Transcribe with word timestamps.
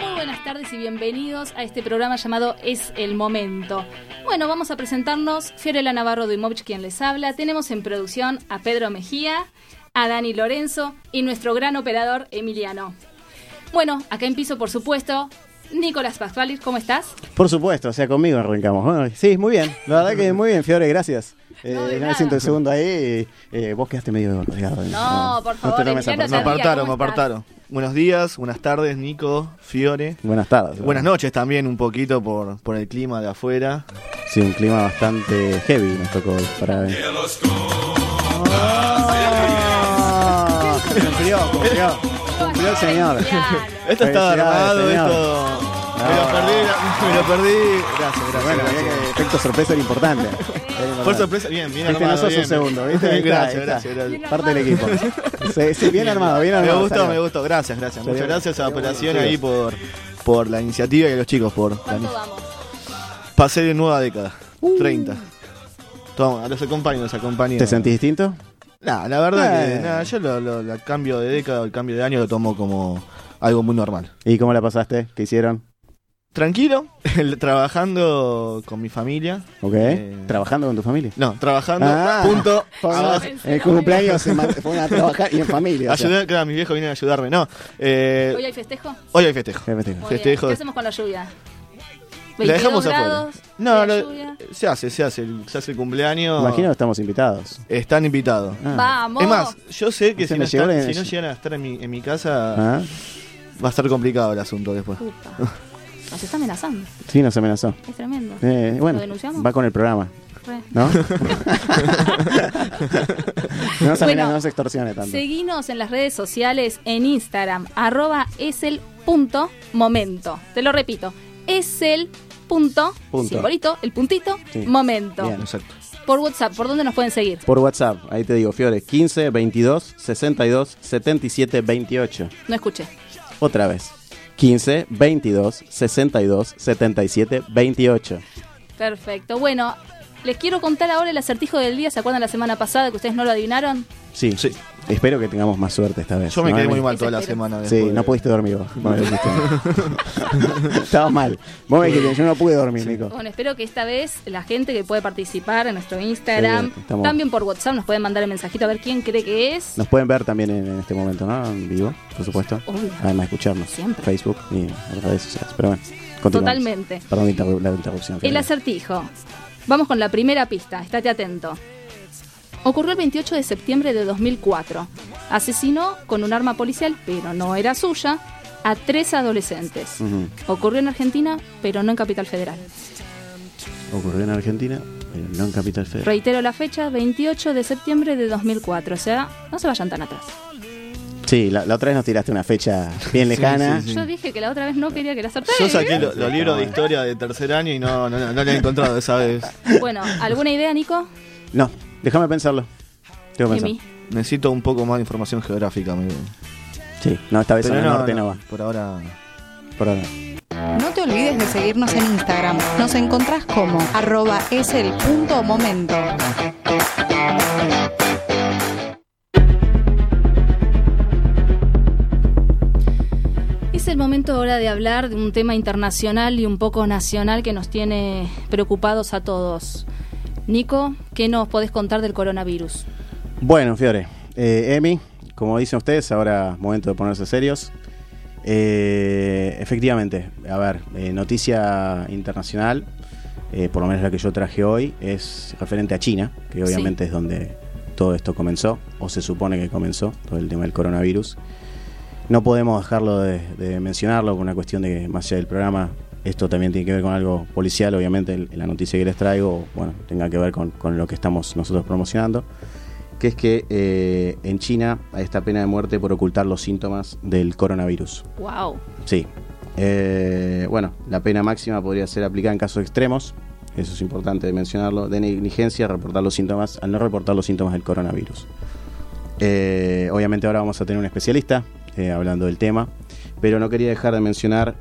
Muy 0.00 0.14
buenas 0.14 0.42
tardes 0.44 0.72
y 0.72 0.76
bienvenidos 0.78 1.52
a 1.56 1.62
este 1.62 1.82
programa 1.82 2.16
llamado 2.16 2.56
Es 2.62 2.92
el 2.96 3.14
Momento. 3.14 3.84
Bueno, 4.24 4.48
vamos 4.48 4.70
a 4.70 4.76
presentarnos 4.76 5.52
Fiorella 5.56 5.92
Navarro 5.92 6.26
de 6.26 6.34
Imovich, 6.34 6.64
quien 6.64 6.82
les 6.82 7.00
habla. 7.02 7.34
Tenemos 7.34 7.70
en 7.70 7.82
producción 7.82 8.38
a 8.48 8.58
Pedro 8.60 8.90
Mejía, 8.90 9.46
a 9.94 10.08
Dani 10.08 10.32
Lorenzo 10.34 10.94
y 11.12 11.22
nuestro 11.22 11.54
gran 11.54 11.76
operador 11.76 12.28
Emiliano. 12.30 12.94
Bueno, 13.72 14.02
acá 14.10 14.26
en 14.26 14.34
piso, 14.34 14.56
por 14.58 14.70
supuesto, 14.70 15.28
Nicolás 15.72 16.18
Pascualis, 16.18 16.60
¿cómo 16.60 16.78
estás? 16.78 17.14
Por 17.34 17.48
supuesto, 17.48 17.88
o 17.90 17.92
sea, 17.92 18.08
conmigo 18.08 18.38
arrancamos. 18.38 18.84
Bueno, 18.84 19.08
sí, 19.14 19.36
muy 19.38 19.52
bien. 19.52 19.74
La 19.86 19.96
verdad 20.02 20.16
que 20.16 20.32
muy 20.32 20.50
bien, 20.50 20.64
Fiore, 20.64 20.88
gracias. 20.88 21.34
Eh, 21.62 21.74
No, 21.74 21.86
de 21.86 21.94
me 21.94 22.00
nada. 22.00 22.14
siento 22.14 22.34
el 22.36 22.40
segundo 22.40 22.70
ahí. 22.70 23.28
eh, 23.52 23.74
vos 23.76 23.88
quedaste 23.88 24.10
medio 24.12 24.42
colgado. 24.44 24.82
No, 24.84 25.40
por 25.44 25.56
favor, 25.56 25.80
a 25.80 26.02
te 26.02 26.16
Me 26.28 26.36
apartaron, 26.38 26.88
me 26.88 26.94
apartaron. 26.94 27.44
Buenos 27.70 27.94
días, 27.94 28.36
buenas 28.36 28.58
tardes, 28.58 28.96
Nico, 28.96 29.48
Fiore. 29.60 30.16
Buenas 30.24 30.48
tardes. 30.48 30.80
Buenas 30.80 31.04
noches 31.04 31.30
también, 31.30 31.68
un 31.68 31.76
poquito 31.76 32.20
por, 32.20 32.58
por 32.58 32.74
el 32.74 32.88
clima 32.88 33.20
de 33.20 33.28
afuera. 33.28 33.84
Sí, 34.28 34.40
un 34.40 34.52
clima 34.52 34.82
bastante 34.82 35.60
heavy 35.66 35.96
nos 35.98 36.10
tocó 36.10 36.32
hoy 36.32 36.46
para 36.58 36.80
ver. 36.80 36.98
Ah, 38.52 39.06
Cumplió, 40.88 41.38
cumplió. 41.52 41.98
Cumplió 42.38 42.68
el 42.70 42.76
señor. 42.76 43.18
Esto 43.88 44.04
está 44.04 44.32
armado, 44.32 44.88
señor. 44.88 45.69
Me 46.08 46.16
lo 46.16 46.26
perdí, 46.26 46.58
me 47.08 47.14
lo 47.14 47.22
perdí. 47.22 47.82
Gracias, 47.98 48.24
gracias. 48.32 48.44
Bueno, 48.44 48.62
gracias. 48.62 48.84
que- 48.84 49.10
efecto 49.10 49.38
sorpresa 49.38 49.72
era 49.72 49.82
importante. 49.82 50.22
Era 50.80 50.88
importante. 50.88 51.04
Por 51.04 51.14
sorpresa, 51.16 51.48
bien, 51.48 51.74
bien 51.74 51.86
armado. 51.88 52.06
no 52.12 52.16
sos 52.16 52.28
bien, 52.30 52.40
un 52.40 52.46
segundo, 52.46 52.86
¿viste? 52.86 53.20
Gracias, 53.22 53.54
está. 53.60 53.64
gracias, 53.72 53.94
gracias. 53.94 54.30
Parte 54.30 54.54
del 54.54 54.66
equipo. 54.66 54.86
Sí, 55.54 55.74
sí, 55.74 55.90
bien 55.90 56.08
armado, 56.08 56.40
bien 56.40 56.54
Me 56.54 56.60
armado. 56.60 56.80
gustó, 56.80 56.94
salió. 56.96 57.10
me 57.10 57.18
gustó. 57.20 57.42
Gracias, 57.42 57.78
gracias. 57.78 58.06
Muchas 58.06 58.26
gracias 58.26 58.58
a 58.60 58.62
la 58.62 58.68
operación 58.70 59.16
ahí 59.18 59.36
por, 59.36 59.74
por 60.24 60.48
la 60.48 60.60
iniciativa 60.62 61.08
y 61.08 61.12
a 61.12 61.16
los 61.16 61.26
chicos 61.26 61.52
por 61.52 61.76
¿Cuánto 61.82 62.10
vamos? 62.12 62.40
Pasé 63.36 63.62
de 63.62 63.74
nueva 63.74 64.00
década. 64.00 64.32
30. 64.78 65.14
Toma, 66.16 66.44
a 66.44 66.48
los 66.48 66.60
acompaño, 66.62 67.02
los 67.02 67.12
acompaño. 67.14 67.58
¿Te 67.58 67.66
sentís 67.66 67.92
distinto? 67.92 68.34
Nah, 68.80 69.06
la 69.08 69.20
verdad 69.20 69.62
Eh. 69.70 69.74
que 69.76 69.80
nada, 69.80 70.02
yo 70.02 70.18
lo, 70.18 70.40
lo- 70.40 70.62
lo- 70.62 70.72
el 70.72 70.82
cambio 70.82 71.18
de 71.20 71.28
década 71.28 71.60
o 71.60 71.64
el 71.64 71.70
cambio 71.72 71.96
de 71.96 72.02
año 72.04 72.18
lo 72.20 72.28
tomo 72.28 72.56
como 72.56 73.02
algo 73.40 73.62
muy 73.62 73.74
normal. 73.74 74.10
¿Y 74.24 74.38
cómo 74.38 74.54
la 74.54 74.62
pasaste? 74.62 75.08
¿Qué 75.14 75.24
hicieron? 75.24 75.62
Tranquilo, 76.32 76.86
el- 77.16 77.38
trabajando 77.40 78.62
con 78.64 78.80
mi 78.80 78.88
familia. 78.88 79.42
¿Ok? 79.62 79.72
Eh. 79.74 80.16
¿Trabajando 80.28 80.68
con 80.68 80.76
tu 80.76 80.82
familia? 80.82 81.10
No, 81.16 81.34
trabajando, 81.40 81.86
Ah. 81.88 82.22
punto. 82.24 82.64
Pongo- 82.80 82.94
Ah, 83.20 83.20
en 83.24 83.52
el 83.52 83.60
cumpleaños 83.62 84.22
se 84.22 84.34
fueron 84.62 84.84
a 84.84 84.88
trabajar 84.88 85.34
y 85.34 85.40
en 85.40 85.46
familia. 85.46 85.92
o 85.92 85.96
sea. 85.96 86.06
Ayudé, 86.06 86.26
claro, 86.26 86.46
mis 86.46 86.54
viejos 86.56 86.74
vienen 86.74 86.90
a 86.90 86.92
ayudarme. 86.92 87.30
No, 87.30 87.48
eh, 87.80 88.32
¿Hoy 88.36 88.44
hay 88.44 88.52
festejo? 88.52 88.94
hoy 89.12 89.24
hay 89.24 89.32
festejo. 89.32 89.60
Festejo. 90.08 90.46
¿Qué 90.48 90.52
hacemos 90.54 90.72
con 90.74 90.84
la 90.84 90.90
lluvia? 90.90 91.26
La 92.38 92.54
dejamos 92.54 92.84
22 92.84 92.94
afuera. 93.26 93.44
No, 93.58 93.84
la 93.84 94.36
se 94.52 94.66
hace, 94.66 94.88
se 94.88 95.02
hace, 95.02 95.26
se 95.46 95.58
hace 95.58 95.72
el 95.72 95.76
cumpleaños. 95.76 96.40
Imagino 96.40 96.68
que 96.68 96.72
estamos 96.72 96.98
invitados. 97.00 97.58
Están 97.68 98.06
invitados. 98.06 98.56
Ah. 98.64 98.74
Vamos. 98.76 99.22
Es 99.24 99.28
más, 99.28 99.56
yo 99.70 99.90
sé 99.92 100.14
que 100.14 100.26
si 100.28 100.38
no, 100.38 100.46
si 100.46 100.56
no 100.56 100.66
llegan 101.02 101.24
a 101.26 101.32
estar 101.32 101.52
en 101.52 101.60
mi, 101.60 101.78
en 101.82 101.90
mi 101.90 102.00
casa, 102.00 102.54
Ah, 102.78 102.82
va 103.62 103.68
a 103.68 103.70
estar 103.70 103.86
complicado 103.88 104.32
el 104.32 104.38
asunto 104.38 104.72
después. 104.72 104.98
Upa. 105.00 105.52
Nos 106.10 106.22
está 106.22 106.36
amenazando. 106.36 106.86
Sí, 107.08 107.22
nos 107.22 107.36
amenazó. 107.36 107.74
Es 107.88 107.96
tremendo. 107.96 108.34
Eh, 108.42 108.76
bueno, 108.80 108.98
¿Lo 108.98 109.02
denunciamos? 109.02 109.44
va 109.44 109.52
con 109.52 109.64
el 109.64 109.72
programa, 109.72 110.08
Re. 110.46 110.60
¿no? 110.72 110.88
no 113.80 113.88
nos 113.88 114.00
Bueno, 114.00 114.26
no 114.26 114.32
nos 114.32 114.44
extorsione 114.44 114.94
tanto. 114.94 115.10
Seguinos 115.10 115.68
en 115.68 115.78
las 115.78 115.90
redes 115.90 116.14
sociales 116.14 116.80
en 116.84 117.06
Instagram, 117.06 117.66
arroba 117.74 118.26
es 118.38 118.62
el 118.62 118.80
punto 119.04 119.50
momento. 119.72 120.38
Te 120.54 120.62
lo 120.62 120.72
repito, 120.72 121.12
es 121.46 121.82
el 121.82 122.08
punto, 122.48 122.92
Punto. 123.10 123.28
simbolito, 123.28 123.78
el 123.82 123.92
puntito, 123.92 124.36
Sí. 124.52 124.60
momento. 124.66 125.26
Bien. 125.26 125.40
Exacto. 125.40 125.74
Por 126.06 126.18
WhatsApp, 126.18 126.54
¿por 126.56 126.66
dónde 126.66 126.82
nos 126.82 126.94
pueden 126.94 127.12
seguir? 127.12 127.38
Por 127.46 127.58
WhatsApp, 127.60 127.98
ahí 128.10 128.24
te 128.24 128.34
digo, 128.34 128.50
Fiore, 128.52 128.82
15 128.82 129.30
22 129.30 129.94
62 129.96 130.76
77 130.80 131.60
28. 131.60 132.28
No 132.48 132.54
escuché. 132.56 132.86
Otra 133.38 133.68
vez. 133.68 133.90
15 134.40 134.86
22 134.88 135.64
62 135.68 136.54
77 136.56 137.42
28. 137.46 138.20
Perfecto. 138.78 139.38
Bueno, 139.38 139.76
les 140.24 140.38
quiero 140.38 140.62
contar 140.62 140.90
ahora 140.90 141.10
el 141.10 141.18
acertijo 141.18 141.58
del 141.58 141.76
día. 141.76 141.90
¿Se 141.90 142.00
acuerdan 142.00 142.22
la 142.22 142.28
semana 142.28 142.56
pasada 142.56 142.90
que 142.90 142.96
ustedes 142.96 143.14
no 143.14 143.26
lo 143.26 143.32
adivinaron? 143.32 143.84
Sí. 144.12 144.32
Sí. 144.36 144.50
Espero 144.88 145.20
que 145.20 145.28
tengamos 145.28 145.56
más 145.56 145.72
suerte 145.72 146.00
esta 146.00 146.16
vez. 146.16 146.34
Yo 146.34 146.42
me 146.42 146.50
¿no, 146.50 146.56
quedé 146.56 146.66
muy 146.68 146.80
mal 146.80 146.98
toda 146.98 147.12
la 147.12 147.22
semana. 147.22 147.64
Sí, 147.64 147.90
no 147.92 148.02
pudiste 148.02 148.28
dormir 148.28 148.56
vos. 148.56 148.66
No. 148.76 148.92
Estabas 150.82 151.12
mal. 151.12 151.38
Vos 151.68 151.80
me 151.80 151.86
dijiste, 151.88 152.14
yo 152.14 152.24
no 152.24 152.34
pude 152.34 152.54
dormir, 152.54 152.86
Nico. 152.86 153.08
Bueno, 153.08 153.28
espero 153.28 153.54
que 153.56 153.62
esta 153.62 153.84
vez 153.84 154.14
la 154.26 154.42
gente 154.42 154.72
que 154.72 154.82
puede 154.84 155.02
participar 155.02 155.66
en 155.66 155.74
nuestro 155.74 156.00
Instagram, 156.00 156.72
Sí, 156.74 156.80
estamos- 156.80 157.04
también 157.04 157.30
por 157.30 157.42
WhatsApp, 157.44 157.74
nos 157.74 157.84
pueden 157.84 158.02
mandar 158.02 158.22
el 158.22 158.28
mensajito 158.28 158.64
a 158.64 158.68
ver 158.68 158.80
quién 158.80 159.02
cree 159.02 159.22
que 159.24 159.54
es. 159.56 159.76
Nos 159.78 159.86
pueden 159.86 160.08
ver 160.08 160.24
también 160.24 160.50
en, 160.50 160.66
en 160.66 160.80
este 160.80 160.94
momento, 160.94 161.26
¿no? 161.26 161.46
En 161.46 161.68
vivo, 161.68 161.94
por 162.16 162.24
supuesto. 162.26 162.60
Obvio. 162.66 162.90
Además 163.02 163.28
de 163.30 163.34
escucharnos. 163.36 163.70
Siempre. 163.70 164.04
Facebook 164.04 164.36
y 164.50 164.62
las 164.94 165.04
redes 165.04 165.22
sociales. 165.22 165.52
Pero 165.56 165.68
bueno, 165.68 165.82
continuamos. 166.22 166.32
Totalmente. 166.32 167.02
Perdón 167.08 167.26
la 167.26 167.32
interru- 167.32 167.60
la 167.60 167.70
interrupción. 167.70 168.18
El 168.22 168.36
acertijo. 168.36 169.04
Vamos 169.66 169.86
con 169.86 169.98
la 169.98 170.08
primera 170.08 170.46
pista, 170.46 170.80
estate 170.82 171.08
atento. 171.08 171.56
Ocurrió 172.62 172.92
el 172.92 172.98
28 172.98 173.34
de 173.36 173.42
septiembre 173.42 173.92
de 173.94 174.04
2004. 174.04 174.86
Asesinó 175.30 175.96
con 176.06 176.24
un 176.24 176.32
arma 176.32 176.54
policial, 176.54 176.96
pero 177.06 177.32
no 177.34 177.56
era 177.56 177.74
suya, 177.74 178.18
a 178.64 178.74
tres 178.74 179.14
adolescentes. 179.14 180.00
Ujú. 180.00 180.28
Ocurrió 180.46 180.80
en 180.80 180.88
Argentina, 180.88 181.38
pero 181.62 181.82
no 181.82 181.90
en 181.90 181.96
Capital 181.96 182.26
Federal. 182.26 182.56
Ocurrió 183.92 184.24
en 184.24 184.30
Argentina, 184.30 184.80
pero 185.12 185.26
no 185.36 185.44
en 185.46 185.52
Capital 185.52 185.86
Federal. 185.86 186.04
Reitero 186.06 186.42
la 186.42 186.52
fecha, 186.52 186.90
28 186.90 187.54
de 187.54 187.64
septiembre 187.64 188.16
de 188.16 188.28
2004. 188.28 188.94
O 188.94 188.98
sea, 188.98 189.28
no 189.50 189.58
se 189.58 189.66
vayan 189.66 189.88
tan 189.88 190.02
atrás. 190.02 190.22
Sí, 191.26 191.48
la, 191.50 191.64
la 191.64 191.76
otra 191.76 191.88
vez 191.90 191.96
nos 191.96 192.04
tiraste 192.04 192.32
una 192.32 192.42
fecha 192.44 192.90
bien 193.12 193.28
Sí, 193.30 193.36
lejana. 193.36 193.80
sí, 193.80 193.88
sí. 193.90 193.94
Yo 193.94 194.04
dije 194.04 194.32
que 194.32 194.40
la 194.40 194.50
otra 194.50 194.66
vez 194.66 194.76
no 194.76 194.90
quería 194.90 195.14
que 195.14 195.22
la 195.22 195.28
acertara. 195.28 195.56
Yo 195.60 195.68
saqué 195.68 195.98
lo- 195.98 196.12
los 196.14 196.32
libros 196.32 196.58
de 196.58 196.64
historia 196.64 197.02
de 197.02 197.14
tercer 197.16 197.52
año 197.52 197.72
y 197.72 197.78
no, 197.78 198.10
no, 198.10 198.18
no, 198.18 198.32
no 198.32 198.44
lo 198.44 198.50
he 198.50 198.56
encontrado 198.56 198.98
esa 198.98 199.16
vez. 199.16 199.44
Bueno, 199.80 200.02
¿alguna 200.20 200.50
idea, 200.50 200.72
Nico? 200.74 201.08
No, 201.52 201.70
déjame 202.02 202.28
pensarlo. 202.28 202.64
Tengo 203.36 203.54
que 203.54 203.60
pensar. 203.60 203.86
Necesito 204.10 204.50
un 204.50 204.60
poco 204.60 204.84
más 204.86 204.96
de 204.96 205.02
información 205.02 205.40
geográfica, 205.42 205.92
amigo. 205.92 206.14
Sí, 207.00 207.18
no, 207.30 207.40
esta 207.40 207.54
vez 207.54 207.66
en 207.66 207.76
el 207.76 207.84
norte 207.84 208.12
no, 208.14 208.26
va. 208.26 208.36
Por 208.48 208.60
ahora. 208.60 209.00
Por 209.78 209.88
ahora. 209.88 210.02
No 210.78 210.88
te 210.94 211.02
olvides 211.02 211.38
de 211.38 211.46
seguirnos 211.46 211.92
en 211.94 212.04
Instagram. 212.04 212.58
Nos 212.78 212.94
encontrás 212.94 213.46
como 213.46 213.78
arroba 213.94 214.40
es 214.50 214.74
el 214.74 214.92
punto 214.92 215.42
momento. 215.42 215.94
Es 223.72 223.88
el 223.88 223.96
momento 223.96 224.34
ahora 224.34 224.58
de 224.58 224.68
hablar 224.68 225.08
de 225.08 225.14
un 225.14 225.32
tema 225.32 225.54
internacional 225.54 226.38
y 226.38 226.44
un 226.44 226.58
poco 226.58 226.86
nacional 226.86 227.42
que 227.42 227.54
nos 227.54 227.70
tiene 227.70 228.28
preocupados 228.50 229.14
a 229.14 229.22
todos. 229.22 229.86
Nico, 230.46 230.94
¿qué 231.14 231.28
nos 231.28 231.48
podés 231.48 231.70
contar 231.70 232.00
del 232.00 232.12
coronavirus? 232.12 232.86
Bueno, 233.40 233.76
Fiore, 233.76 234.06
eh, 234.36 234.74
Emi, 234.76 235.00
como 235.34 235.58
dicen 235.58 235.76
ustedes, 235.78 236.10
ahora 236.12 236.56
momento 236.58 236.90
de 236.90 236.96
ponerse 236.96 237.26
serios. 237.26 237.72
Eh, 238.44 239.56
efectivamente, 239.60 240.30
a 240.48 240.58
ver, 240.58 240.80
eh, 240.96 241.12
noticia 241.12 242.06
internacional, 242.08 242.84
por 243.72 243.82
lo 243.82 243.88
menos 243.88 244.02
la 244.02 244.10
que 244.10 244.18
yo 244.18 244.32
traje 244.32 244.62
hoy, 244.62 244.94
es 245.00 245.56
referente 245.58 245.94
a 245.94 245.98
China, 245.98 246.30
que 246.50 246.62
obviamente 246.62 247.04
es 247.04 247.10
donde 247.10 247.56
todo 247.96 248.14
esto 248.14 248.32
comenzó, 248.32 248.78
o 249.00 249.08
se 249.08 249.22
supone 249.22 249.58
que 249.58 249.68
comenzó, 249.68 250.12
todo 250.28 250.38
el 250.38 250.48
tema 250.48 250.62
del 250.62 250.72
coronavirus. 250.72 251.36
No 252.28 252.42
podemos 252.44 252.80
dejarlo 252.80 253.18
de, 253.18 253.40
de 253.58 253.80
mencionarlo 253.80 254.34
por 254.34 254.42
una 254.42 254.54
cuestión 254.54 254.82
de 254.82 255.00
que, 255.00 255.08
más 255.08 255.26
allá 255.26 255.38
del 255.38 255.48
programa, 255.48 255.90
esto 256.24 256.48
también 256.48 256.72
tiene 256.72 256.84
que 256.84 256.92
ver 256.92 257.02
con 257.02 257.12
algo 257.12 257.46
policial, 257.54 257.94
obviamente, 257.94 258.48
la 258.52 258.66
noticia 258.66 258.98
que 258.98 259.04
les 259.04 259.16
traigo, 259.16 259.64
bueno, 259.74 259.94
tenga 260.06 260.28
que 260.28 260.38
ver 260.38 260.52
con, 260.52 260.70
con 260.70 260.96
lo 260.98 261.06
que 261.06 261.14
estamos 261.14 261.56
nosotros 261.56 261.84
promocionando 261.84 262.44
que 263.20 263.28
es 263.28 263.34
que 263.36 263.66
eh, 263.68 264.38
en 264.42 264.58
China 264.58 264.98
hay 265.12 265.22
esta 265.22 265.42
pena 265.42 265.60
de 265.60 265.66
muerte 265.66 266.00
por 266.00 266.10
ocultar 266.10 266.46
los 266.46 266.62
síntomas 266.62 267.18
del 267.22 267.54
coronavirus. 267.54 268.24
Wow. 268.38 268.78
Sí. 269.04 269.26
Eh, 269.76 270.66
bueno, 270.68 270.92
la 271.08 271.22
pena 271.22 271.42
máxima 271.42 271.80
podría 271.80 272.06
ser 272.06 272.24
aplicada 272.24 272.52
en 272.54 272.58
casos 272.58 272.80
extremos, 272.80 273.34
eso 273.76 273.92
es 273.92 274.00
importante 274.00 274.52
mencionarlo, 274.52 275.08
de 275.08 275.20
negligencia 275.20 275.86
reportar 275.86 276.22
los 276.22 276.34
síntomas, 276.34 276.80
al 276.82 276.90
no 276.90 276.98
reportar 276.98 277.36
los 277.36 277.46
síntomas 277.46 277.74
del 277.74 277.82
coronavirus. 277.82 278.46
Eh, 279.38 280.08
obviamente 280.12 280.46
ahora 280.46 280.60
vamos 280.60 280.80
a 280.80 280.86
tener 280.86 280.98
un 280.98 281.04
especialista 281.04 281.62
hablando 282.14 282.46
del 282.46 282.56
tema, 282.56 282.88
pero 283.42 283.60
no 283.60 283.68
quería 283.68 283.90
dejar 283.90 284.14
de 284.14 284.20
mencionar 284.20 284.74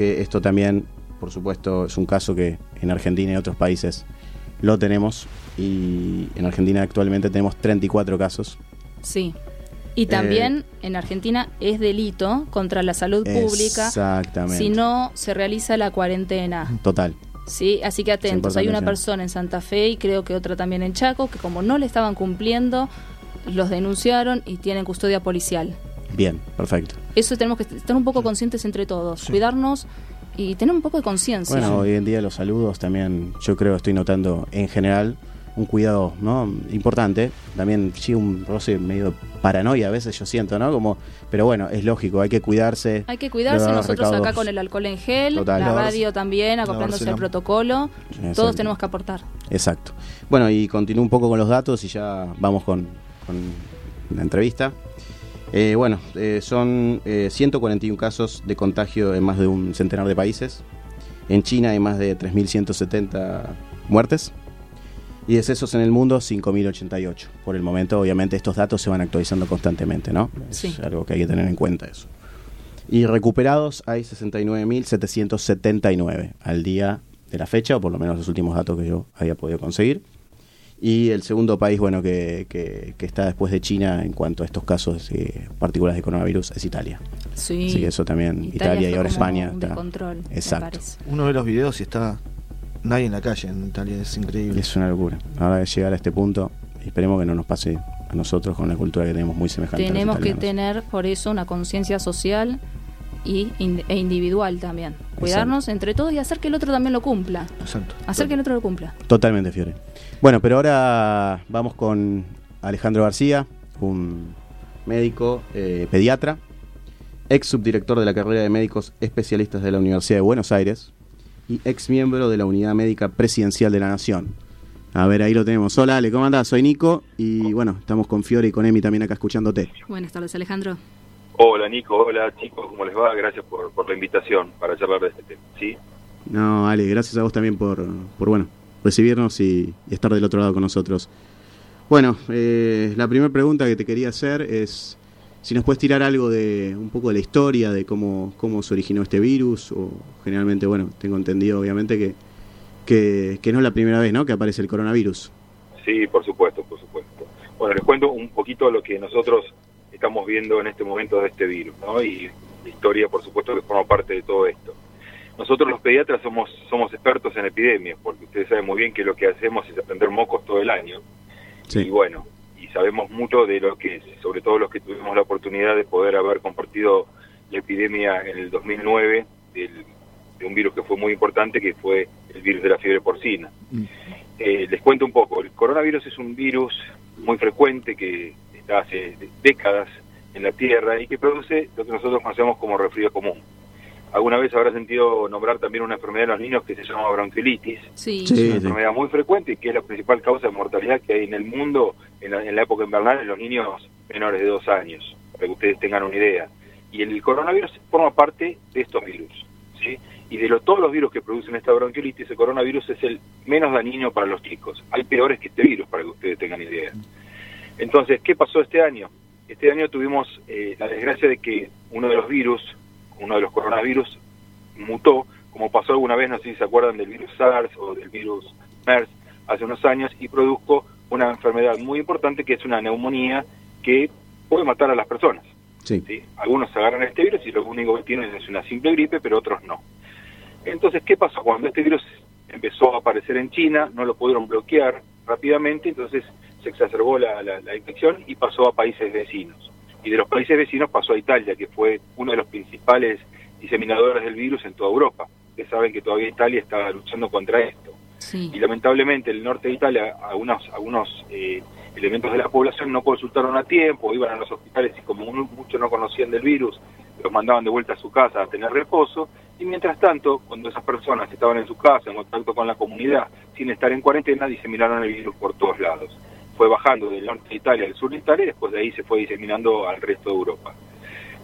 que 0.00 0.22
esto 0.22 0.40
también, 0.40 0.86
por 1.20 1.30
supuesto, 1.30 1.84
es 1.84 1.98
un 1.98 2.06
caso 2.06 2.34
que 2.34 2.56
en 2.80 2.90
Argentina 2.90 3.32
y 3.32 3.36
otros 3.36 3.54
países 3.54 4.06
lo 4.62 4.78
tenemos 4.78 5.26
y 5.58 6.28
en 6.36 6.46
Argentina 6.46 6.80
actualmente 6.80 7.28
tenemos 7.28 7.54
34 7.56 8.16
casos. 8.16 8.56
Sí. 9.02 9.34
Y 9.94 10.06
también 10.06 10.64
en 10.80 10.96
Argentina 10.96 11.50
es 11.60 11.80
delito 11.80 12.46
contra 12.48 12.82
la 12.82 12.94
salud 12.94 13.24
pública 13.24 13.88
Exactamente. 13.88 14.56
si 14.56 14.70
no 14.70 15.10
se 15.12 15.34
realiza 15.34 15.76
la 15.76 15.90
cuarentena. 15.90 16.78
Total. 16.82 17.14
Sí, 17.46 17.82
así 17.84 18.02
que 18.02 18.12
atentos. 18.12 18.56
Hay 18.56 18.68
una 18.68 18.80
persona 18.80 19.22
en 19.22 19.28
Santa 19.28 19.60
Fe 19.60 19.88
y 19.88 19.98
creo 19.98 20.24
que 20.24 20.34
otra 20.34 20.56
también 20.56 20.82
en 20.82 20.94
Chaco 20.94 21.28
que 21.28 21.38
como 21.38 21.60
no 21.60 21.76
le 21.76 21.84
estaban 21.84 22.14
cumpliendo, 22.14 22.88
los 23.52 23.68
denunciaron 23.68 24.42
y 24.46 24.56
tienen 24.56 24.86
custodia 24.86 25.20
policial. 25.20 25.76
Bien, 26.16 26.40
perfecto. 26.56 26.94
Eso 27.14 27.36
tenemos 27.36 27.58
que 27.58 27.76
estar 27.76 27.96
un 27.96 28.04
poco 28.04 28.22
conscientes 28.22 28.64
entre 28.64 28.86
todos, 28.86 29.24
cuidarnos 29.24 29.86
y 30.36 30.54
tener 30.54 30.74
un 30.74 30.82
poco 30.82 30.96
de 30.96 31.02
conciencia. 31.02 31.56
Bueno, 31.56 31.78
hoy 31.78 31.92
en 31.92 32.04
día 32.04 32.20
los 32.22 32.34
saludos 32.34 32.78
también, 32.78 33.34
yo 33.40 33.56
creo, 33.56 33.76
estoy 33.76 33.92
notando 33.92 34.48
en 34.52 34.68
general 34.68 35.16
un 35.56 35.66
cuidado 35.66 36.12
no 36.20 36.48
importante. 36.70 37.30
También 37.56 37.92
sí 37.94 38.14
un 38.14 38.44
roce 38.46 38.78
medio 38.78 39.06
de 39.06 39.12
paranoia 39.42 39.88
a 39.88 39.90
veces 39.90 40.18
yo 40.18 40.26
siento, 40.26 40.58
¿no? 40.58 40.72
Como, 40.72 40.96
pero 41.30 41.44
bueno, 41.44 41.68
es 41.68 41.84
lógico, 41.84 42.20
hay 42.20 42.28
que 42.28 42.40
cuidarse. 42.40 43.04
Hay 43.06 43.18
que 43.18 43.30
cuidarse 43.30 43.70
nosotros 43.70 44.12
acá 44.12 44.32
con 44.32 44.48
el 44.48 44.58
alcohol 44.58 44.86
en 44.86 44.98
gel, 44.98 45.36
Total. 45.36 45.60
la 45.60 45.74
radio 45.74 46.12
también, 46.12 46.60
acoplándose 46.60 47.08
al 47.08 47.16
protocolo. 47.16 47.90
Exacto. 48.10 48.34
Todos 48.34 48.56
tenemos 48.56 48.78
que 48.78 48.86
aportar. 48.86 49.22
Exacto. 49.50 49.92
Bueno, 50.28 50.48
y 50.50 50.68
continúo 50.68 51.02
un 51.02 51.10
poco 51.10 51.28
con 51.28 51.38
los 51.38 51.48
datos 51.48 51.82
y 51.84 51.88
ya 51.88 52.32
vamos 52.38 52.64
con, 52.64 52.86
con 53.26 53.36
la 54.14 54.22
entrevista. 54.22 54.72
Eh, 55.52 55.74
bueno, 55.76 55.98
eh, 56.14 56.40
son 56.42 57.00
eh, 57.04 57.28
141 57.30 57.96
casos 57.96 58.42
de 58.46 58.54
contagio 58.56 59.14
en 59.14 59.24
más 59.24 59.38
de 59.38 59.46
un 59.46 59.74
centenar 59.74 60.06
de 60.06 60.14
países. 60.14 60.62
En 61.28 61.42
China 61.42 61.70
hay 61.70 61.80
más 61.80 61.98
de 61.98 62.16
3.170 62.16 63.46
muertes. 63.88 64.32
Y 65.28 65.34
decesos 65.36 65.74
en 65.74 65.80
el 65.82 65.90
mundo, 65.90 66.18
5.088. 66.18 67.28
Por 67.44 67.54
el 67.54 67.62
momento, 67.62 68.00
obviamente, 68.00 68.36
estos 68.36 68.56
datos 68.56 68.80
se 68.82 68.90
van 68.90 69.00
actualizando 69.00 69.46
constantemente, 69.46 70.12
¿no? 70.12 70.30
Es 70.50 70.56
Sí. 70.56 70.74
algo 70.82 71.04
que 71.04 71.12
hay 71.14 71.20
que 71.20 71.26
tener 71.26 71.46
en 71.46 71.54
cuenta 71.56 71.86
eso. 71.86 72.08
Y 72.88 73.06
recuperados 73.06 73.82
hay 73.86 74.02
69.779 74.02 76.32
al 76.40 76.62
día 76.62 77.00
de 77.30 77.38
la 77.38 77.46
fecha, 77.46 77.76
o 77.76 77.80
por 77.80 77.92
lo 77.92 77.98
menos 77.98 78.16
los 78.16 78.26
últimos 78.28 78.56
datos 78.56 78.78
que 78.78 78.86
yo 78.88 79.06
había 79.14 79.36
podido 79.36 79.58
conseguir. 79.60 80.02
Y 80.82 81.10
el 81.10 81.22
segundo 81.22 81.58
país, 81.58 81.78
bueno, 81.78 82.00
que, 82.02 82.46
que- 82.48 82.94
que 82.96 83.04
está 83.06 83.26
después 83.26 83.52
de 83.52 83.60
China 83.60 84.02
en 84.02 84.12
cuanto 84.12 84.42
a 84.42 84.46
estos 84.46 84.64
casos 84.64 85.10
eh, 85.12 85.48
particulares 85.58 85.96
de 85.96 86.02
coronavirus 86.02 86.52
es 86.52 86.64
Italia. 86.64 86.98
Sí. 87.34 87.66
Así 87.68 87.80
que 87.80 87.86
eso 87.88 88.04
también, 88.04 88.44
Italia, 88.44 88.88
y 88.88 88.92
fue 88.92 88.98
ahora 88.98 89.08
como 89.10 89.12
España. 89.24 89.48
un 89.50 89.54
está- 89.56 89.66
descontrol, 89.68 90.22
me 90.28 90.34
Exacto. 90.34 90.78
Uno 91.06 91.26
ve 91.26 91.32
los 91.34 91.44
videos 91.44 91.80
y 91.80 91.82
está 91.82 92.18
nadie 92.82 93.04
en 93.06 93.12
la 93.12 93.20
calle 93.20 93.48
en 93.48 93.66
Italia, 93.66 94.00
es 94.00 94.16
increíble. 94.16 94.58
Es 94.58 94.74
una 94.74 94.88
locura. 94.88 95.18
Ahora 95.38 95.58
de 95.58 95.66
llegar 95.66 95.92
a 95.92 95.96
este 95.96 96.12
punto, 96.12 96.50
esperemos 96.84 97.20
que 97.20 97.26
no 97.26 97.34
nos 97.34 97.44
pase 97.44 97.76
a 97.76 98.14
nosotros 98.14 98.56
con 98.56 98.68
la 98.70 98.74
cultura 98.76 99.04
que 99.04 99.12
tenemos 99.12 99.36
muy 99.36 99.50
semejante. 99.50 99.84
a 99.84 99.88
los 99.88 99.92
Tenemos 99.92 100.18
que 100.18 100.32
tener 100.34 100.82
por 100.84 101.04
eso 101.04 101.30
una 101.30 101.44
conciencia 101.44 101.98
social 101.98 102.58
y 103.24 103.52
e 103.58 103.96
individual 103.96 104.58
también. 104.58 104.94
Cuidarnos 105.16 105.68
entre 105.68 105.94
todos 105.94 106.12
y 106.12 106.18
hacer 106.18 106.38
que 106.38 106.48
el 106.48 106.54
otro 106.54 106.72
también 106.72 106.92
lo 106.92 107.00
cumpla. 107.00 107.46
Exacto. 107.60 107.94
Hacer 108.06 108.28
que 108.28 108.34
el 108.34 108.40
otro 108.40 108.54
lo 108.54 108.60
cumpla. 108.60 108.94
Totalmente, 109.06 109.52
Fiore. 109.52 109.74
Bueno, 110.20 110.40
pero 110.40 110.56
ahora 110.56 111.44
vamos 111.48 111.74
con 111.74 112.24
Alejandro 112.62 113.02
García, 113.02 113.46
un 113.80 114.34
médico 114.86 115.42
eh, 115.54 115.86
pediatra, 115.90 116.38
ex 117.28 117.46
subdirector 117.48 117.98
de 117.98 118.04
la 118.04 118.14
carrera 118.14 118.42
de 118.42 118.48
médicos 118.48 118.92
especialistas 119.00 119.62
de 119.62 119.70
la 119.70 119.78
Universidad 119.78 120.18
de 120.18 120.22
Buenos 120.22 120.52
Aires 120.52 120.92
y 121.48 121.60
ex 121.64 121.90
miembro 121.90 122.28
de 122.28 122.36
la 122.36 122.44
Unidad 122.44 122.74
Médica 122.74 123.08
Presidencial 123.08 123.72
de 123.72 123.80
la 123.80 123.88
Nación. 123.88 124.28
A 124.92 125.06
ver, 125.06 125.22
ahí 125.22 125.34
lo 125.34 125.44
tenemos. 125.44 125.78
Hola, 125.78 125.98
Ale, 125.98 126.10
¿cómo 126.10 126.24
andás? 126.24 126.48
Soy 126.48 126.62
Nico 126.62 127.04
y 127.16 127.52
bueno, 127.52 127.76
estamos 127.78 128.08
con 128.08 128.24
Fiore 128.24 128.48
y 128.48 128.52
con 128.52 128.66
Emi 128.66 128.80
también 128.80 129.02
acá 129.02 129.14
escuchándote. 129.14 129.70
Buenas 129.86 130.10
tardes, 130.12 130.34
Alejandro. 130.34 130.76
Hola 131.42 131.70
Nico, 131.70 131.96
hola 131.96 132.34
chicos, 132.38 132.66
¿cómo 132.68 132.84
les 132.84 132.94
va? 132.94 133.14
Gracias 133.14 133.42
por, 133.46 133.72
por 133.72 133.88
la 133.88 133.94
invitación 133.94 134.50
para 134.60 134.76
charlar 134.76 135.00
de 135.00 135.08
este 135.08 135.22
tema. 135.22 135.40
¿sí? 135.58 135.74
No, 136.30 136.68
Ale, 136.68 136.86
gracias 136.86 137.16
a 137.16 137.22
vos 137.22 137.32
también 137.32 137.56
por, 137.56 137.78
por 138.18 138.28
bueno, 138.28 138.46
recibirnos 138.84 139.40
y, 139.40 139.72
y 139.88 139.94
estar 139.94 140.12
del 140.12 140.22
otro 140.22 140.38
lado 140.38 140.52
con 140.52 140.60
nosotros. 140.62 141.08
Bueno, 141.88 142.14
eh, 142.28 142.92
la 142.94 143.08
primera 143.08 143.32
pregunta 143.32 143.64
que 143.64 143.74
te 143.74 143.86
quería 143.86 144.10
hacer 144.10 144.42
es 144.42 144.98
si 145.40 145.54
nos 145.54 145.64
puedes 145.64 145.78
tirar 145.78 146.02
algo 146.02 146.28
de 146.28 146.76
un 146.78 146.90
poco 146.90 147.08
de 147.08 147.14
la 147.14 147.20
historia 147.20 147.72
de 147.72 147.86
cómo, 147.86 148.34
cómo 148.36 148.62
se 148.62 148.74
originó 148.74 149.00
este 149.00 149.18
virus, 149.18 149.72
o 149.72 149.92
generalmente, 150.22 150.66
bueno, 150.66 150.90
tengo 150.98 151.16
entendido 151.16 151.58
obviamente 151.58 151.98
que, 151.98 152.14
que, 152.84 153.38
que 153.40 153.50
no 153.50 153.60
es 153.60 153.62
la 153.62 153.70
primera 153.70 153.98
vez 153.98 154.12
¿no? 154.12 154.26
que 154.26 154.32
aparece 154.32 154.60
el 154.60 154.68
coronavirus. 154.68 155.32
Sí, 155.86 156.06
por 156.06 156.22
supuesto, 156.22 156.62
por 156.64 156.78
supuesto. 156.78 157.24
Bueno, 157.58 157.76
les 157.76 157.84
cuento 157.84 158.10
un 158.10 158.28
poquito 158.28 158.70
lo 158.70 158.82
que 158.82 158.98
nosotros 158.98 159.46
estamos 160.00 160.26
viendo 160.26 160.58
en 160.62 160.66
este 160.66 160.82
momento 160.82 161.20
de 161.20 161.28
este 161.28 161.44
virus, 161.44 161.76
¿no? 161.80 162.02
Y 162.02 162.30
la 162.64 162.68
historia, 162.70 163.06
por 163.06 163.22
supuesto, 163.22 163.54
que 163.54 163.60
forma 163.60 163.84
parte 163.84 164.14
de 164.14 164.22
todo 164.22 164.46
esto. 164.46 164.74
Nosotros 165.36 165.68
los 165.68 165.80
pediatras 165.82 166.22
somos, 166.22 166.48
somos 166.70 166.90
expertos 166.94 167.36
en 167.36 167.44
epidemias, 167.44 167.98
porque 168.02 168.24
ustedes 168.24 168.48
saben 168.48 168.64
muy 168.64 168.78
bien 168.78 168.94
que 168.94 169.04
lo 169.04 169.14
que 169.14 169.26
hacemos 169.26 169.68
es 169.68 169.76
aprender 169.76 170.08
mocos 170.08 170.42
todo 170.46 170.62
el 170.62 170.70
año. 170.70 171.00
Sí. 171.68 171.80
Y 171.80 171.90
bueno, 171.90 172.24
y 172.58 172.66
sabemos 172.68 173.10
mucho 173.10 173.44
de 173.44 173.60
lo 173.60 173.76
que, 173.76 174.00
sobre 174.22 174.40
todo 174.40 174.58
los 174.58 174.70
que 174.70 174.80
tuvimos 174.80 175.14
la 175.14 175.20
oportunidad 175.22 175.76
de 175.76 175.84
poder 175.84 176.16
haber 176.16 176.40
compartido 176.40 177.06
la 177.50 177.58
epidemia 177.58 178.22
en 178.22 178.38
el 178.38 178.50
2009 178.50 179.26
del- 179.52 179.84
de 180.38 180.46
un 180.46 180.54
virus 180.54 180.72
que 180.72 180.82
fue 180.82 180.96
muy 180.96 181.12
importante, 181.12 181.60
que 181.60 181.74
fue 181.74 182.08
el 182.34 182.40
virus 182.40 182.62
de 182.62 182.68
la 182.70 182.78
fiebre 182.78 183.02
porcina. 183.02 183.50
Mm. 183.70 183.84
Eh, 184.38 184.66
les 184.70 184.80
cuento 184.80 185.04
un 185.04 185.12
poco, 185.12 185.42
el 185.42 185.50
coronavirus 185.50 186.06
es 186.06 186.16
un 186.16 186.34
virus 186.34 186.72
muy 187.18 187.36
frecuente 187.36 187.94
que 187.94 188.32
está 188.60 188.78
hace 188.80 189.16
de- 189.18 189.28
décadas 189.42 189.88
en 190.34 190.42
la 190.44 190.52
Tierra 190.52 191.00
y 191.00 191.06
que 191.06 191.18
produce 191.18 191.68
lo 191.76 191.84
que 191.84 191.92
nosotros 191.92 192.22
conocemos 192.22 192.56
como 192.58 192.78
resfrío 192.78 193.12
común. 193.12 193.40
Alguna 194.12 194.38
vez 194.38 194.52
habrá 194.54 194.72
sentido 194.72 195.28
nombrar 195.28 195.58
también 195.60 195.84
una 195.84 195.94
enfermedad 195.94 196.24
en 196.24 196.30
los 196.30 196.40
niños 196.40 196.64
que 196.64 196.74
se 196.74 196.82
llama 196.82 197.10
bronquiolitis, 197.10 197.78
Sí. 197.94 198.26
Sí. 198.26 198.34
es 198.34 198.40
una 198.48 198.56
enfermedad 198.56 198.92
muy 198.92 199.08
frecuente 199.08 199.52
y 199.52 199.56
que 199.56 199.68
es 199.68 199.74
la 199.74 199.82
principal 199.82 200.20
causa 200.20 200.48
de 200.48 200.52
mortalidad 200.52 201.00
que 201.00 201.12
hay 201.14 201.24
en 201.24 201.34
el 201.34 201.44
mundo 201.44 201.94
en 202.20 202.32
la, 202.32 202.44
en 202.44 202.56
la 202.56 202.62
época 202.62 202.84
invernal 202.84 203.20
en 203.20 203.28
los 203.28 203.38
niños 203.38 203.88
menores 204.12 204.40
de 204.40 204.48
dos 204.48 204.66
años, 204.68 205.16
para 205.32 205.46
que 205.46 205.52
ustedes 205.52 205.78
tengan 205.78 206.02
una 206.02 206.16
idea. 206.16 206.48
Y 206.90 207.02
el 207.02 207.22
coronavirus 207.22 207.70
forma 207.88 208.10
parte 208.10 208.58
de 208.72 208.80
estos 208.80 209.04
virus, 209.04 209.46
¿sí? 209.80 209.96
Y 210.28 210.36
de 210.38 210.48
lo- 210.48 210.60
todos 210.60 210.80
los 210.80 210.90
virus 210.90 211.12
que 211.12 211.22
producen 211.22 211.54
esta 211.54 211.72
bronquiolitis, 211.72 212.28
el 212.30 212.36
coronavirus 212.36 212.90
es 212.90 213.02
el 213.04 213.20
menos 213.46 213.72
dañino 213.72 214.10
para 214.10 214.26
los 214.26 214.42
chicos. 214.42 214.82
Hay 214.90 215.04
peores 215.04 215.38
que 215.38 215.48
este 215.48 215.62
virus, 215.62 215.86
para 215.88 216.02
que 216.02 216.08
ustedes 216.08 216.38
tengan 216.38 216.60
idea. 216.60 216.90
Entonces, 217.80 218.20
¿qué 218.22 218.36
pasó 218.36 218.60
este 218.60 218.82
año? 218.82 219.08
Este 219.48 219.72
año 219.72 219.88
tuvimos 219.88 220.28
eh, 220.46 220.76
la 220.78 220.86
desgracia 220.86 221.28
de 221.28 221.38
que 221.38 221.70
uno 221.90 222.08
de 222.08 222.16
los 222.16 222.28
virus, 222.28 222.62
uno 223.18 223.36
de 223.36 223.40
los 223.40 223.52
coronavirus, 223.52 224.18
mutó, 224.76 225.26
como 225.50 225.70
pasó 225.70 225.92
alguna 225.92 226.14
vez, 226.14 226.28
no 226.28 226.38
sé 226.38 226.50
si 226.50 226.56
se 226.56 226.64
acuerdan 226.64 226.98
del 226.98 227.08
virus 227.08 227.30
SARS 227.38 227.74
o 227.78 227.94
del 227.94 228.10
virus 228.10 228.54
MERS 228.86 229.08
hace 229.46 229.64
unos 229.64 229.84
años, 229.84 230.12
y 230.20 230.28
produjo 230.28 230.84
una 231.08 231.30
enfermedad 231.30 231.78
muy 231.78 231.98
importante 231.98 232.44
que 232.44 232.54
es 232.54 232.64
una 232.64 232.80
neumonía 232.80 233.44
que 233.82 234.10
puede 234.48 234.64
matar 234.64 234.90
a 234.90 234.94
las 234.94 235.06
personas. 235.06 235.44
Sí. 235.82 236.04
¿sí? 236.06 236.22
Algunos 236.36 236.74
agarran 236.76 237.02
este 237.02 237.24
virus 237.24 237.40
y 237.46 237.50
lo 237.50 237.64
único 237.64 237.96
que 237.96 238.02
tienen 238.02 238.34
es 238.34 238.46
una 238.48 238.62
simple 238.64 238.92
gripe, 238.92 239.20
pero 239.20 239.38
otros 239.38 239.64
no. 239.64 239.80
Entonces, 240.66 241.02
¿qué 241.02 241.16
pasó? 241.16 241.42
Cuando 241.42 241.68
este 241.68 241.82
virus 241.82 242.04
empezó 242.48 242.94
a 242.94 242.98
aparecer 242.98 243.38
en 243.38 243.50
China, 243.50 243.90
no 243.94 244.04
lo 244.04 244.14
pudieron 244.14 244.46
bloquear 244.46 245.02
rápidamente, 245.26 245.88
entonces 245.88 246.24
se 246.62 246.68
exacerbó 246.70 247.18
la, 247.18 247.42
la- 247.42 247.60
la 247.60 247.76
infección 247.76 248.22
y 248.26 248.34
pasó 248.34 248.68
a 248.68 248.72
países 248.72 249.12
vecinos. 249.12 249.70
Y 250.02 250.10
de 250.10 250.16
los 250.16 250.28
países 250.28 250.56
vecinos 250.56 250.90
pasó 250.90 251.12
a 251.12 251.18
Italia, 251.18 251.54
que 251.56 251.66
fue 251.66 252.00
uno 252.16 252.30
de 252.32 252.38
los 252.38 252.46
principales 252.46 253.20
diseminadores 253.60 254.24
del 254.24 254.34
virus 254.34 254.64
en 254.64 254.74
toda 254.74 254.90
Europa. 254.90 255.26
Ustedes 255.50 255.68
saben 255.68 255.92
que 255.92 256.00
todavía 256.00 256.28
Italia 256.28 256.60
está 256.60 256.90
luchando 256.90 257.28
contra 257.28 257.60
esto 257.60 257.92
Sí. 258.18 258.50
y 258.54 258.58
lamentablemente 258.58 259.30
el 259.30 259.42
norte 259.42 259.68
de 259.68 259.74
Italia 259.74 260.14
algunos 260.22 260.62
algunos 260.74 261.24
eh, 261.30 261.62
elementos 261.96 262.30
de 262.30 262.36
la 262.38 262.48
población 262.50 262.92
no 262.92 263.02
consultaron 263.02 263.56
a 263.56 263.64
tiempo 263.64 264.12
iban 264.12 264.30
a 264.34 264.36
los 264.36 264.52
hospitales 264.52 264.92
y 264.98 265.00
como 265.00 265.24
mu- 265.24 265.48
muchos 265.56 265.80
no 265.80 265.88
conocían 265.88 266.30
del 266.30 266.42
virus 266.42 266.78
los 267.24 267.32
mandaban 267.32 267.64
de 267.64 267.70
vuelta 267.70 267.94
a 267.94 267.96
su 267.96 268.10
casa 268.12 268.42
a 268.42 268.46
tener 268.46 268.70
reposo 268.70 269.30
y 269.58 269.64
mientras 269.64 269.98
tanto 269.98 270.38
cuando 270.46 270.68
esas 270.68 270.84
personas 270.84 271.32
estaban 271.32 271.56
en 271.58 271.66
su 271.66 271.76
casa 271.78 272.10
en 272.10 272.16
contacto 272.16 272.54
con 272.54 272.66
la 272.66 272.74
comunidad 272.74 273.26
sin 273.56 273.70
estar 273.70 273.90
en 273.90 274.02
cuarentena 274.02 274.46
diseminaron 274.46 275.02
el 275.02 275.14
virus 275.14 275.34
por 275.36 275.54
todos 275.54 275.80
lados 275.80 276.14
fue 276.60 276.68
bajando 276.68 277.08
del 277.08 277.24
norte 277.24 277.48
de 277.48 277.54
Italia 277.54 277.86
al 277.86 277.94
sur 277.94 278.10
de 278.10 278.18
Italia 278.18 278.42
y 278.42 278.46
después 278.48 278.70
de 278.70 278.80
ahí 278.80 278.92
se 278.92 279.02
fue 279.02 279.20
diseminando 279.20 279.88
al 279.88 279.98
resto 279.98 280.28
de 280.28 280.36
Europa 280.36 280.74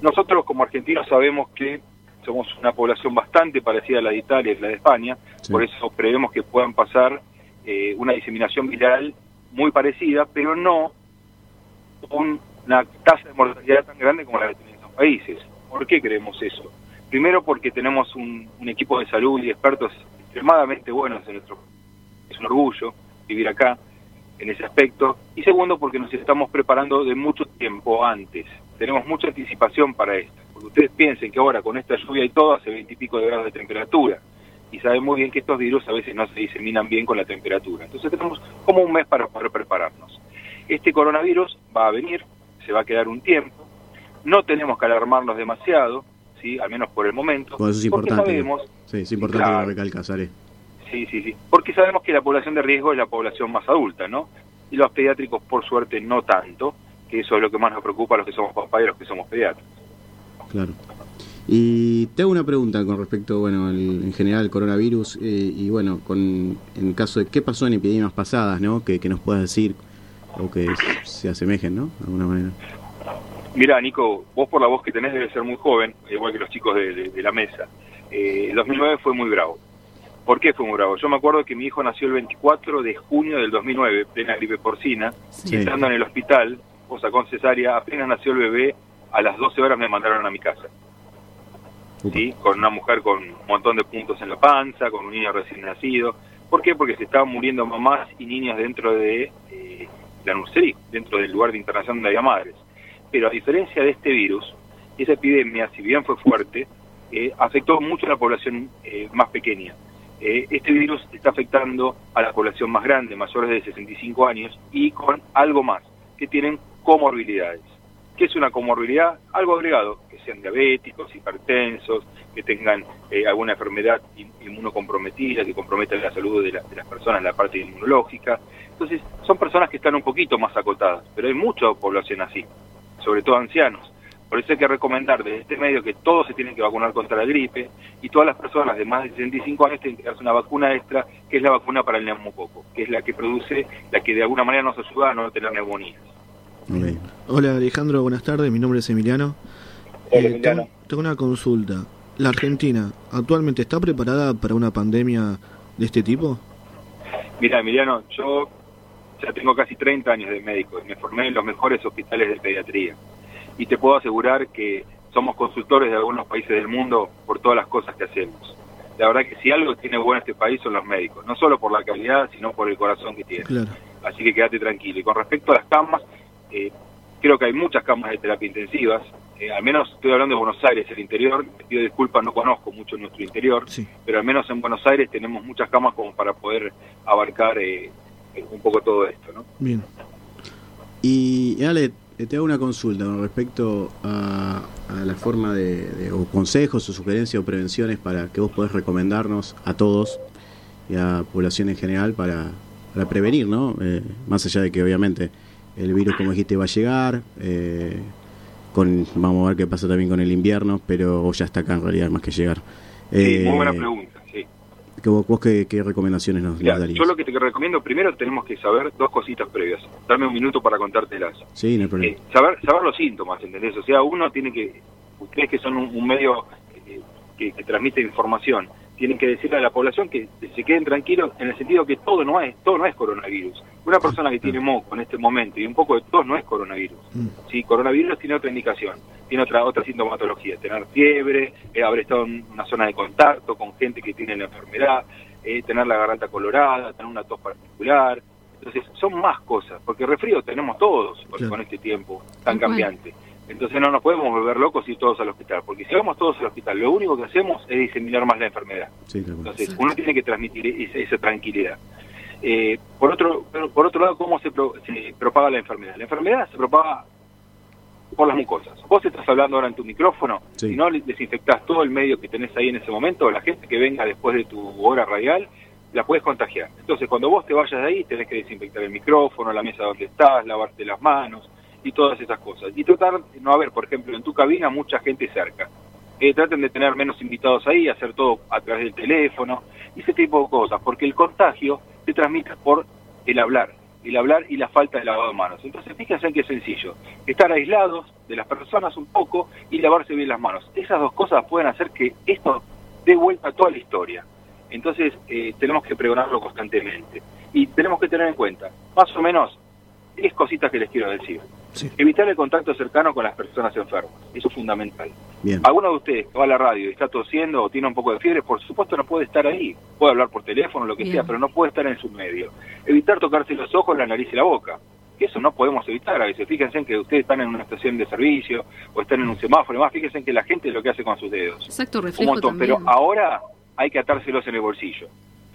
nosotros 0.03 0.45
como 0.45 0.63
argentinos 0.63 1.09
sabemos 1.09 1.49
que 1.55 1.81
somos 2.23 2.47
una 2.59 2.73
población 2.73 3.15
bastante 3.15 3.63
parecida 3.63 4.01
a 4.01 4.03
la 4.03 4.11
de 4.11 4.19
Italia 4.19 4.53
y 4.53 4.61
la 4.61 4.69
de 4.69 4.75
España, 4.75 5.17
Sí. 5.41 5.51
por 5.53 5.63
eso 5.65 5.89
prevemos 5.89 6.31
que 6.33 6.43
puedan 6.43 6.75
pasar 6.75 7.23
eh, 7.65 7.95
una 7.97 8.13
diseminación 8.13 8.69
viral 8.69 9.15
muy 9.53 9.71
parecida, 9.71 10.27
pero 10.27 10.55
no 10.55 10.93
con 12.11 12.39
una 12.67 12.85
tasa 13.03 13.27
de 13.27 13.33
mortalidad 13.33 13.87
tan 13.87 13.97
grande 13.97 14.27
como 14.27 14.39
la 14.39 14.49
que 14.49 14.57
tienen 14.57 14.75
esos 14.75 14.91
países. 14.93 15.39
¿Por 15.71 15.87
qué 15.87 15.99
creemos 16.03 16.37
eso? 16.43 16.71
Primero 17.09 17.43
porque 17.43 17.71
tenemos 17.71 18.15
un, 18.17 18.51
un 18.61 18.69
equipo 18.69 18.99
de 19.01 19.07
salud 19.07 19.43
y 19.43 19.49
expertos 19.49 19.93
extremadamente 20.21 20.93
buenos 20.93 21.27
en 21.27 21.37
nuestro 21.37 21.59
es 22.29 22.39
un 22.39 22.45
orgullo 22.47 22.93
vivir 23.27 23.49
acá 23.49 23.79
en 24.39 24.51
ese 24.51 24.65
aspecto. 24.65 25.17
Y 25.35 25.43
segundo, 25.43 25.79
porque 25.79 25.99
nos 25.99 26.13
estamos 26.13 26.51
preparando 26.51 27.05
de 27.05 27.15
mucho 27.15 27.45
tiempo 27.45 28.05
antes. 28.05 28.47
Tenemos 28.79 29.07
mucha 29.07 29.29
anticipación 29.29 29.95
para 29.95 30.17
esto. 30.17 30.35
Porque 30.53 30.67
ustedes 30.69 30.91
piensen 30.91 31.31
que 31.33 31.39
ahora 31.39 31.63
con 31.63 31.77
esta 31.77 31.97
lluvia 31.97 32.25
y 32.25 32.29
todo 32.31 32.55
hace 32.55 32.71
veintipico 32.71 33.19
de 33.19 33.27
grados 33.27 33.47
de 33.47 33.53
temperatura. 33.53 34.19
Y 34.73 34.81
saben 34.81 35.03
muy 35.03 35.21
bien 35.21 35.31
que 35.31 35.39
estos 35.39 35.59
virus 35.59 35.87
a 35.89 35.93
veces 35.93 36.15
no 36.15 36.27
se 36.29 36.41
diseminan 36.41 36.89
bien 36.89 37.07
con 37.07 37.17
la 37.17 37.25
temperatura. 37.25 37.85
Entonces 37.85 38.11
tenemos 38.11 38.41
como 38.65 38.83
un 38.83 38.93
mes 38.93 39.07
para 39.07 39.27
poder 39.27 39.51
prepararnos. 39.51 40.21
Este 40.69 40.93
coronavirus 40.93 41.57
va 41.77 41.87
a 41.89 41.91
venir, 41.93 42.25
se 42.65 42.73
va 42.73 42.81
a 42.81 42.85
quedar 42.85 43.07
un 43.09 43.21
tiempo. 43.21 43.67
No 44.25 44.43
tenemos 44.43 44.77
que 44.79 44.87
alarmarnos 44.87 45.37
demasiado, 45.37 46.05
¿sí? 46.43 46.59
al 46.59 46.69
menos 46.69 46.91
por 46.91 47.07
el 47.07 47.13
momento. 47.13 47.57
Bueno, 47.59 47.71
eso 47.71 47.81
es 47.81 47.89
porque 47.91 48.11
importante. 48.11 48.31
sabemos 48.33 48.63
Sí, 48.87 48.99
es 48.99 49.13
importante 49.13 49.45
Claro. 49.45 49.59
que 49.59 49.63
lo 49.63 49.69
recalcas. 49.71 50.11
Sí, 50.91 51.07
sí, 51.07 51.23
sí. 51.23 51.35
Porque 51.51 51.73
sabemos 51.75 52.03
que 52.03 52.13
la 52.13 52.23
población 52.23 52.55
de 52.55 52.63
riesgo 52.63 52.93
es 52.93 52.99
la 52.99 53.07
población 53.07 53.51
más 53.53 53.69
adulta, 53.69 54.07
¿no? 54.09 54.29
Y 54.71 54.77
los 54.77 54.91
pediátricos, 54.93 55.43
por 55.43 55.65
suerte, 55.65 56.01
no 56.01 56.23
tanto, 56.23 56.75
que 57.09 57.21
eso 57.21 57.37
es 57.37 57.43
lo 57.43 57.51
que 57.51 57.59
más 57.59 57.73
nos 57.73 57.83
preocupa 57.83 58.15
a 58.15 58.19
los 58.19 58.27
que 58.27 58.33
somos 58.33 58.53
papás 58.53 58.81
y 58.81 58.85
a 58.85 58.87
los 58.89 58.97
que 58.97 59.05
somos 59.05 59.27
pediatras. 59.29 59.65
Claro. 60.51 60.73
Y 61.49 62.07
te 62.09 62.23
hago 62.23 62.31
una 62.33 62.43
pregunta 62.45 62.85
con 62.85 62.99
respecto, 62.99 63.39
bueno, 63.41 63.69
al- 63.69 64.03
en 64.05 64.13
general 64.13 64.41
al 64.41 64.51
coronavirus 64.51 65.17
eh, 65.23 65.53
y 65.57 65.71
bueno, 65.71 66.01
con 66.05 66.59
en 66.77 66.93
caso 66.95 67.21
de 67.21 67.27
qué 67.27 67.41
pasó 67.43 67.67
en 67.69 67.75
epidemias 67.75 68.13
pasadas, 68.13 68.61
¿no? 68.61 68.85
Que, 68.85 68.99
que 68.99 69.09
nos 69.09 69.21
puedas 69.21 69.43
decir 69.43 69.75
o 70.39 70.51
que 70.51 70.67
se- 70.67 71.05
se 71.05 71.29
asemejen, 71.29 71.75
¿no? 71.77 71.87
De 72.01 72.05
alguna 72.07 72.27
manera. 72.27 72.51
Mira, 73.55 73.81
Nico, 73.81 74.25
vos 74.35 74.49
por 74.49 74.61
la 74.61 74.67
voz 74.67 74.83
que 74.83 74.91
tenés 74.93 75.13
debes 75.13 75.33
ser 75.33 75.43
muy 75.45 75.57
joven, 75.57 75.95
igual 76.11 76.33
que 76.33 76.39
los 76.41 76.51
chicos 76.51 76.75
de, 76.75 76.93
de- 76.93 77.09
de 77.11 77.23
la 77.23 77.31
mesa. 77.33 77.69
Eh, 78.11 78.49
el 78.51 78.57
2009 78.57 78.99
fue 78.99 79.15
muy 79.15 79.31
bravo. 79.31 79.59
¿Por 80.27 80.41
qué 80.41 80.53
fue 80.53 80.67
muy 80.67 80.75
bravo? 80.77 80.97
Yo 80.97 81.09
me 81.09 81.17
acuerdo 81.17 81.45
que 81.45 81.55
mi 81.55 81.67
hijo 81.67 81.83
nació 81.83 82.09
el 82.09 82.15
24 82.15 82.83
de 82.83 82.97
junio 82.97 83.39
del 83.39 83.51
2009, 83.53 84.07
plena 84.13 84.35
gripe 84.37 84.59
porcina, 84.59 85.13
Sí. 85.31 85.55
y 85.55 85.59
estando 85.61 85.87
en 85.87 85.93
el 85.93 86.03
hospital, 86.03 86.59
o 86.89 86.99
sea, 86.99 87.11
con 87.11 87.27
cesárea, 87.29 87.77
apenas 87.77 88.09
nació 88.09 88.33
el 88.33 88.39
bebé, 88.39 88.75
a 89.13 89.23
las 89.23 89.37
12 89.39 89.63
horas 89.63 89.79
me 89.79 89.89
mandaron 89.89 90.27
a 90.27 90.31
mi 90.31 90.39
casa. 90.39 90.69
¿sí? 92.13 92.35
con 92.41 92.59
una 92.59 92.71
mujer 92.71 93.03
con 93.03 93.19
un 93.23 93.35
montón 93.49 93.77
de 93.77 93.83
puntos 93.83 94.21
en 94.23 94.29
la 94.29 94.37
panza, 94.37 94.91
con 94.91 95.07
un 95.07 95.13
niño 95.13 95.33
recién 95.33 95.63
nacido. 95.63 96.15
¿Por 96.49 96.63
qué? 96.63 96.75
Porque 96.77 96.95
se 96.95 97.05
estaban 97.05 97.29
muriendo 97.29 97.67
mamás 97.67 98.09
y 98.19 98.27
niños 98.27 98.57
dentro 98.59 98.93
de 98.95 99.33
eh, 99.51 99.89
la 100.25 100.35
nursería, 100.35 100.77
dentro 100.93 101.19
del 101.19 101.33
lugar 101.33 101.51
de 101.51 101.59
internación 101.59 101.97
donde 101.97 102.11
había 102.11 102.23
madres. 102.23 102.55
Pero 103.11 103.27
a 103.27 103.31
diferencia 103.31 103.83
de 103.83 103.91
este 103.91 104.11
virus, 104.11 104.55
esa 104.99 105.15
epidemia, 105.15 105.69
si 105.75 105.83
bien 105.83 106.05
fue 106.05 106.17
fuerte, 106.19 106.69
eh, 107.11 107.33
afectó 107.39 107.81
mucho 107.81 108.07
a 108.07 108.11
la 108.11 108.17
población 108.17 108.69
eh, 108.85 109.09
más 109.13 109.29
pequeña. 109.31 109.75
Eh, 110.19 110.47
este 110.51 110.73
virus 110.73 111.07
está 111.13 111.31
afectando 111.31 111.99
a 112.15 112.23
la 112.23 112.33
población 112.33 112.71
más 112.71 112.85
grande, 112.85 113.17
mayores 113.17 113.51
de 113.51 113.63
65 113.63 114.27
años, 114.27 114.59
y 114.71 114.93
con 114.93 115.23
algo 115.35 115.63
más, 115.63 115.83
que 116.17 116.27
tienen 116.29 116.61
comorbilidades. 116.83 117.65
¿Qué 118.17 118.25
es 118.27 118.37
una 118.37 118.51
comorbilidad? 118.51 119.21
Algo 119.35 119.57
agregado, 119.57 120.01
que 120.09 120.19
sean 120.21 120.41
diabéticos, 120.41 121.15
hipertensos, 121.15 122.07
que 122.35 122.43
tengan 122.43 122.87
eh, 123.11 123.27
alguna 123.27 123.53
enfermedad 123.53 124.03
in- 124.15 124.35
inmunocomprometida, 124.41 125.45
que 125.45 125.55
comprometa 125.55 125.97
la 125.97 126.13
salud 126.13 126.43
de, 126.43 126.53
la- 126.53 126.63
de 126.69 126.77
las 126.77 126.87
personas, 126.87 127.23
la 127.23 127.35
parte 127.35 127.59
inmunológica. 127.59 128.41
Entonces, 128.71 129.03
son 129.21 129.39
personas 129.39 129.69
que 129.71 129.77
están 129.77 129.95
un 129.97 130.03
poquito 130.03 130.39
más 130.39 130.57
acotadas, 130.57 131.05
pero 131.15 131.29
hay 131.29 131.35
mucha 131.35 131.67
población 131.75 132.23
así, 132.23 132.49
sobre 132.99 133.23
todo 133.23 133.37
ancianos. 133.37 133.93
Por 134.29 134.41
eso 134.41 134.53
hay 134.53 134.59
que 134.59 134.67
recomendar 134.67 135.23
desde 135.23 135.43
este 135.43 135.57
medio 135.57 135.83
que 135.83 135.95
todos 135.95 136.27
se 136.27 136.35
tienen 136.35 136.55
que 136.57 136.63
vacunar 136.63 136.93
contra 136.93 137.17
la 137.17 137.25
gripe 137.25 137.71
y 138.03 138.09
todas 138.09 138.27
las 138.27 138.37
personas 138.37 138.77
de 138.77 138.85
más 138.85 139.05
de 139.05 139.11
65 139.11 139.67
años 139.67 139.81
tienen 139.81 139.97
que 139.97 140.03
darse 140.03 140.21
una 140.21 140.33
vacuna 140.33 140.75
extra, 140.75 141.07
que 141.31 141.37
es 141.37 141.43
la 141.43 141.51
vacuna 141.53 141.83
para 141.85 141.99
el 141.99 142.05
neumococo, 142.05 142.65
que 142.75 142.83
es 142.83 142.89
la 142.91 143.03
que 143.03 143.15
produce, 143.15 143.67
la 143.93 144.01
que 144.01 144.15
de 144.15 144.23
alguna 144.23 144.43
manera 144.43 144.65
nos 144.65 144.77
ayuda 144.79 145.11
a 145.11 145.15
no 145.15 145.31
tener 145.31 145.53
neumonías. 145.53 146.01
Hola 147.29 147.57
Alejandro, 147.57 148.03
buenas 148.03 148.23
tardes, 148.25 148.51
mi 148.51 148.59
nombre 148.59 148.81
es 148.81 148.91
Emiliano. 148.91 149.37
Hola, 150.11 150.21
Eh, 150.23 150.27
Emiliano. 150.27 150.63
Tengo, 150.63 150.69
tengo 150.89 151.01
una 151.01 151.15
consulta. 151.17 151.85
¿La 152.19 152.31
Argentina 152.31 152.91
actualmente 153.13 153.63
está 153.63 153.79
preparada 153.79 154.35
para 154.35 154.55
una 154.55 154.73
pandemia 154.73 155.39
de 155.77 155.87
este 155.87 156.03
tipo? 156.03 156.39
Mira, 157.41 157.61
Emiliano, 157.61 158.03
yo 158.11 158.49
ya 159.23 159.33
tengo 159.33 159.55
casi 159.55 159.77
30 159.77 160.11
años 160.11 160.31
de 160.31 160.41
médico 160.41 160.81
y 160.83 160.89
me 160.89 160.97
formé 160.97 161.29
en 161.29 161.35
los 161.35 161.45
mejores 161.45 161.85
hospitales 161.85 162.29
de 162.31 162.37
pediatría. 162.41 162.97
Y 163.59 163.67
te 163.67 163.79
puedo 163.79 163.97
asegurar 163.97 164.49
que 164.49 164.85
somos 165.13 165.35
consultores 165.37 165.91
de 165.91 165.97
algunos 165.97 166.27
países 166.27 166.51
del 166.51 166.69
mundo 166.69 167.09
por 167.27 167.39
todas 167.39 167.57
las 167.57 167.67
cosas 167.67 167.95
que 167.97 168.05
hacemos. 168.05 168.55
La 168.99 169.09
verdad 169.09 169.29
que 169.29 169.37
si 169.37 169.51
algo 169.51 169.77
tiene 169.77 169.99
bueno 169.99 170.21
este 170.21 170.35
país 170.35 170.61
son 170.63 170.73
los 170.75 170.85
médicos, 170.85 171.25
no 171.27 171.35
solo 171.37 171.59
por 171.59 171.73
la 171.73 171.83
calidad, 171.85 172.31
sino 172.33 172.53
por 172.53 172.69
el 172.69 172.77
corazón 172.77 173.15
que 173.15 173.25
tiene. 173.25 173.45
Claro. 173.45 173.69
Así 174.05 174.23
que 174.25 174.35
quédate 174.35 174.59
tranquilo. 174.59 174.99
Y 175.01 175.03
con 175.03 175.15
respecto 175.15 175.53
a 175.53 175.57
las 175.57 175.65
camas, 175.67 176.03
eh, 176.51 176.71
creo 177.21 177.39
que 177.39 177.47
hay 177.47 177.53
muchas 177.53 177.83
camas 177.85 178.11
de 178.11 178.19
terapia 178.19 178.47
intensivas. 178.47 179.03
Eh, 179.39 179.51
al 179.53 179.63
menos 179.63 179.91
estoy 179.93 180.13
hablando 180.13 180.35
de 180.35 180.39
Buenos 180.39 180.65
Aires, 180.65 180.87
el 180.91 180.99
interior. 180.99 181.45
Me 181.45 181.65
pido 181.65 181.83
disculpas, 181.83 182.25
no 182.25 182.33
conozco 182.33 182.73
mucho 182.73 182.97
nuestro 182.97 183.23
interior 183.23 183.69
Sí. 183.69 183.87
pero 184.05 184.19
al 184.19 184.25
menos 184.25 184.49
en 184.49 184.61
Buenos 184.63 184.81
Aires 184.87 185.11
tenemos 185.11 185.45
muchas 185.45 185.69
camas 185.69 185.93
como 185.95 186.15
para 186.15 186.33
poder 186.33 186.73
abarcar 187.05 187.59
eh, 187.59 187.91
un 188.51 188.61
poco 188.61 188.81
todo 188.81 189.07
esto, 189.07 189.33
¿no? 189.35 189.45
Bien. 189.59 189.83
Y 191.03 191.63
Ale, 191.65 191.91
te 192.17 192.37
hago 192.37 192.45
una 192.45 192.59
consulta 192.59 193.05
con 193.05 193.21
respecto 193.21 193.99
a, 194.03 194.71
a 194.89 195.05
la 195.05 195.17
forma 195.17 195.55
de, 195.55 195.91
de- 195.93 196.13
o 196.13 196.29
consejos 196.31 196.89
o 196.89 196.93
sugerencias 196.93 197.41
o 197.41 197.45
prevenciones 197.45 197.99
para 197.99 198.31
que 198.33 198.41
vos 198.41 198.53
podés 198.53 198.73
recomendarnos 198.73 199.55
a 199.65 199.75
todos 199.75 200.21
y 200.89 200.97
a 200.97 201.05
la 201.19 201.25
población 201.25 201.69
en 201.71 201.77
general 201.77 202.15
para, 202.15 202.63
para 202.93 203.07
prevenir, 203.09 203.49
¿no? 203.49 203.77
Eh, 203.83 204.03
más 204.27 204.47
allá 204.47 204.63
de 204.63 204.73
que 204.73 204.83
obviamente 204.83 205.33
el 205.77 205.95
virus, 205.95 206.17
como 206.17 206.31
dijiste, 206.33 206.57
va 206.57 206.65
a 206.65 206.67
llegar, 206.69 207.25
eh, 207.37 208.15
con, 208.73 209.09
vamos 209.15 209.47
a 209.47 209.49
ver 209.51 209.57
qué 209.59 209.67
pasa 209.67 209.89
también 209.89 210.11
con 210.11 210.21
el 210.21 210.33
invierno, 210.33 210.83
pero 210.87 211.33
ya 211.33 211.45
está 211.47 211.61
acá 211.61 211.75
en 211.75 211.83
realidad 211.83 212.11
más 212.11 212.23
que 212.23 212.31
llegar. 212.33 212.65
Sí, 213.17 213.39
Eh, 213.39 213.41
muy 213.41 213.55
buena 213.57 213.75
pregunta, 213.75 214.16
sí. 214.16 214.16
Que 215.07 215.11
vos, 215.11 215.27
vos 215.27 215.39
qué, 215.39 215.67
qué 215.71 215.85
recomendaciones 215.85 216.43
nos, 216.43 216.59
darías? 216.61 216.99
yo 216.99 217.05
lo 217.05 217.15
que 217.15 217.25
te 217.25 217.31
recomiendo 217.39 217.81
primero 217.81 218.17
tenemos 218.17 218.45
que 218.45 218.57
saber 218.57 218.93
dos 218.99 219.09
cositas 219.11 219.49
previas. 219.49 219.81
Dame 220.09 220.27
un 220.27 220.35
minuto 220.35 220.61
para 220.61 220.79
contártelas. 220.79 221.37
Sí, 221.53 221.77
no 221.77 221.85
hay 221.85 221.89
problema. 221.89 222.17
Eh, 222.17 222.19
saber, 222.33 222.59
saber 222.63 222.83
los 222.83 222.97
síntomas, 222.97 223.43
¿entendés? 223.43 223.77
O 223.77 223.85
sea, 223.85 224.03
uno 224.03 224.31
tiene 224.33 224.53
que, 224.53 224.83
ustedes 225.21 225.49
que 225.49 225.59
son 225.59 225.77
un, 225.77 225.97
un 225.97 226.07
medio 226.07 226.47
eh, 226.87 227.01
que, 227.39 227.53
que 227.53 227.63
transmite 227.63 228.01
información, 228.01 228.69
tienen 228.97 229.17
que 229.17 229.29
decirle 229.29 229.59
a 229.59 229.61
la 229.61 229.71
población 229.71 230.09
que 230.09 230.29
se 230.41 230.65
queden 230.65 230.85
tranquilos 230.85 231.31
en 231.39 231.49
el 231.49 231.57
sentido 231.57 231.87
que 231.87 231.97
todo 231.97 232.25
no 232.25 232.41
es, 232.41 232.57
todo 232.65 232.79
no 232.79 232.87
es 232.87 232.95
coronavirus. 232.97 233.63
Una 233.85 234.01
persona 234.01 234.31
que 234.31 234.41
tiene 234.41 234.59
moco 234.59 234.95
en 234.97 235.03
este 235.03 235.19
momento 235.19 235.61
y 235.61 235.67
un 235.67 235.75
poco 235.75 235.95
de 235.95 236.03
tos 236.11 236.27
no 236.27 236.37
es 236.37 236.45
coronavirus. 236.45 236.99
Mm. 237.15 237.27
Sí, 237.51 237.63
coronavirus 237.63 238.19
tiene 238.19 238.35
otra 238.35 238.49
indicación, 238.49 238.97
tiene 239.29 239.45
otra 239.45 239.65
otra 239.65 239.83
sintomatología, 239.85 240.57
tener 240.59 240.87
fiebre, 240.87 241.53
eh, 241.75 241.83
haber 241.83 242.01
estado 242.01 242.25
en 242.25 242.45
una 242.53 242.65
zona 242.67 242.87
de 242.87 242.95
contacto 242.95 243.55
con 243.57 243.75
gente 243.77 244.01
que 244.03 244.15
tiene 244.15 244.37
la 244.37 244.45
enfermedad, 244.45 245.05
eh, 245.45 245.63
tener 245.63 245.87
la 245.87 245.97
garganta 245.97 246.29
colorada, 246.29 246.93
tener 246.93 247.07
una 247.11 247.25
tos 247.25 247.41
particular. 247.41 248.23
Entonces, 248.59 248.85
son 248.99 249.15
más 249.21 249.41
cosas, 249.43 249.81
porque 249.85 250.07
resfrío 250.07 250.43
tenemos 250.43 250.79
todos 250.79 251.19
con- 251.29 251.39
Claro. 251.39 251.51
con 251.51 251.61
este 251.61 251.79
tiempo 251.79 252.23
tan 252.43 252.59
cambiante. 252.59 253.13
Entonces 253.49 253.81
no 253.81 253.93
nos 253.93 254.03
podemos 254.03 254.29
volver 254.33 254.57
locos 254.57 254.89
y 254.89 254.93
ir 254.93 254.99
todos 254.99 255.21
al 255.21 255.29
hospital, 255.29 255.63
porque 255.65 255.85
si 255.85 255.95
vamos 255.95 256.17
todos 256.17 256.37
al 256.41 256.47
hospital, 256.47 256.79
lo 256.81 256.91
único 256.91 257.17
que 257.17 257.25
hacemos 257.25 257.63
es 257.69 257.79
diseminar 257.79 258.27
más 258.27 258.41
la 258.41 258.47
enfermedad. 258.47 258.89
Sí. 259.07 259.19
Entonces, 259.25 259.77
uno 259.79 259.95
tiene 259.95 260.13
que 260.15 260.23
transmitir 260.25 260.67
esa, 260.67 260.99
esa 260.99 261.19
tranquilidad. 261.19 261.79
Eh, 262.43 262.77
por 262.99 263.13
otro 263.13 263.45
por 263.73 263.87
otro 263.87 264.01
lado, 264.01 264.19
¿cómo 264.19 264.39
se, 264.41 264.51
pro- 264.51 264.75
se 264.85 265.15
propaga 265.19 265.49
la 265.51 265.59
enfermedad? 265.59 265.95
La 265.97 266.03
enfermedad 266.05 266.51
se 266.51 266.57
propaga 266.57 267.05
por 268.15 268.29
las 268.29 268.37
mucosas. 268.37 268.81
Vos 268.89 269.05
estás 269.05 269.29
hablando 269.29 269.57
ahora 269.57 269.69
en 269.69 269.75
tu 269.75 269.85
micrófono, 269.85 270.41
Sí. 270.57 270.69
si 270.71 270.77
no 270.77 270.89
desinfectás 270.91 271.65
todo 271.67 271.83
el 271.83 271.91
medio 271.91 272.21
que 272.21 272.29
tenés 272.29 272.57
ahí 272.57 272.69
en 272.69 272.77
ese 272.77 272.91
momento, 272.91 273.31
la 273.31 273.41
gente 273.41 273.67
que 273.67 273.79
venga 273.79 274.05
después 274.05 274.37
de 274.37 274.45
tu 274.45 274.87
hora 274.87 275.05
radial, 275.05 275.49
la 275.93 276.05
puedes 276.05 276.23
contagiar. 276.23 276.69
Entonces, 276.79 277.09
cuando 277.09 277.31
vos 277.31 277.47
te 277.47 277.55
vayas 277.55 277.81
de 277.81 277.87
ahí, 277.87 278.05
tenés 278.05 278.29
que 278.29 278.37
desinfectar 278.37 278.83
el 278.83 278.91
micrófono, 278.91 279.53
la 279.53 279.63
mesa 279.63 279.85
donde 279.85 280.05
estás, 280.05 280.47
lavarte 280.47 280.85
las 280.85 281.01
manos 281.01 281.49
y 281.83 281.93
todas 281.93 282.21
esas 282.21 282.39
cosas. 282.41 282.73
Y 282.77 282.85
tratar 282.85 283.23
de 283.23 283.41
no 283.41 283.53
haber, 283.53 283.71
por 283.71 283.85
ejemplo, 283.85 284.15
en 284.17 284.23
tu 284.23 284.35
cabina 284.35 284.69
mucha 284.69 284.99
gente 284.99 285.29
cerca. 285.29 285.69
Eh, 286.19 286.33
traten 286.35 286.61
de 286.61 286.71
tener 286.71 286.95
menos 286.97 287.21
invitados 287.21 287.67
ahí, 287.67 287.89
hacer 287.89 288.15
todo 288.15 288.41
a 288.51 288.61
través 288.61 288.85
del 288.85 288.95
teléfono, 288.95 289.63
y 289.95 290.01
ese 290.01 290.13
tipo 290.15 290.43
de 290.43 290.49
cosas, 290.51 290.81
porque 290.83 291.05
el 291.05 291.15
contagio 291.15 291.81
se 292.05 292.13
transmite 292.15 292.51
por 292.63 292.87
el 293.27 293.39
hablar, 293.39 293.71
el 294.07 294.17
hablar 294.17 294.45
y 294.49 294.57
la 294.57 294.69
falta 294.69 294.99
de 294.99 295.05
lavado 295.05 295.29
de 295.29 295.35
manos. 295.35 295.61
Entonces, 295.65 295.97
fíjense 295.97 296.27
en 296.27 296.33
qué 296.33 296.45
sencillo, 296.45 296.95
estar 297.27 297.51
aislados 297.51 298.07
de 298.29 298.37
las 298.37 298.47
personas 298.47 298.97
un 298.97 299.07
poco 299.07 299.49
y 299.71 299.79
lavarse 299.79 300.15
bien 300.15 300.29
las 300.29 300.41
manos. 300.41 300.71
Esas 300.75 301.01
dos 301.01 301.13
cosas 301.13 301.45
pueden 301.49 301.69
hacer 301.69 301.91
que 301.91 302.15
esto 302.27 302.63
dé 303.05 303.17
vuelta 303.17 303.49
a 303.49 303.53
toda 303.53 303.71
la 303.71 303.79
historia. 303.79 304.25
Entonces, 304.71 305.13
eh, 305.29 305.55
tenemos 305.59 305.85
que 305.85 305.97
pregonarlo 305.97 306.41
constantemente. 306.41 307.23
Y 307.53 307.67
tenemos 307.69 308.01
que 308.01 308.09
tener 308.09 308.29
en 308.29 308.35
cuenta, 308.35 308.71
más 308.95 309.15
o 309.17 309.23
menos, 309.23 309.59
10 310.17 310.33
cositas 310.35 310.71
que 310.71 310.79
les 310.79 310.91
quiero 310.91 311.11
decir. 311.11 311.41
Sí. 311.77 311.91
Evitar 311.99 312.27
el 312.29 312.35
contacto 312.37 312.75
cercano 312.75 313.13
con 313.13 313.25
las 313.25 313.35
personas 313.35 313.77
enfermas. 313.77 314.11
Eso 314.35 314.49
es 314.49 314.55
fundamental. 314.55 315.11
Bien. 315.43 315.61
Alguno 315.63 315.91
de 315.91 315.97
ustedes 315.97 316.27
que 316.29 316.39
va 316.39 316.45
a 316.45 316.49
la 316.49 316.57
radio 316.59 316.89
y 316.89 316.93
está 316.93 317.07
tosiendo 317.09 317.63
o 317.63 317.69
tiene 317.71 317.87
un 317.89 317.95
poco 317.95 318.13
de 318.13 318.19
fiebre, 318.19 318.43
por 318.43 318.61
supuesto 318.63 318.97
no 318.97 319.05
puede 319.05 319.27
estar 319.27 319.47
ahí. 319.47 319.77
Puede 319.99 320.13
hablar 320.13 320.29
por 320.31 320.43
teléfono, 320.43 320.87
lo 320.87 320.97
que 320.97 321.03
Bien. 321.05 321.17
sea, 321.17 321.25
pero 321.25 321.39
no 321.39 321.49
puede 321.49 321.69
estar 321.69 321.87
en 321.87 321.99
su 321.99 322.09
medio. 322.11 322.51
Evitar 322.87 323.19
tocarse 323.21 323.55
los 323.55 323.75
ojos, 323.75 323.97
la 323.97 324.07
nariz 324.07 324.29
y 324.33 324.37
la 324.37 324.43
boca. 324.45 324.79
Que 325.19 325.27
eso 325.27 325.39
no 325.41 325.53
podemos 325.53 325.87
evitar 325.89 326.21
a 326.21 326.27
veces. 326.27 326.47
Fíjense 326.49 326.79
en 326.79 326.85
que 326.85 326.99
ustedes 326.99 327.23
están 327.23 327.41
en 327.41 327.49
una 327.49 327.63
estación 327.63 327.97
de 327.99 328.07
servicio 328.07 328.65
o 328.95 329.03
están 329.03 329.21
en 329.21 329.29
un 329.29 329.39
semáforo. 329.39 329.79
Más 329.81 329.93
fíjense 329.93 330.19
en 330.19 330.25
que 330.25 330.33
la 330.33 330.43
gente 330.45 330.71
lo 330.71 330.83
que 330.83 330.91
hace 330.91 331.05
con 331.05 331.19
sus 331.19 331.31
dedos. 331.31 331.65
Exacto, 331.67 331.99
Un 332.01 332.05
reflejo 332.07 332.33
montón. 332.33 332.51
también. 332.59 332.77
Pero 332.77 332.91
ahora 332.91 333.41
hay 333.77 333.91
que 333.91 333.99
atárselos 333.99 334.47
en 334.47 334.55
el 334.55 334.61
bolsillo. 334.63 335.09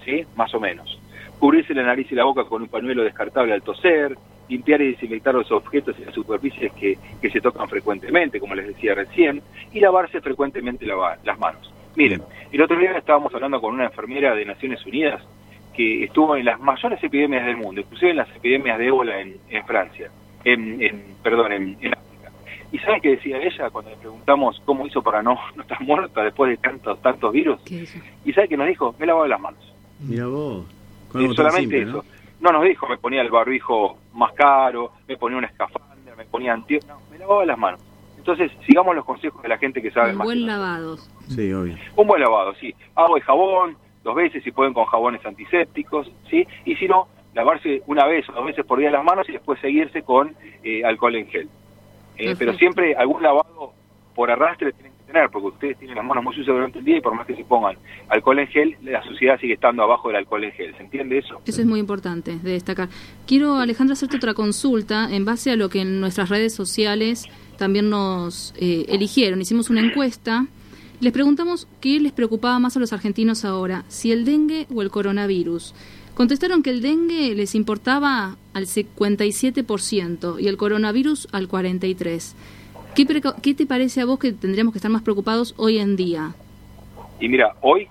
¿Sí? 0.06 0.24
Más 0.36 0.54
o 0.56 0.60
menos. 0.60 1.00
Cubrirse 1.40 1.74
la 1.76 1.84
nariz 1.84 2.12
y 2.12 2.16
la 2.16 2.24
boca 2.24 2.44
con 2.46 2.62
un 2.64 2.68
pañuelo 2.70 3.04
descartable 3.04 3.54
al 3.54 3.62
toser. 3.62 4.16
Limpiar 4.52 4.82
y 4.82 4.92
desinfectar 4.92 5.34
los 5.34 5.50
objetos 5.52 5.96
y 6.00 6.04
las 6.06 6.14
superficies 6.14 6.72
que, 6.74 6.98
que 7.22 7.30
se 7.30 7.40
tocan 7.40 7.68
frecuentemente, 7.70 8.40
como 8.40 8.54
les 8.54 8.68
decía 8.68 8.94
recién. 8.94 9.42
Y 9.74 9.80
lavarse 9.80 10.20
frecuentemente 10.22 10.86
la- 10.86 11.18
las 11.24 11.40
manos. 11.40 11.74
Miren, 11.96 12.22
el 12.52 12.62
otro 12.62 12.78
día 12.78 12.92
estábamos 12.98 13.34
hablando 13.34 13.60
con 13.62 13.74
una 13.74 13.86
enfermera 13.86 14.36
de 14.36 14.46
Naciones 14.46 14.86
Unidas 14.86 15.22
que 15.74 16.04
estuvo 16.04 16.36
en 16.36 16.44
las 16.46 16.60
mayores 16.60 17.02
epidemias 17.04 17.46
del 17.46 17.56
mundo, 17.58 17.80
inclusive 17.82 18.12
en 18.12 18.18
las 18.18 18.30
epidemias 18.36 18.78
de 18.78 18.88
ébola 18.88 19.22
en, 19.22 19.38
en 19.50 19.66
Francia, 19.66 20.12
en, 20.44 20.82
en- 20.82 21.04
perdón, 21.24 21.52
en, 21.54 21.78
en 21.82 21.94
África. 21.94 22.32
¿Y 22.74 22.78
saben 22.80 23.00
qué 23.02 23.10
decía 23.12 23.38
ella 23.42 23.70
cuando 23.70 23.92
le 23.92 23.98
preguntamos 23.98 24.62
cómo 24.66 24.86
hizo 24.86 25.02
para 25.02 25.22
no, 25.24 25.38
no 25.56 25.62
estar 25.62 25.82
muerta 25.82 26.24
después 26.24 26.52
de 26.52 26.58
tantos 26.58 27.02
tantos 27.02 27.32
virus? 27.32 27.60
¿Y 28.26 28.34
sabe 28.34 28.48
qué 28.50 28.58
nos 28.58 28.68
dijo? 28.68 28.94
Me 29.00 29.06
lavaba 29.06 29.28
las 29.30 29.40
manos. 29.40 29.74
Mira 30.00 30.28
vos. 30.28 30.66
Tan 31.14 31.22
solamente 31.36 31.78
simple, 31.80 31.86
¿no? 31.86 32.00
eso. 32.00 32.08
¿no? 32.08 32.21
Nos 32.52 32.64
dijo, 32.64 32.88
me 32.88 32.98
ponía 32.98 33.22
el 33.22 33.30
barbijo 33.30 33.98
más 34.14 34.34
caro, 34.34 34.92
me 35.08 35.18
ponía 35.18 35.38
una 35.38 35.48
escafandra, 35.48 36.16
me 36.16 36.26
ponía 36.26 36.54
anti... 36.54 36.80
No, 36.88 37.00
me 37.12 37.18
lavaba 37.20 37.46
las 37.46 37.58
manos. 37.58 37.80
Entonces, 38.18 38.52
sigamos 38.68 38.96
los 38.96 39.06
consejos 39.06 39.42
de 39.42 39.50
la 39.50 39.58
gente 39.58 39.82
que 39.82 39.92
sabe 39.92 40.12
Un 40.12 40.18
más. 40.20 40.26
buen 40.26 40.40
que 40.40 40.46
nosotros. 40.46 40.70
lavado. 40.70 40.98
Sí, 41.36 41.54
obvio. 41.54 41.76
Un 41.96 42.08
buen 42.08 42.22
lavado, 42.22 42.54
sí. 42.56 42.74
Agua 42.96 43.18
y 43.20 43.22
jabón, 43.22 43.78
dos 44.04 44.16
veces, 44.16 44.44
si 44.44 44.52
pueden 44.52 44.74
con 44.74 44.86
jabones 44.86 45.26
antisépticos, 45.26 46.12
¿sí? 46.30 46.48
Y 46.66 46.76
si 46.76 46.88
no, 46.88 47.08
lavarse 47.34 47.82
una 47.88 48.06
vez 48.06 48.28
o 48.30 48.34
dos 48.34 48.46
veces 48.46 48.66
por 48.66 48.80
día 48.80 48.92
las 48.92 49.04
manos 49.04 49.28
y 49.30 49.34
después 49.34 49.60
seguirse 49.60 50.04
con 50.04 50.36
eh, 50.64 50.84
alcohol 50.86 51.16
en 51.16 51.28
gel. 51.28 51.50
Eh, 52.18 52.36
pero 52.38 52.54
siempre 52.54 52.96
algún 52.96 53.24
lavado 53.24 53.74
por 54.14 54.30
arrastre 54.30 54.72
tienen 54.74 54.91
que 54.91 54.91
porque 55.32 55.48
ustedes 55.48 55.78
tienen 55.78 55.96
las 55.96 56.06
manos 56.06 56.24
muy 56.24 56.34
sucias 56.36 56.56
durante 56.56 56.80
el 56.80 56.86
día 56.86 56.98
y 56.98 57.02
por 57.02 57.16
más 57.16 57.26
que 57.26 57.36
se 57.36 57.44
pongan 57.44 57.78
alcohol 58.10 58.40
en 58.40 58.48
gel, 58.48 58.78
la 58.82 59.04
suciedad 59.04 59.40
sigue 59.40 59.54
estando 59.54 59.84
abajo 59.84 60.08
del 60.08 60.18
alcohol 60.18 60.44
en 60.44 60.52
gel. 60.54 60.76
¿Se 60.76 60.84
entiende 60.84 61.18
eso? 61.18 61.42
Eso 61.46 61.62
es 61.62 61.68
muy 61.68 61.80
importante 61.80 62.38
de 62.38 62.52
destacar. 62.52 62.90
Quiero, 63.28 63.58
Alejandra, 63.58 63.94
hacerte 63.94 64.18
otra 64.18 64.34
consulta 64.34 65.08
en 65.12 65.26
base 65.26 65.52
a 65.52 65.56
lo 65.56 65.70
que 65.70 65.82
en 65.82 66.00
nuestras 66.00 66.30
redes 66.30 66.54
sociales 66.54 67.28
también 67.58 67.90
nos 67.90 68.54
eh, 68.58 68.86
eligieron. 68.90 69.42
Hicimos 69.42 69.70
una 69.70 69.82
encuesta. 69.82 70.48
Les 71.00 71.12
preguntamos 71.12 71.68
qué 71.80 72.00
les 72.00 72.12
preocupaba 72.12 72.60
más 72.60 72.78
a 72.78 72.80
los 72.80 72.94
argentinos 72.94 73.44
ahora, 73.44 73.86
si 73.88 74.12
el 74.12 74.24
dengue 74.24 74.68
o 74.74 74.82
el 74.82 74.92
coronavirus. 74.92 75.74
Contestaron 76.14 76.62
que 76.62 76.70
el 76.70 76.82
dengue 76.82 77.34
les 77.34 77.56
importaba 77.56 78.36
al 78.54 78.66
57% 78.66 80.40
y 80.40 80.48
el 80.48 80.58
coronavirus 80.58 81.28
al 81.32 81.48
43%. 81.48 82.34
¿Qué, 82.96 83.06
¿Qué 83.42 83.54
te 83.54 83.66
parece 83.66 84.02
a 84.02 84.06
vos 84.06 84.20
que 84.20 84.34
tendríamos 84.34 84.74
que 84.74 84.80
estar 84.80 84.92
más 84.92 85.02
preocupados 85.02 85.54
hoy 85.58 85.80
en 85.80 85.96
día? 85.96 86.34
Y 87.20 87.30
mira, 87.30 87.56
hoy, 87.62 87.88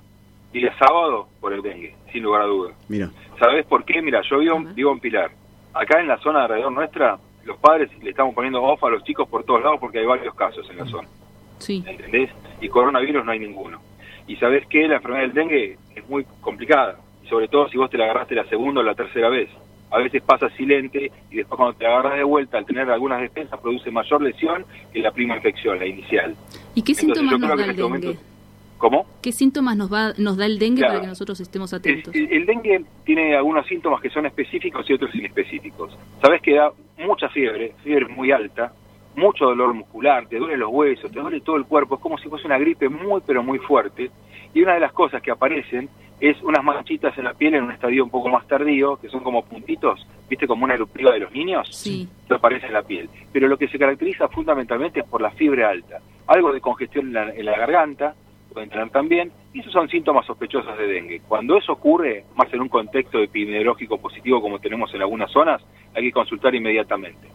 día 0.52 0.74
sábado, 0.78 1.28
por 1.40 1.52
el 1.52 1.62
dengue, 1.62 1.94
sin 2.12 2.22
lugar 2.22 2.42
a 2.42 2.46
dudas. 2.46 2.74
Mira. 2.88 3.10
¿Sabes 3.38 3.64
por 3.64 3.84
qué? 3.84 4.02
Mira, 4.02 4.20
yo 4.28 4.38
vivo, 4.38 4.58
vivo 4.74 4.92
en 4.92 5.00
Pilar. 5.00 5.30
Acá 5.72 6.00
en 6.00 6.08
la 6.08 6.18
zona 6.18 6.42
alrededor 6.42 6.72
nuestra, 6.72 7.18
los 7.44 7.56
padres 7.58 7.90
le 8.02 8.10
estamos 8.10 8.34
poniendo 8.34 8.62
off 8.62 8.82
a 8.84 8.90
los 8.90 9.02
chicos 9.04 9.28
por 9.28 9.44
todos 9.44 9.62
lados 9.62 9.78
porque 9.80 10.00
hay 10.00 10.06
varios 10.06 10.34
casos 10.34 10.68
en 10.68 10.78
la 10.78 10.86
zona. 10.86 11.08
Sí, 11.58 11.82
¿Entendés? 11.86 12.30
Y 12.60 12.68
coronavirus 12.68 13.24
no 13.24 13.32
hay 13.32 13.38
ninguno. 13.38 13.80
Y 14.26 14.36
sabes 14.36 14.66
que 14.66 14.86
la 14.86 14.96
enfermedad 14.96 15.22
del 15.22 15.32
dengue 15.32 15.78
es 15.94 16.08
muy 16.08 16.26
complicada. 16.40 16.98
Y 17.24 17.28
sobre 17.28 17.48
todo 17.48 17.68
si 17.68 17.78
vos 17.78 17.88
te 17.90 17.96
la 17.96 18.04
agarraste 18.04 18.34
la 18.34 18.44
segunda 18.48 18.80
o 18.80 18.84
la 18.84 18.94
tercera 18.94 19.28
vez. 19.28 19.48
A 19.90 19.98
veces 19.98 20.22
pasa 20.22 20.48
silente 20.50 21.10
y 21.30 21.36
después 21.36 21.56
cuando 21.56 21.74
te 21.76 21.86
agarras 21.86 22.16
de 22.16 22.24
vuelta, 22.24 22.58
al 22.58 22.64
tener 22.66 22.88
algunas 22.90 23.20
defensas, 23.20 23.58
produce 23.60 23.90
mayor 23.90 24.22
lesión 24.22 24.64
que 24.92 25.00
la 25.00 25.10
prima 25.10 25.36
infección, 25.36 25.78
la 25.78 25.86
inicial. 25.86 26.34
¿Y 26.74 26.82
qué 26.82 26.92
Entonces, 26.92 26.98
síntomas 27.18 27.40
nos 27.40 27.48
da 27.48 27.54
el 27.54 27.60
este 27.60 27.82
dengue? 27.82 27.82
momento- 27.82 28.20
¿Cómo? 28.78 29.06
¿Qué 29.20 29.32
síntomas 29.32 29.76
nos, 29.76 29.92
va, 29.92 30.14
nos 30.16 30.38
da 30.38 30.46
el 30.46 30.58
dengue 30.58 30.78
Claro. 30.78 30.92
para 30.92 31.00
que 31.02 31.06
nosotros 31.08 31.38
estemos 31.40 31.74
atentos? 31.74 32.14
el- 32.14 32.32
el 32.32 32.46
dengue 32.46 32.82
tiene 33.04 33.34
algunos 33.36 33.66
síntomas 33.66 34.00
que 34.00 34.08
son 34.08 34.24
específicos 34.24 34.88
y 34.88 34.94
otros 34.94 35.14
inespecíficos. 35.14 35.98
Sabes 36.22 36.40
que 36.40 36.54
da 36.54 36.70
mucha 36.98 37.28
fiebre, 37.28 37.74
fiebre 37.82 38.06
muy 38.06 38.30
alta, 38.32 38.72
mucho 39.16 39.44
dolor 39.44 39.74
muscular, 39.74 40.26
te 40.28 40.38
duelen 40.38 40.60
los 40.60 40.70
huesos, 40.70 41.10
te 41.12 41.20
duele 41.20 41.40
todo 41.42 41.56
el 41.56 41.64
cuerpo, 41.66 41.96
es 41.96 42.00
como 42.00 42.16
si 42.16 42.28
fuese 42.28 42.46
una 42.46 42.58
gripe 42.58 42.88
muy 42.88 43.20
pero 43.26 43.42
muy 43.42 43.58
fuerte. 43.58 44.10
Y 44.54 44.62
una 44.62 44.74
de 44.74 44.80
las 44.80 44.92
cosas 44.92 45.20
que 45.20 45.30
aparecen 45.30 45.88
es 46.20 46.40
unas 46.42 46.62
manchitas 46.62 47.16
en 47.16 47.24
la 47.24 47.34
piel 47.34 47.54
en 47.54 47.64
un 47.64 47.72
estadio 47.72 48.04
un 48.04 48.10
poco 48.10 48.28
más 48.28 48.46
tardío, 48.46 48.96
que 48.96 49.08
son 49.08 49.22
como 49.22 49.42
puntitos, 49.44 50.06
viste, 50.28 50.46
como 50.46 50.64
una 50.64 50.74
eruptiva 50.74 51.12
de 51.12 51.20
los 51.20 51.32
niños 51.32 51.68
Sí, 51.70 52.08
que 52.28 52.34
aparece 52.34 52.66
en 52.66 52.74
la 52.74 52.82
piel. 52.82 53.08
Pero 53.32 53.48
lo 53.48 53.56
que 53.56 53.68
se 53.68 53.78
caracteriza 53.78 54.28
fundamentalmente 54.28 55.00
es 55.00 55.06
por 55.06 55.22
la 55.22 55.30
fiebre 55.30 55.64
alta. 55.64 55.98
Algo 56.26 56.52
de 56.52 56.60
congestión 56.60 57.06
en 57.08 57.12
la, 57.14 57.30
en 57.30 57.44
la 57.46 57.56
garganta, 57.56 58.14
pueden 58.52 58.68
tener 58.68 58.90
también, 58.90 59.32
y 59.54 59.60
esos 59.60 59.72
son 59.72 59.88
síntomas 59.88 60.26
sospechosos 60.26 60.76
de 60.76 60.86
dengue. 60.86 61.22
Cuando 61.26 61.56
eso 61.56 61.72
ocurre, 61.72 62.24
más 62.36 62.52
en 62.52 62.60
un 62.60 62.68
contexto 62.68 63.18
epidemiológico 63.18 63.98
positivo 63.98 64.40
como 64.42 64.58
tenemos 64.58 64.92
en 64.94 65.00
algunas 65.00 65.30
zonas, 65.30 65.62
hay 65.94 66.02
que 66.04 66.12
consultar 66.12 66.54
inmediatamente. 66.54 67.28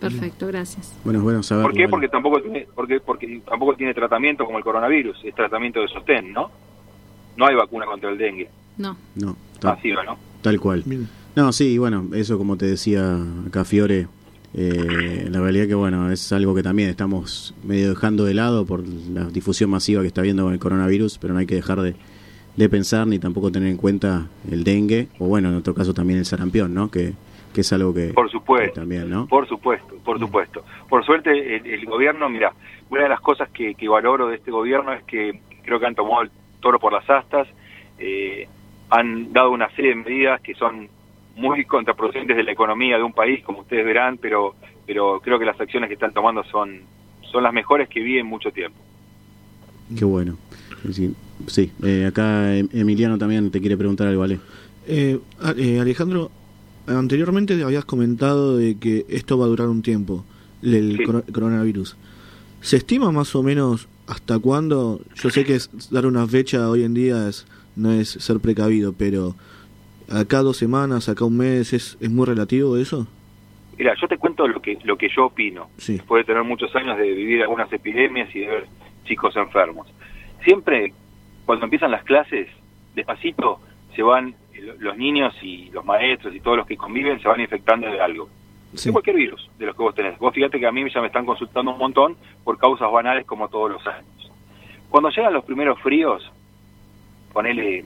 perfecto, 0.00 0.46
gracias. 0.46 0.98
Bueno, 1.04 1.20
bueno 1.20 1.42
saberlo. 1.42 1.68
¿Por 1.68 1.76
qué? 1.76 1.82
vale. 1.82 1.90
Porque 1.90 2.08
tampoco 2.08 2.40
tiene, 2.40 2.66
porque, 2.74 3.00
porque 3.00 3.40
tampoco 3.46 3.74
tiene 3.74 3.92
tratamiento 3.92 4.46
como 4.46 4.58
el 4.58 4.64
coronavirus, 4.64 5.24
es 5.24 5.34
tratamiento 5.34 5.80
de 5.80 5.88
sostén, 5.88 6.32
¿no? 6.32 6.50
No 7.40 7.46
hay 7.46 7.56
vacuna 7.56 7.86
contra 7.86 8.10
el 8.10 8.18
dengue, 8.18 8.48
No, 8.76 8.96
No, 9.16 9.34
tal, 9.58 9.76
masiva, 9.76 10.04
¿no? 10.04 10.18
tal 10.42 10.60
cual. 10.60 10.82
Bien. 10.84 11.08
No, 11.34 11.52
sí, 11.52 11.78
bueno, 11.78 12.06
eso 12.14 12.36
como 12.36 12.56
te 12.58 12.66
decía 12.66 13.16
acá 13.46 13.64
Fiore, 13.64 14.08
eh, 14.52 15.26
la 15.30 15.40
realidad 15.40 15.66
que 15.66 15.74
bueno, 15.74 16.10
es 16.12 16.32
algo 16.32 16.54
que 16.54 16.62
también 16.62 16.90
estamos 16.90 17.54
medio 17.64 17.88
dejando 17.90 18.24
de 18.24 18.34
lado 18.34 18.66
por 18.66 18.86
la 18.86 19.24
difusión 19.24 19.70
masiva 19.70 20.02
que 20.02 20.08
está 20.08 20.20
habiendo 20.20 20.44
con 20.44 20.52
el 20.52 20.58
coronavirus, 20.58 21.18
pero 21.18 21.32
no 21.32 21.40
hay 21.40 21.46
que 21.46 21.54
dejar 21.54 21.80
de, 21.80 21.94
de 22.56 22.68
pensar 22.68 23.06
ni 23.06 23.18
tampoco 23.18 23.50
tener 23.50 23.70
en 23.70 23.76
cuenta 23.78 24.26
el 24.50 24.62
dengue, 24.64 25.08
o 25.18 25.26
bueno, 25.26 25.48
en 25.48 25.54
otro 25.54 25.72
caso 25.74 25.94
también 25.94 26.18
el 26.18 26.26
sarampión, 26.26 26.74
¿no? 26.74 26.90
Que, 26.90 27.14
que 27.54 27.62
es 27.62 27.72
algo 27.72 27.94
que, 27.94 28.08
Por 28.12 28.30
supuesto. 28.30 28.74
que 28.74 28.80
también, 28.80 29.08
¿no? 29.08 29.26
Por 29.26 29.48
supuesto, 29.48 29.94
por 30.04 30.18
supuesto. 30.18 30.62
Por 30.88 31.04
suerte, 31.06 31.30
el, 31.56 31.66
el 31.66 31.86
gobierno, 31.86 32.28
mira, 32.28 32.52
una 32.90 33.04
de 33.04 33.08
las 33.08 33.20
cosas 33.20 33.48
que, 33.50 33.74
que 33.76 33.88
valoro 33.88 34.28
de 34.28 34.36
este 34.36 34.50
gobierno 34.50 34.92
es 34.92 35.02
que 35.04 35.40
creo 35.64 35.78
que 35.80 35.86
han 35.86 35.94
tomado 35.94 36.22
el 36.22 36.30
toro 36.60 36.78
por 36.78 36.92
las 36.92 37.08
astas, 37.08 37.48
eh, 37.98 38.46
han 38.90 39.32
dado 39.32 39.50
una 39.50 39.68
serie 39.74 39.90
de 39.90 39.96
medidas 39.96 40.40
que 40.40 40.54
son 40.54 40.88
muy 41.36 41.64
contraproducentes 41.64 42.36
de 42.36 42.42
la 42.42 42.52
economía 42.52 42.96
de 42.96 43.02
un 43.02 43.12
país, 43.12 43.42
como 43.44 43.60
ustedes 43.60 43.84
verán, 43.84 44.18
pero 44.18 44.54
pero 44.86 45.20
creo 45.20 45.38
que 45.38 45.44
las 45.44 45.60
acciones 45.60 45.88
que 45.88 45.94
están 45.94 46.12
tomando 46.12 46.42
son 46.44 46.80
son 47.30 47.42
las 47.44 47.52
mejores 47.52 47.88
que 47.88 48.00
vi 48.00 48.18
en 48.18 48.26
mucho 48.26 48.50
tiempo. 48.50 48.78
Qué 49.96 50.04
bueno. 50.04 50.36
Sí, 50.92 51.14
sí. 51.46 51.70
Eh, 51.84 52.06
acá 52.08 52.56
Em- 52.56 52.68
Emiliano 52.72 53.16
también 53.18 53.50
te 53.50 53.60
quiere 53.60 53.76
preguntar 53.76 54.08
algo, 54.08 54.20
¿vale? 54.22 54.40
Eh, 54.86 55.18
eh, 55.56 55.78
Alejandro, 55.80 56.30
anteriormente 56.86 57.62
habías 57.62 57.84
comentado 57.84 58.56
de 58.56 58.78
que 58.78 59.04
esto 59.08 59.38
va 59.38 59.44
a 59.44 59.48
durar 59.48 59.68
un 59.68 59.82
tiempo, 59.82 60.24
el 60.62 60.96
Sí. 60.96 61.04
coronavirus. 61.32 61.96
¿Se 62.60 62.76
estima 62.76 63.12
más 63.12 63.34
o 63.36 63.42
menos 63.42 63.88
hasta 64.10 64.38
cuándo? 64.38 65.00
Yo 65.14 65.30
sé 65.30 65.44
que 65.44 65.54
es- 65.54 65.70
dar 65.90 66.04
una 66.06 66.26
fecha 66.26 66.68
hoy 66.68 66.84
en 66.84 66.94
día 66.94 67.28
es, 67.28 67.46
no 67.76 67.92
es 67.92 68.08
ser 68.10 68.40
precavido, 68.40 68.92
pero 68.92 69.34
acá 70.10 70.38
dos 70.42 70.56
semanas, 70.56 71.08
acá 71.08 71.24
un 71.24 71.36
mes, 71.36 71.72
¿es, 71.72 71.96
es 72.00 72.10
muy 72.10 72.26
relativo 72.26 72.76
eso? 72.76 73.06
Mira, 73.78 73.94
yo 74.00 74.08
te 74.08 74.18
cuento 74.18 74.46
lo 74.46 74.60
que 74.60 74.78
lo 74.84 74.98
que 74.98 75.08
yo 75.08 75.26
opino. 75.26 75.70
Sí. 75.78 75.94
Después 75.94 76.20
de 76.26 76.32
tener 76.32 76.44
muchos 76.44 76.74
años 76.76 76.98
de 76.98 77.10
vivir 77.12 77.40
algunas 77.42 77.72
epidemias 77.72 78.28
y 78.34 78.40
de 78.40 78.46
ver 78.48 78.66
chicos 79.06 79.34
enfermos. 79.36 79.86
Siempre, 80.44 80.92
cuando 81.46 81.64
empiezan 81.64 81.90
las 81.90 82.04
clases, 82.04 82.48
despacito 82.94 83.60
se 83.96 84.02
van 84.02 84.34
eh, 84.54 84.74
los 84.78 84.96
niños 84.98 85.32
y 85.42 85.70
los 85.70 85.84
maestros 85.84 86.34
y 86.34 86.40
todos 86.40 86.58
los 86.58 86.66
que 86.66 86.76
conviven 86.76 87.20
se 87.22 87.28
van 87.28 87.40
infectando 87.40 87.86
de 87.86 88.00
algo. 88.00 88.28
Sí. 88.74 88.92
Cualquier 88.92 89.16
virus 89.16 89.50
de 89.58 89.66
los 89.66 89.76
que 89.76 89.82
vos 89.82 89.94
tenés. 89.94 90.18
Vos 90.18 90.32
fíjate 90.32 90.60
que 90.60 90.66
a 90.66 90.72
mí 90.72 90.84
ya 90.90 91.00
me 91.00 91.08
están 91.08 91.26
consultando 91.26 91.72
un 91.72 91.78
montón 91.78 92.16
por 92.44 92.56
causas 92.56 92.90
banales 92.90 93.26
como 93.26 93.48
todos 93.48 93.70
los 93.70 93.86
años. 93.86 94.30
Cuando 94.88 95.10
llegan 95.10 95.32
los 95.32 95.44
primeros 95.44 95.80
fríos, 95.80 96.30
ponele 97.32 97.84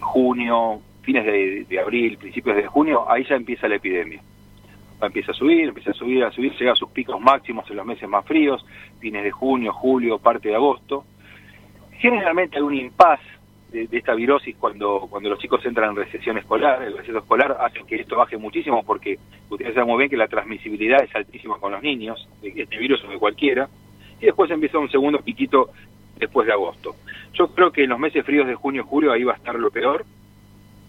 junio, 0.00 0.80
fines 1.02 1.24
de, 1.24 1.64
de 1.64 1.80
abril, 1.80 2.18
principios 2.18 2.56
de 2.56 2.66
junio, 2.66 3.10
ahí 3.10 3.24
ya 3.24 3.36
empieza 3.36 3.68
la 3.68 3.76
epidemia. 3.76 4.20
Empieza 5.00 5.32
a 5.32 5.34
subir, 5.34 5.68
empieza 5.68 5.92
a 5.92 5.94
subir, 5.94 6.24
a 6.24 6.32
subir, 6.32 6.52
llega 6.58 6.72
a 6.72 6.76
sus 6.76 6.90
picos 6.90 7.20
máximos 7.20 7.68
en 7.70 7.76
los 7.76 7.86
meses 7.86 8.08
más 8.08 8.24
fríos, 8.26 8.64
fines 8.98 9.22
de 9.22 9.30
junio, 9.30 9.72
julio, 9.72 10.18
parte 10.18 10.48
de 10.48 10.56
agosto. 10.56 11.04
Generalmente 11.92 12.56
hay 12.56 12.62
un 12.62 12.74
impas 12.74 13.20
de, 13.72 13.86
de 13.86 13.98
esta 13.98 14.14
virosis 14.14 14.56
cuando, 14.56 15.06
cuando 15.10 15.28
los 15.28 15.38
chicos 15.38 15.64
entran 15.66 15.90
en 15.90 15.96
recesión 15.96 16.38
escolar. 16.38 16.82
El 16.82 16.96
receso 16.96 17.18
escolar 17.18 17.56
hace 17.60 17.82
que 17.84 17.96
esto 17.96 18.16
baje 18.16 18.36
muchísimo 18.36 18.82
porque 18.84 19.18
ustedes 19.50 19.74
saben 19.74 19.88
muy 19.88 19.98
bien 19.98 20.10
que 20.10 20.16
la 20.16 20.28
transmisibilidad 20.28 21.02
es 21.02 21.14
altísima 21.14 21.58
con 21.58 21.72
los 21.72 21.82
niños, 21.82 22.28
de 22.42 22.48
este 22.62 22.78
virus 22.78 23.02
o 23.04 23.08
de 23.10 23.18
cualquiera. 23.18 23.68
Y 24.20 24.26
después 24.26 24.50
empieza 24.50 24.78
un 24.78 24.90
segundo 24.90 25.18
piquito 25.20 25.70
después 26.16 26.46
de 26.46 26.52
agosto. 26.52 26.96
Yo 27.34 27.48
creo 27.54 27.70
que 27.70 27.84
en 27.84 27.90
los 27.90 27.98
meses 27.98 28.24
fríos 28.24 28.46
de 28.46 28.54
junio 28.54 28.82
y 28.82 28.88
julio 28.88 29.12
ahí 29.12 29.22
va 29.22 29.34
a 29.34 29.36
estar 29.36 29.54
lo 29.54 29.70
peor, 29.70 30.04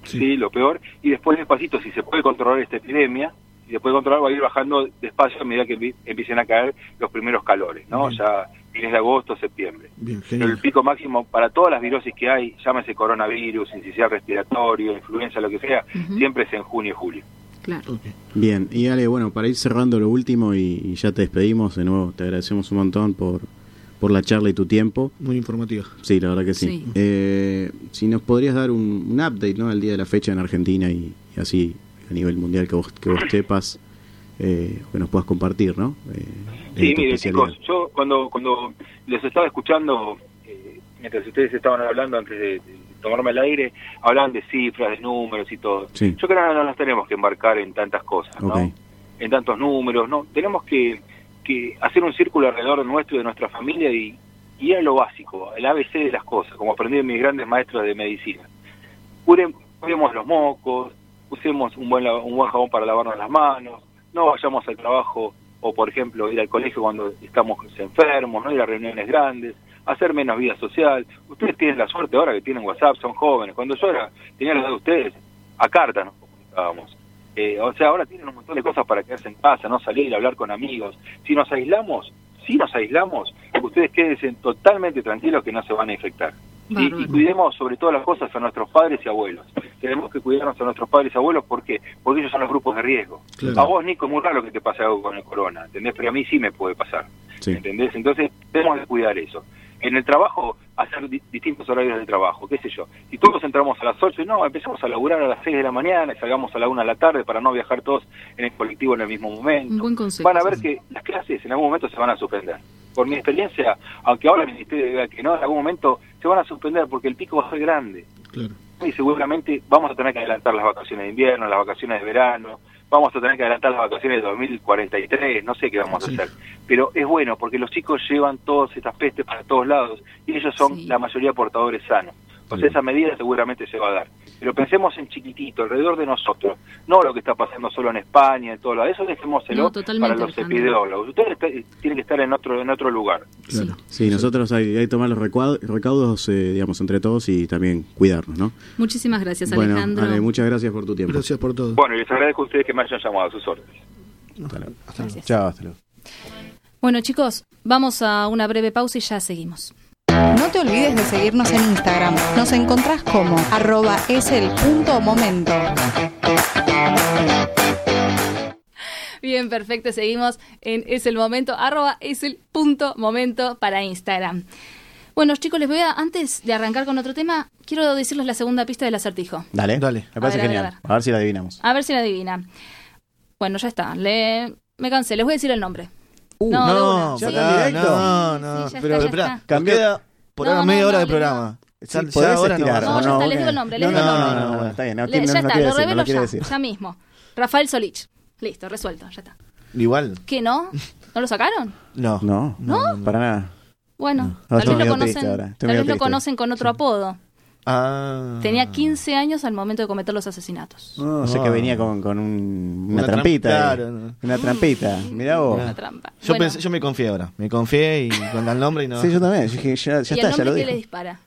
sí, 0.04 0.38
lo 0.38 0.50
peor, 0.50 0.80
y 1.04 1.12
después 1.12 1.38
despacito, 1.38 1.80
si 1.82 1.92
se 1.92 2.02
puede 2.02 2.24
controlar 2.24 2.60
esta 2.60 2.78
epidemia, 2.78 3.32
y 3.68 3.72
se 3.74 3.80
puede 3.80 3.94
controlar, 3.94 4.24
va 4.24 4.30
a 4.30 4.32
ir 4.32 4.42
bajando 4.42 4.88
despacio 5.00 5.40
a 5.42 5.44
medida 5.44 5.66
que 5.66 5.78
empie- 5.78 5.94
empiecen 6.06 6.40
a 6.40 6.46
caer 6.46 6.74
los 6.98 7.12
primeros 7.12 7.44
calores, 7.44 7.88
¿no? 7.90 8.08
Bien. 8.08 8.18
Ya 8.20 8.48
fines 8.80 8.92
de 8.92 8.98
agosto, 8.98 9.36
septiembre. 9.38 9.90
Bien, 9.98 10.22
Pero 10.30 10.46
el 10.46 10.58
pico 10.58 10.84
máximo 10.84 11.26
para 11.26 11.50
todas 11.50 11.72
las 11.72 11.82
virosis 11.82 12.14
que 12.16 12.30
hay, 12.30 12.56
llámese 12.64 12.96
coronavirus, 12.96 13.70
incisional 13.76 14.12
respiratorio, 14.12 14.94
influenza, 14.94 15.40
lo 15.40 15.50
que 15.50 15.60
sea, 15.60 15.86
siempre 16.18 16.44
es 16.44 16.54
en 16.54 16.64
junio 16.64 16.92
y 16.92 16.96
julio. 16.96 17.24
Claro. 17.62 18.00
Bien, 18.34 18.68
y 18.72 18.88
Ale, 18.88 19.08
bueno, 19.08 19.32
para 19.32 19.48
ir 19.48 19.56
cerrando 19.56 20.00
lo 20.00 20.10
último 20.10 20.56
y, 20.56 20.82
y 20.84 20.96
ya 20.96 21.12
te 21.12 21.22
despedimos, 21.24 21.76
de 21.76 21.84
nuevo 21.86 22.14
te 22.16 22.24
agradecemos 22.24 22.72
un 22.72 22.78
montón 22.80 23.14
por, 23.14 23.42
por 24.00 24.12
la 24.12 24.22
charla 24.22 24.50
y 24.50 24.54
tu 24.54 24.66
tiempo. 24.66 25.12
Muy 25.20 25.38
informativa. 25.38 25.84
Sí, 26.02 26.20
la 26.20 26.30
verdad 26.30 26.46
que 26.46 26.54
sí. 26.54 26.68
Sí. 26.68 26.86
Eh, 26.96 27.72
si 27.92 28.08
nos 28.08 28.22
podrías 28.22 28.56
dar 28.56 28.72
un, 28.72 29.08
un 29.10 29.20
update, 29.20 29.56
¿no? 29.56 29.70
Al 29.70 29.82
día 29.82 29.92
de 29.92 29.98
la 29.98 30.06
fecha 30.06 30.32
en 30.32 30.40
Argentina 30.40 30.90
y, 30.90 31.14
y 31.36 31.40
así 31.40 31.76
a 32.10 32.14
nivel 32.14 32.38
mundial 32.38 32.68
que 32.68 32.76
vos, 32.76 32.92
que 32.94 33.10
vos 33.10 33.20
sepas, 33.30 33.80
eh, 34.40 34.82
que 34.92 35.00
nos 35.00 35.10
puedas 35.10 35.26
compartir, 35.26 35.78
¿no? 35.78 35.96
Eh, 36.14 36.26
Sí, 36.80 36.94
mire, 36.98 37.18
chicos, 37.18 37.60
yo 37.68 37.90
cuando 37.94 38.30
cuando 38.30 38.74
les 39.08 39.24
estaba 39.24 39.48
escuchando, 39.48 40.18
eh, 40.46 40.80
mientras 41.00 41.26
ustedes 41.26 41.54
estaban 41.54 41.82
hablando 41.82 42.18
antes 42.18 42.38
de, 42.38 42.60
de 42.60 42.80
tomarme 43.02 43.32
el 43.32 43.40
aire, 43.40 43.74
hablaban 44.02 44.32
de 44.32 44.42
cifras, 44.44 44.92
de 44.92 45.00
números 45.00 45.52
y 45.52 45.58
todo. 45.58 45.88
Sí. 45.94 46.16
Yo 46.18 46.28
creo 46.28 46.48
que 46.48 46.54
no 46.54 46.64
nos 46.64 46.76
tenemos 46.76 47.08
que 47.08 47.16
embarcar 47.16 47.58
en 47.58 47.74
tantas 47.74 48.04
cosas, 48.04 48.42
¿no? 48.42 48.54
En 48.58 49.30
tantos 49.30 49.58
números, 49.58 50.08
¿no? 50.08 50.26
Tenemos 50.34 50.64
que, 50.64 51.02
que 51.44 51.78
hacer 51.82 52.04
un 52.04 52.14
círculo 52.14 52.48
alrededor 52.48 52.86
nuestro 52.86 53.16
y 53.16 53.20
de 53.20 53.24
nuestra 53.24 53.50
familia 53.50 53.92
y, 53.92 54.18
y 54.60 54.72
ir 54.72 54.78
a 54.78 54.82
lo 54.82 54.96
básico, 54.96 55.54
el 55.56 55.66
ABC 55.66 55.94
de 55.94 56.12
las 56.12 56.24
cosas, 56.24 56.54
como 56.56 56.74
aprendí 56.74 56.98
de 56.98 57.04
mis 57.04 57.20
grandes 57.20 57.48
maestros 57.48 57.84
de 57.84 57.96
medicina. 57.96 58.44
Curemos 59.26 60.14
los 60.14 60.26
mocos, 60.26 60.94
usemos 61.30 61.76
un 61.78 61.90
buen, 61.90 62.08
un 62.08 62.36
buen 62.36 62.50
jabón 62.52 62.70
para 62.70 62.86
lavarnos 62.86 63.18
las 63.18 63.30
manos, 63.30 63.82
no 64.14 64.26
vayamos 64.26 64.68
al 64.68 64.78
trabajo 64.78 65.34
o, 65.62 65.74
por 65.74 65.90
ejemplo, 65.90 66.32
ir 66.32 66.40
al 66.40 66.50
colegio 66.50 66.82
cuando 66.82 67.12
estamos 67.22 67.58
enfermos, 67.78 68.44
no 68.44 68.52
ir 68.52 68.62
a 68.62 68.66
reuniones 68.66 69.08
grandes, 69.08 69.56
hacer 69.86 70.14
menos 70.14 70.38
vida 70.38 70.56
social. 70.56 71.06
Ustedes 71.28 71.58
tienen 71.58 71.78
la 71.78 71.88
suerte 71.88 72.16
ahora 72.16 72.34
que 72.34 72.42
tienen 72.42 72.64
WhatsApp, 72.64 72.96
son 72.98 73.14
jóvenes. 73.14 73.56
Cuando 73.56 73.76
yo 73.76 73.90
era, 73.90 74.10
tenía 74.38 74.54
la 74.54 74.62
edad 74.62 74.70
de 74.70 74.76
ustedes, 74.76 75.14
a 75.58 75.68
carta 75.68 76.04
nos 76.04 76.14
comunicábamos. 76.16 76.98
Eh, 77.36 77.60
o 77.60 77.74
sea, 77.74 77.88
ahora 77.88 78.06
tienen 78.06 78.28
un 78.28 78.36
montón 78.36 78.56
de 78.56 78.64
cosas 78.64 78.86
para 78.86 79.04
quedarse 79.04 79.30
en 79.30 79.36
casa, 79.36 79.68
no 79.68 79.80
salir, 79.80 80.14
hablar 80.14 80.36
con 80.36 80.52
amigos. 80.52 80.98
Si 81.26 81.36
nos 81.36 81.52
aislamos, 81.52 82.12
si 82.46 82.56
nos 82.56 82.74
aislamos, 82.76 83.34
ustedes 83.62 83.92
quédense 83.92 84.34
totalmente 84.42 85.02
tranquilos 85.02 85.44
que 85.44 85.52
no 85.52 85.62
se 85.64 85.74
van 85.74 85.90
a 85.90 85.94
infectar. 85.94 86.34
¿Sí? 86.70 86.92
Y 86.98 87.08
cuidemos 87.08 87.56
sobre 87.56 87.76
todas 87.78 87.94
las 87.94 88.04
cosas 88.04 88.34
a 88.36 88.40
nuestros 88.40 88.70
padres 88.70 89.00
y 89.06 89.10
abuelos. 89.10 89.46
Tenemos 89.82 90.12
que 90.12 90.20
cuidarnos 90.22 90.60
a 90.60 90.64
nuestros 90.64 90.90
padres 90.90 91.12
y 91.14 91.18
abuelos 91.18 91.44
porque 91.48 91.82
porque 92.04 92.22
ellos 92.22 92.32
son 92.32 92.42
los 92.42 92.50
grupos 92.50 92.76
de 92.76 92.82
riesgo. 92.82 93.22
Claro. 93.38 93.60
A 93.62 93.66
vos, 93.66 93.84
Nico, 93.84 94.06
es 94.06 94.12
muy 94.12 94.22
raro 94.22 94.44
que 94.44 94.52
te 94.52 94.62
pase 94.62 94.84
algo 94.84 95.02
con 95.02 95.18
el 95.18 95.24
corona, 95.24 95.66
¿entendés? 95.66 95.94
Pero 95.96 96.10
a 96.10 96.12
mí 96.12 96.24
sí 96.26 96.40
me 96.40 96.52
puede 96.52 96.76
pasar, 96.76 97.06
Sí. 97.40 97.52
¿entendés? 97.52 97.94
Entonces, 97.96 98.32
tenemos 98.52 98.80
que 98.80 98.86
cuidar 98.86 99.18
eso. 99.18 99.44
En 99.82 99.96
el 99.96 100.04
trabajo, 100.04 100.58
hacer 100.76 101.08
di- 101.08 101.22
distintos 101.32 101.70
horarios 101.70 101.98
de 102.00 102.06
trabajo, 102.06 102.50
qué 102.50 102.58
sé 102.58 102.68
yo. 102.68 102.88
Si 103.10 103.18
todos 103.18 103.42
entramos 103.46 103.80
a 103.82 103.86
las 103.86 104.04
8, 104.04 104.26
no, 104.26 104.46
empezamos 104.46 104.84
a 104.84 104.90
laburar 104.90 105.22
a 105.22 105.28
las 105.30 105.40
6 105.46 105.56
de 105.56 105.64
la 105.64 105.72
mañana 105.72 106.12
y 106.14 106.18
salgamos 106.20 106.54
a 106.54 106.60
la 106.60 106.68
1 106.68 106.82
de 106.82 106.88
la 106.88 106.96
tarde 106.96 107.24
para 107.24 107.40
no 107.40 107.54
viajar 107.54 107.82
todos 107.82 108.04
en 108.36 108.44
el 108.44 108.52
colectivo 108.52 108.96
en 108.96 109.02
el 109.02 109.08
mismo 109.08 109.30
momento. 109.32 109.74
Un 109.76 109.80
buen 109.80 109.96
consejo. 109.96 110.28
Van 110.28 110.36
a 110.38 110.44
ver 110.44 110.60
que 110.60 110.82
las 110.90 111.02
clases 111.04 111.46
en 111.46 111.52
algún 111.54 111.68
momento 111.68 111.88
se 111.88 111.96
van 111.96 112.10
a 112.10 112.18
suspender. 112.18 112.58
Por 112.94 113.08
mi 113.08 113.16
experiencia, 113.16 113.78
aunque 114.04 114.28
ahora 114.28 114.44
el 114.44 114.52
Ministerio 114.52 114.86
diga 114.88 115.08
que 115.08 115.24
no, 115.24 115.34
en 115.38 115.42
algún 115.44 115.58
momento 115.60 116.02
se 116.22 116.28
van 116.28 116.40
a 116.40 116.44
suspender 116.44 116.88
porque 116.90 117.08
el 117.08 117.16
pico 117.16 117.38
va 117.38 117.48
a 117.48 117.50
ser 117.50 117.60
grande 117.60 118.06
Claro. 118.32 118.54
y 118.86 118.92
seguramente 118.92 119.62
vamos 119.70 119.92
a 119.92 119.96
tener 119.96 120.14
que 120.14 120.20
adelantar 120.20 120.54
las 120.54 120.66
vacaciones 120.66 121.06
de 121.06 121.10
invierno, 121.10 121.48
las 121.48 121.60
vacaciones 121.60 122.00
de 122.00 122.06
verano, 122.06 122.60
vamos 122.90 123.16
a 123.16 123.20
tener 123.22 123.38
que 123.38 123.44
adelantar 123.44 123.72
las 123.72 123.82
vacaciones 123.82 124.22
de 124.22 124.28
2043, 124.30 125.44
no 125.44 125.54
sé 125.56 125.70
qué 125.72 125.80
vamos 125.80 126.04
Sí. 126.04 126.12
a 126.18 126.24
hacer. 126.24 126.36
Pero 126.68 126.92
es 126.94 127.06
bueno 127.06 127.36
porque 127.38 127.58
los 127.60 127.70
chicos 127.72 128.02
llevan 128.10 128.38
todas 128.40 128.76
estas 128.76 128.96
pestes 128.96 129.26
para 129.26 129.44
todos 129.44 129.66
lados 129.68 130.02
y 130.26 130.36
ellos 130.36 130.54
son 130.56 130.76
Sí. 130.76 130.88
la 130.88 130.98
mayoría 131.00 131.34
portadores 131.34 131.84
sanos. 131.88 132.14
O 132.50 132.58
sea, 132.58 132.68
esa 132.70 132.82
medida 132.82 133.16
seguramente 133.16 133.68
se 133.68 133.78
va 133.78 133.90
a 133.90 133.94
dar. 133.94 134.08
Pero 134.40 134.54
pensemos 134.54 134.98
en 134.98 135.08
chiquitito, 135.10 135.64
alrededor 135.64 135.98
de 135.98 136.06
nosotros, 136.06 136.58
no 136.88 137.02
lo 137.02 137.14
que 137.14 137.20
está 137.20 137.36
pasando 137.36 137.70
solo 137.70 137.90
en 137.92 137.98
España, 137.98 138.54
en 138.54 138.60
todo 138.60 138.76
lo 138.76 138.86
eso 138.86 139.06
dejémoselo 139.06 139.64
No, 139.64 139.72
para 139.72 139.94
los 139.94 140.02
Alejandro. 140.04 140.44
epidemiólogos. 140.44 141.10
Ustedes 141.10 141.32
está- 141.34 141.48
tienen 141.82 141.96
que 141.98 142.02
estar 142.02 142.20
en 142.20 142.34
otro 142.34 142.62
en 142.62 142.70
otro 142.70 142.90
lugar. 142.90 143.22
Claro. 143.48 143.76
Sí, 143.88 144.10
nosotros 144.10 144.52
hay, 144.52 144.76
hay 144.78 144.84
que 144.86 144.88
tomar 144.88 145.10
los 145.10 145.18
recaudos, 145.18 145.60
recaudos 145.62 146.28
eh, 146.30 146.54
digamos, 146.54 146.80
entre 146.82 147.00
todos 147.00 147.28
y 147.30 147.48
también 147.48 147.84
cuidarnos, 147.96 148.38
¿no? 148.38 148.52
Muchísimas 148.78 149.22
gracias, 149.24 149.50
bueno, 149.54 149.74
Alejandro. 149.74 150.06
Ale, 150.06 150.22
muchas 150.22 150.46
gracias 150.46 150.72
por 150.72 150.86
tu 150.86 150.96
tiempo. 150.96 151.14
Gracias 151.14 151.38
por 151.38 151.54
todo. 151.54 151.76
Bueno, 151.76 151.96
y 151.96 152.00
les 152.00 152.10
agradezco 152.12 152.44
a 152.44 152.46
ustedes 152.46 152.66
que 152.66 152.74
me 152.74 152.84
hayan 152.84 153.00
llamado 153.04 153.28
a 153.28 153.32
sus 153.32 153.48
órdenes. 153.48 153.76
Hasta 154.44 154.58
luego. 154.60 154.74
Gracias. 154.98 155.26
Chao, 155.26 155.48
hasta 155.48 155.64
luego. 155.64 155.78
Bueno, 156.82 157.02
chicos, 157.02 157.44
vamos 157.64 158.02
a 158.02 158.28
una 158.30 158.48
breve 158.48 158.72
pausa 158.72 158.98
y 158.98 159.02
ya 159.02 159.20
seguimos. 159.20 159.74
No 160.40 160.48
te 160.52 160.60
olvides 160.60 160.96
de 160.96 161.04
seguirnos 161.04 161.52
en 161.52 161.62
Instagram. 161.62 162.16
Nos 162.36 162.52
encontrás 162.52 163.04
como 163.04 163.38
arroba 163.52 163.98
es 164.08 164.32
el 164.32 164.50
punto 164.52 165.00
momento. 165.02 165.54
Bien, 169.22 169.50
perfecto. 169.50 169.92
Seguimos 169.92 170.40
en 170.62 170.84
Es 170.88 171.06
el 171.06 171.16
Momento, 171.16 171.54
arroba 171.58 171.98
es 172.00 172.24
el 172.24 172.40
punto 172.52 172.94
momento 172.98 173.60
para 173.60 173.84
Instagram. 173.84 174.46
Bueno, 175.14 175.36
chicos, 175.36 175.60
les 175.60 175.68
voy 175.68 175.80
a, 175.80 175.92
antes 175.92 176.44
de 176.46 176.54
arrancar 176.54 176.86
con 176.86 176.98
otro 176.98 177.14
tema, 177.14 177.50
quiero 177.66 177.94
decirles 177.96 178.26
la 178.26 178.34
segunda 178.34 178.66
pista 178.66 178.86
del 178.86 178.96
acertijo. 178.96 179.44
Dale, 179.52 179.78
Dale. 179.78 180.08
Me 180.16 180.22
parece 180.22 180.40
A 180.40 180.42
ver, 180.48 180.58
a 180.58 180.62
ver, 180.62 180.62
genial. 180.62 180.66
a 180.66 180.70
ver. 180.70 180.80
A 180.84 180.94
ver 180.94 181.04
si 181.04 181.12
la 181.12 181.18
adivinamos. 181.18 181.60
A 181.62 181.74
ver 181.74 181.84
si 181.84 181.94
la 181.94 182.00
adivina. 182.00 182.44
Bueno, 183.38 183.58
ya 183.58 183.68
está. 183.68 183.96
Le... 183.96 184.56
Me 184.78 184.90
cansé, 184.90 185.18
les 185.18 185.26
voy 185.26 185.34
a 185.34 185.36
decir 185.36 185.52
el 185.52 185.60
nombre. 185.60 185.90
Uh, 186.38 186.50
no, 186.52 186.68
no, 186.68 187.16
una. 187.16 187.18
¿ya 187.20 187.28
Sí. 187.30 187.36
está 187.36 187.68
en 187.68 187.74
directo? 187.74 187.98
no, 188.00 188.36
Sí, 188.38 188.42
no. 188.42 188.68
sí, 188.70 188.74
ya 188.76 188.82
pero 188.82 188.94
está, 188.96 189.04
ya 189.04 189.06
espera, 189.10 189.36
está. 189.36 190.02
Por 190.40 190.48
No, 190.48 190.52
ahora 190.54 190.62
no, 190.62 190.66
media 190.66 190.82
no, 190.82 190.88
hora 190.88 191.00
de 191.00 191.08
programa. 191.08 191.58
Sí, 191.82 191.88
Ya- 191.94 192.02
ya 192.04 192.12
podés 192.12 192.30
ahora 192.38 192.58
no 192.58 192.66
estirar. 192.66 192.84
No, 192.84 192.90
¿o 192.98 193.02
ya 193.02 193.12
está, 193.12 193.28
les 193.28 193.38
digo 193.38 193.50
el 193.50 193.56
nombre, 193.56 193.80
les 193.80 193.92
no, 193.92 193.98
digo 193.98 194.00
el 194.00 194.06
no, 194.14 194.20
nombre. 194.20 194.40
No, 194.42 194.52
no, 194.52 194.62
no, 194.64 194.68
está 194.70 194.84
bien. 194.84 194.98
No, 194.98 195.06
Le- 195.06 195.12
ya 195.12 195.20
no 195.20 195.24
está, 195.26 195.42
lo 195.42 195.48
decir, 195.48 195.68
no 195.70 195.74
revelo 195.78 196.04
ya, 196.04 196.22
decir. 196.22 196.44
ya 196.44 196.60
mismo. 196.60 196.98
Rafael 197.36 197.68
Solich. 197.70 198.08
Listo, 198.40 198.70
resuelto, 198.70 199.06
ya 199.10 199.22
está. 199.22 199.38
Igual. 199.74 200.18
¿Qué 200.26 200.42
no? 200.42 200.70
¿No 201.14 201.22
lo 201.22 201.28
sacaron? 201.28 201.74
No. 201.96 202.20
No, 202.22 202.56
¿No? 202.60 202.82
para 203.04 203.20
nada. 203.20 203.52
Bueno, 203.98 204.24
No, 204.24 204.38
tal 204.48 204.58
vez 204.78 204.88
lo 204.88 204.98
tal 205.58 205.86
vez 205.86 205.98
conocen 205.98 206.36
con 206.38 206.52
otro 206.54 206.70
apodo. 206.70 207.18
Ah. 207.66 208.40
Tenía 208.42 208.72
15 208.72 209.16
años 209.16 209.44
al 209.44 209.54
momento 209.54 209.84
de 209.84 209.88
cometer 209.88 210.14
los 210.14 210.26
asesinatos. 210.26 210.96
No, 210.98 211.28
sé 211.28 211.38
Ah. 211.40 211.44
que 211.44 211.50
venía 211.50 211.78
con, 211.78 212.02
con 212.02 212.18
un- 212.18 212.88
una, 212.90 213.04
Una 213.04 213.06
trampita. 213.06 213.50
claro, 213.50 213.92
no. 213.92 214.16
Una 214.24 214.38
trampita. 214.38 214.98
Mirá 215.12 215.40
vos. 215.40 215.62
Una 215.62 215.76
trampa. 215.76 216.12
Yo, 216.22 216.28
Bueno, 216.30 216.46
pensé, 216.46 216.60
yo 216.60 216.70
me 216.70 216.80
confié 216.80 217.10
ahora. 217.10 217.32
Me 217.38 217.48
confié 217.50 218.06
y 218.06 218.10
con 218.32 218.48
el 218.48 218.60
nombre 218.60 218.86
y 218.86 218.88
no. 218.88 219.02
Sí, 219.02 219.12
yo 219.12 219.20
también. 219.20 219.48
Yo 219.48 219.54
dije, 219.54 219.76
ya, 219.76 220.02
ya 220.02 220.16
¿Y 220.16 220.20
está, 220.20 220.30
el 220.32 220.36
ya 220.38 220.44
lo 220.46 220.52
que 220.52 220.58
dijo. 220.58 220.70
le 220.72 220.76
dispara? 220.78 221.20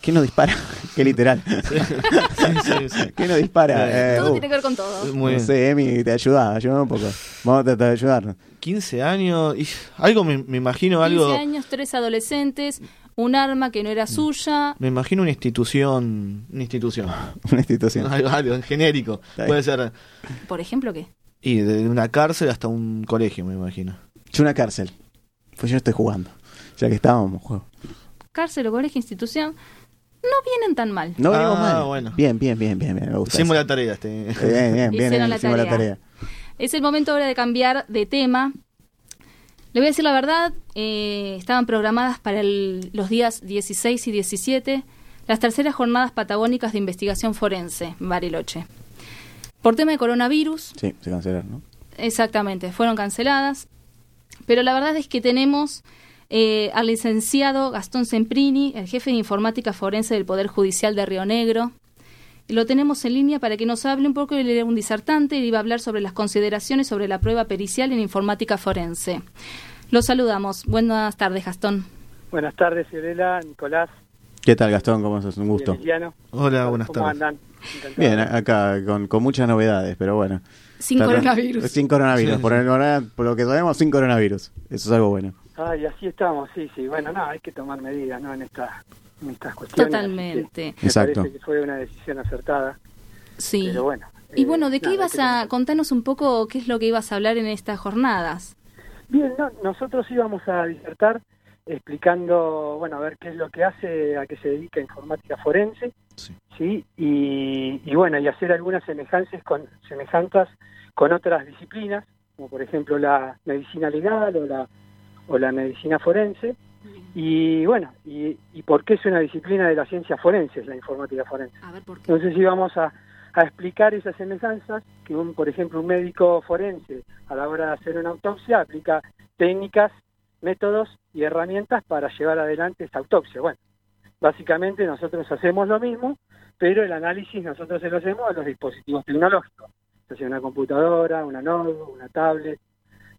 ¿Quién 0.00 0.14
nos 0.14 0.22
dispara? 0.22 0.56
Qué 0.96 1.04
literal. 1.04 1.42
sí, 1.46 2.44
sí, 2.64 2.88
sí. 2.88 3.12
¿Quién 3.14 3.28
nos 3.28 3.36
dispara? 3.36 4.14
Eh, 4.14 4.16
Todo 4.18 4.30
uh, 4.30 4.32
tiene 4.32 4.48
que 4.48 4.54
ver 4.54 4.62
con 4.62 4.74
todo. 4.74 5.14
Muy 5.14 5.34
no 5.34 5.40
sé, 5.40 5.70
Emi, 5.70 6.02
te 6.02 6.10
ayuda, 6.12 6.54
ayuda 6.54 6.82
un 6.82 6.88
poco. 6.88 7.04
Vamos 7.44 7.60
a 7.60 7.64
tratar 7.64 7.86
de 7.88 7.92
ayudarnos. 7.92 8.36
15 8.60 9.02
años. 9.02 9.56
Y 9.58 9.68
algo 9.98 10.24
me, 10.24 10.38
me 10.38 10.56
imagino, 10.56 10.98
15 11.04 11.04
algo. 11.04 11.32
años, 11.32 11.66
tres 11.68 11.94
adolescentes, 11.94 12.80
un 13.22 13.34
arma 13.34 13.70
que 13.70 13.82
no 13.82 13.88
era 13.90 14.06
suya. 14.06 14.74
Me 14.78 14.88
imagino 14.88 15.22
una 15.22 15.30
institución. 15.30 16.46
Una 16.52 16.62
institución. 16.62 17.06
Una 17.50 17.60
institución. 17.60 18.12
algo, 18.12 18.28
algo 18.28 18.54
en 18.54 18.62
genérico. 18.62 19.20
Puede 19.36 19.62
ser. 19.62 19.92
¿Por 20.48 20.60
ejemplo 20.60 20.92
qué? 20.92 21.06
Y 21.42 21.56
de 21.60 21.88
una 21.88 22.08
cárcel 22.08 22.48
hasta 22.50 22.68
un 22.68 23.04
colegio, 23.04 23.44
me 23.44 23.54
imagino. 23.54 23.96
Yo 24.32 24.42
una 24.42 24.54
cárcel. 24.54 24.90
Pues 25.58 25.70
yo 25.70 25.76
estoy 25.78 25.92
jugando. 25.92 26.30
Ya 26.78 26.88
que 26.88 26.94
estábamos, 26.94 27.42
juego. 27.42 27.64
Cárcel 28.32 28.66
o 28.66 28.70
colegio, 28.72 28.98
institución. 28.98 29.54
No 30.22 30.28
vienen 30.44 30.74
tan 30.74 30.90
mal. 30.92 31.14
No 31.16 31.30
venimos 31.30 31.56
Ah, 31.58 31.62
mal. 31.62 31.84
bueno. 31.84 32.12
Bien, 32.16 32.38
bien, 32.38 32.58
bien, 32.58 32.78
bien, 32.78 32.94
bien. 32.94 33.10
Me 33.10 33.18
gusta. 33.18 33.36
Hicimos 33.36 33.54
eso. 33.56 33.62
la 33.62 33.66
tarea. 33.66 33.92
Este. 33.94 34.08
Bien, 34.08 34.74
bien, 34.74 34.90
bien. 34.90 35.04
Hicieron 35.06 35.30
la 35.30 35.36
hicimos 35.36 35.56
la 35.56 35.64
tarea. 35.64 35.96
tarea. 35.96 35.98
Es 36.58 36.74
el 36.74 36.82
momento 36.82 37.12
ahora 37.12 37.26
de 37.26 37.34
cambiar 37.34 37.86
de 37.88 38.04
tema. 38.04 38.52
Le 39.72 39.80
voy 39.80 39.86
a 39.86 39.90
decir 39.90 40.04
la 40.04 40.12
verdad, 40.12 40.52
eh, 40.74 41.36
estaban 41.38 41.66
programadas 41.66 42.18
para 42.18 42.40
el- 42.40 42.90
los 42.92 43.08
días 43.08 43.40
16 43.46 44.06
y 44.08 44.12
17 44.12 44.82
las 45.28 45.38
terceras 45.38 45.74
jornadas 45.74 46.10
patagónicas 46.10 46.72
de 46.72 46.78
investigación 46.78 47.34
forense 47.34 47.94
en 48.00 48.08
Bariloche. 48.08 48.66
Por 49.62 49.76
tema 49.76 49.92
de 49.92 49.98
coronavirus, 49.98 50.72
Sí, 50.80 50.94
se 51.00 51.10
cancelaron, 51.10 51.50
¿no? 51.50 51.62
exactamente, 51.98 52.72
fueron 52.72 52.96
canceladas, 52.96 53.68
pero 54.46 54.62
la 54.64 54.74
verdad 54.74 54.96
es 54.96 55.06
que 55.06 55.20
tenemos 55.20 55.82
eh, 56.32 56.70
al 56.74 56.86
licenciado 56.86 57.72
Gastón 57.72 58.06
Semprini, 58.06 58.72
el 58.76 58.86
jefe 58.86 59.10
de 59.10 59.16
informática 59.16 59.72
forense 59.72 60.14
del 60.14 60.24
Poder 60.24 60.46
Judicial 60.46 60.94
de 60.94 61.04
Río 61.04 61.24
Negro. 61.24 61.72
Lo 62.50 62.66
tenemos 62.66 63.04
en 63.04 63.14
línea 63.14 63.38
para 63.38 63.56
que 63.56 63.66
nos 63.66 63.86
hable 63.86 64.06
un 64.06 64.14
poco. 64.14 64.34
Él 64.34 64.48
era 64.48 64.64
un 64.64 64.74
disertante 64.74 65.36
y 65.36 65.44
iba 65.46 65.58
a 65.58 65.60
hablar 65.60 65.80
sobre 65.80 66.00
las 66.00 66.12
consideraciones 66.12 66.88
sobre 66.88 67.08
la 67.08 67.20
prueba 67.20 67.44
pericial 67.44 67.92
en 67.92 68.00
informática 68.00 68.58
forense. 68.58 69.22
Lo 69.90 70.02
saludamos. 70.02 70.64
Buenas 70.66 71.16
tardes, 71.16 71.44
Gastón. 71.44 71.84
Buenas 72.30 72.54
tardes, 72.54 72.86
Fiorella, 72.88 73.40
Nicolás. 73.40 73.90
¿Qué 74.42 74.56
tal, 74.56 74.70
Gastón? 74.70 75.02
¿Cómo 75.02 75.18
estás? 75.18 75.36
Un 75.36 75.48
gusto. 75.48 75.76
Hola, 76.30 76.66
buenas 76.68 76.86
¿Cómo 76.88 77.00
tardes. 77.06 77.10
andan? 77.22 77.38
Bien, 77.96 78.18
acá 78.18 78.82
con, 78.86 79.06
con 79.06 79.22
muchas 79.22 79.46
novedades, 79.46 79.96
pero 79.98 80.16
bueno. 80.16 80.40
Sin 80.78 80.98
coronavirus. 80.98 81.70
Sin 81.70 81.86
coronavirus. 81.88 82.36
Sí, 82.36 82.40
por, 82.40 82.52
sí. 82.52 82.58
el- 82.58 83.10
por 83.14 83.26
lo 83.26 83.36
que 83.36 83.44
sabemos, 83.44 83.76
sin 83.76 83.90
coronavirus. 83.90 84.50
Eso 84.70 84.88
es 84.88 84.90
algo 84.92 85.10
bueno. 85.10 85.34
Ay, 85.56 85.84
así 85.84 86.06
estamos, 86.06 86.48
sí, 86.54 86.70
sí. 86.74 86.88
Bueno, 86.88 87.12
no, 87.12 87.22
hay 87.26 87.38
que 87.40 87.52
tomar 87.52 87.82
medidas, 87.82 88.22
¿no? 88.22 88.32
En, 88.32 88.40
esta, 88.40 88.82
estas 89.28 89.54
cuestiones. 89.54 89.90
Totalmente. 89.92 90.74
Me 90.80 90.86
Exacto. 90.88 91.20
parece 91.20 91.38
que 91.38 91.44
fue 91.44 91.60
una 91.60 91.76
decisión 91.76 92.18
acertada, 92.18 92.78
Sí. 93.36 93.64
pero 93.68 93.82
bueno. 93.84 94.06
Y 94.34 94.42
eh, 94.42 94.46
bueno, 94.46 94.70
¿de 94.70 94.80
qué 94.80 94.86
nada, 94.86 94.94
ibas 94.94 95.18
a 95.18 95.46
contarnos 95.48 95.92
un 95.92 96.02
poco 96.04 96.46
qué 96.46 96.58
es 96.58 96.68
lo 96.68 96.78
que 96.78 96.86
ibas 96.86 97.10
a 97.12 97.16
hablar 97.16 97.36
en 97.36 97.46
estas 97.46 97.78
jornadas? 97.80 98.56
Bien, 99.08 99.32
no, 99.36 99.50
nosotros 99.64 100.06
íbamos 100.10 100.46
a 100.46 100.64
disertar 100.66 101.20
explicando, 101.66 102.76
bueno, 102.78 102.96
a 102.96 103.00
ver 103.00 103.16
qué 103.18 103.28
es 103.28 103.36
lo 103.36 103.48
que 103.50 103.64
hace, 103.64 104.16
a 104.16 104.26
qué 104.26 104.36
se 104.36 104.48
dedica 104.48 104.80
informática 104.80 105.36
forense, 105.38 105.92
Sí. 106.16 106.34
¿sí? 106.58 106.84
Y, 106.96 107.80
y 107.84 107.94
bueno, 107.94 108.18
y 108.18 108.28
hacer 108.28 108.52
algunas 108.52 108.84
semejanzas 108.84 109.42
con, 109.42 109.62
semejanzas 109.88 110.48
con 110.94 111.12
otras 111.12 111.46
disciplinas, 111.46 112.04
como 112.36 112.48
por 112.48 112.62
ejemplo 112.62 112.98
la 112.98 113.38
medicina 113.44 113.88
legal 113.90 114.36
o 114.36 114.46
la, 114.46 114.68
o 115.28 115.38
la 115.38 115.50
medicina 115.52 115.98
forense. 115.98 116.54
Y 117.14 117.66
bueno, 117.66 117.92
y, 118.04 118.36
y 118.52 118.62
por 118.62 118.84
qué 118.84 118.94
es 118.94 119.04
una 119.04 119.20
disciplina 119.20 119.68
de 119.68 119.74
la 119.74 119.84
ciencia 119.86 120.16
forense, 120.16 120.64
la 120.64 120.76
informática 120.76 121.24
forense. 121.24 121.56
A 121.62 121.72
ver, 121.72 121.82
¿por 121.82 121.98
qué? 121.98 122.12
Entonces 122.12 122.36
íbamos 122.36 122.76
a, 122.76 122.92
a 123.32 123.42
explicar 123.42 123.94
esas 123.94 124.16
semejanzas 124.16 124.82
que, 125.04 125.14
un, 125.14 125.34
por 125.34 125.48
ejemplo, 125.48 125.80
un 125.80 125.86
médico 125.86 126.40
forense 126.42 127.02
a 127.28 127.34
la 127.34 127.48
hora 127.48 127.66
de 127.66 127.72
hacer 127.72 127.98
una 127.98 128.10
autopsia 128.10 128.60
aplica 128.60 129.02
técnicas, 129.36 129.92
métodos 130.40 130.88
y 131.12 131.24
herramientas 131.24 131.82
para 131.84 132.08
llevar 132.16 132.38
adelante 132.38 132.84
esa 132.84 132.98
autopsia. 132.98 133.40
Bueno, 133.40 133.58
básicamente 134.20 134.86
nosotros 134.86 135.30
hacemos 135.30 135.68
lo 135.68 135.80
mismo, 135.80 136.16
pero 136.58 136.82
el 136.82 136.92
análisis 136.92 137.42
nosotros 137.42 137.80
se 137.80 137.90
lo 137.90 137.98
hacemos 137.98 138.28
a 138.28 138.32
los 138.32 138.46
dispositivos 138.46 139.04
tecnológicos, 139.04 139.70
ya 140.08 140.16
sea 140.16 140.26
una 140.26 140.40
computadora, 140.40 141.24
una 141.24 141.42
notebook, 141.42 141.94
una 141.94 142.08
tablet, 142.08 142.58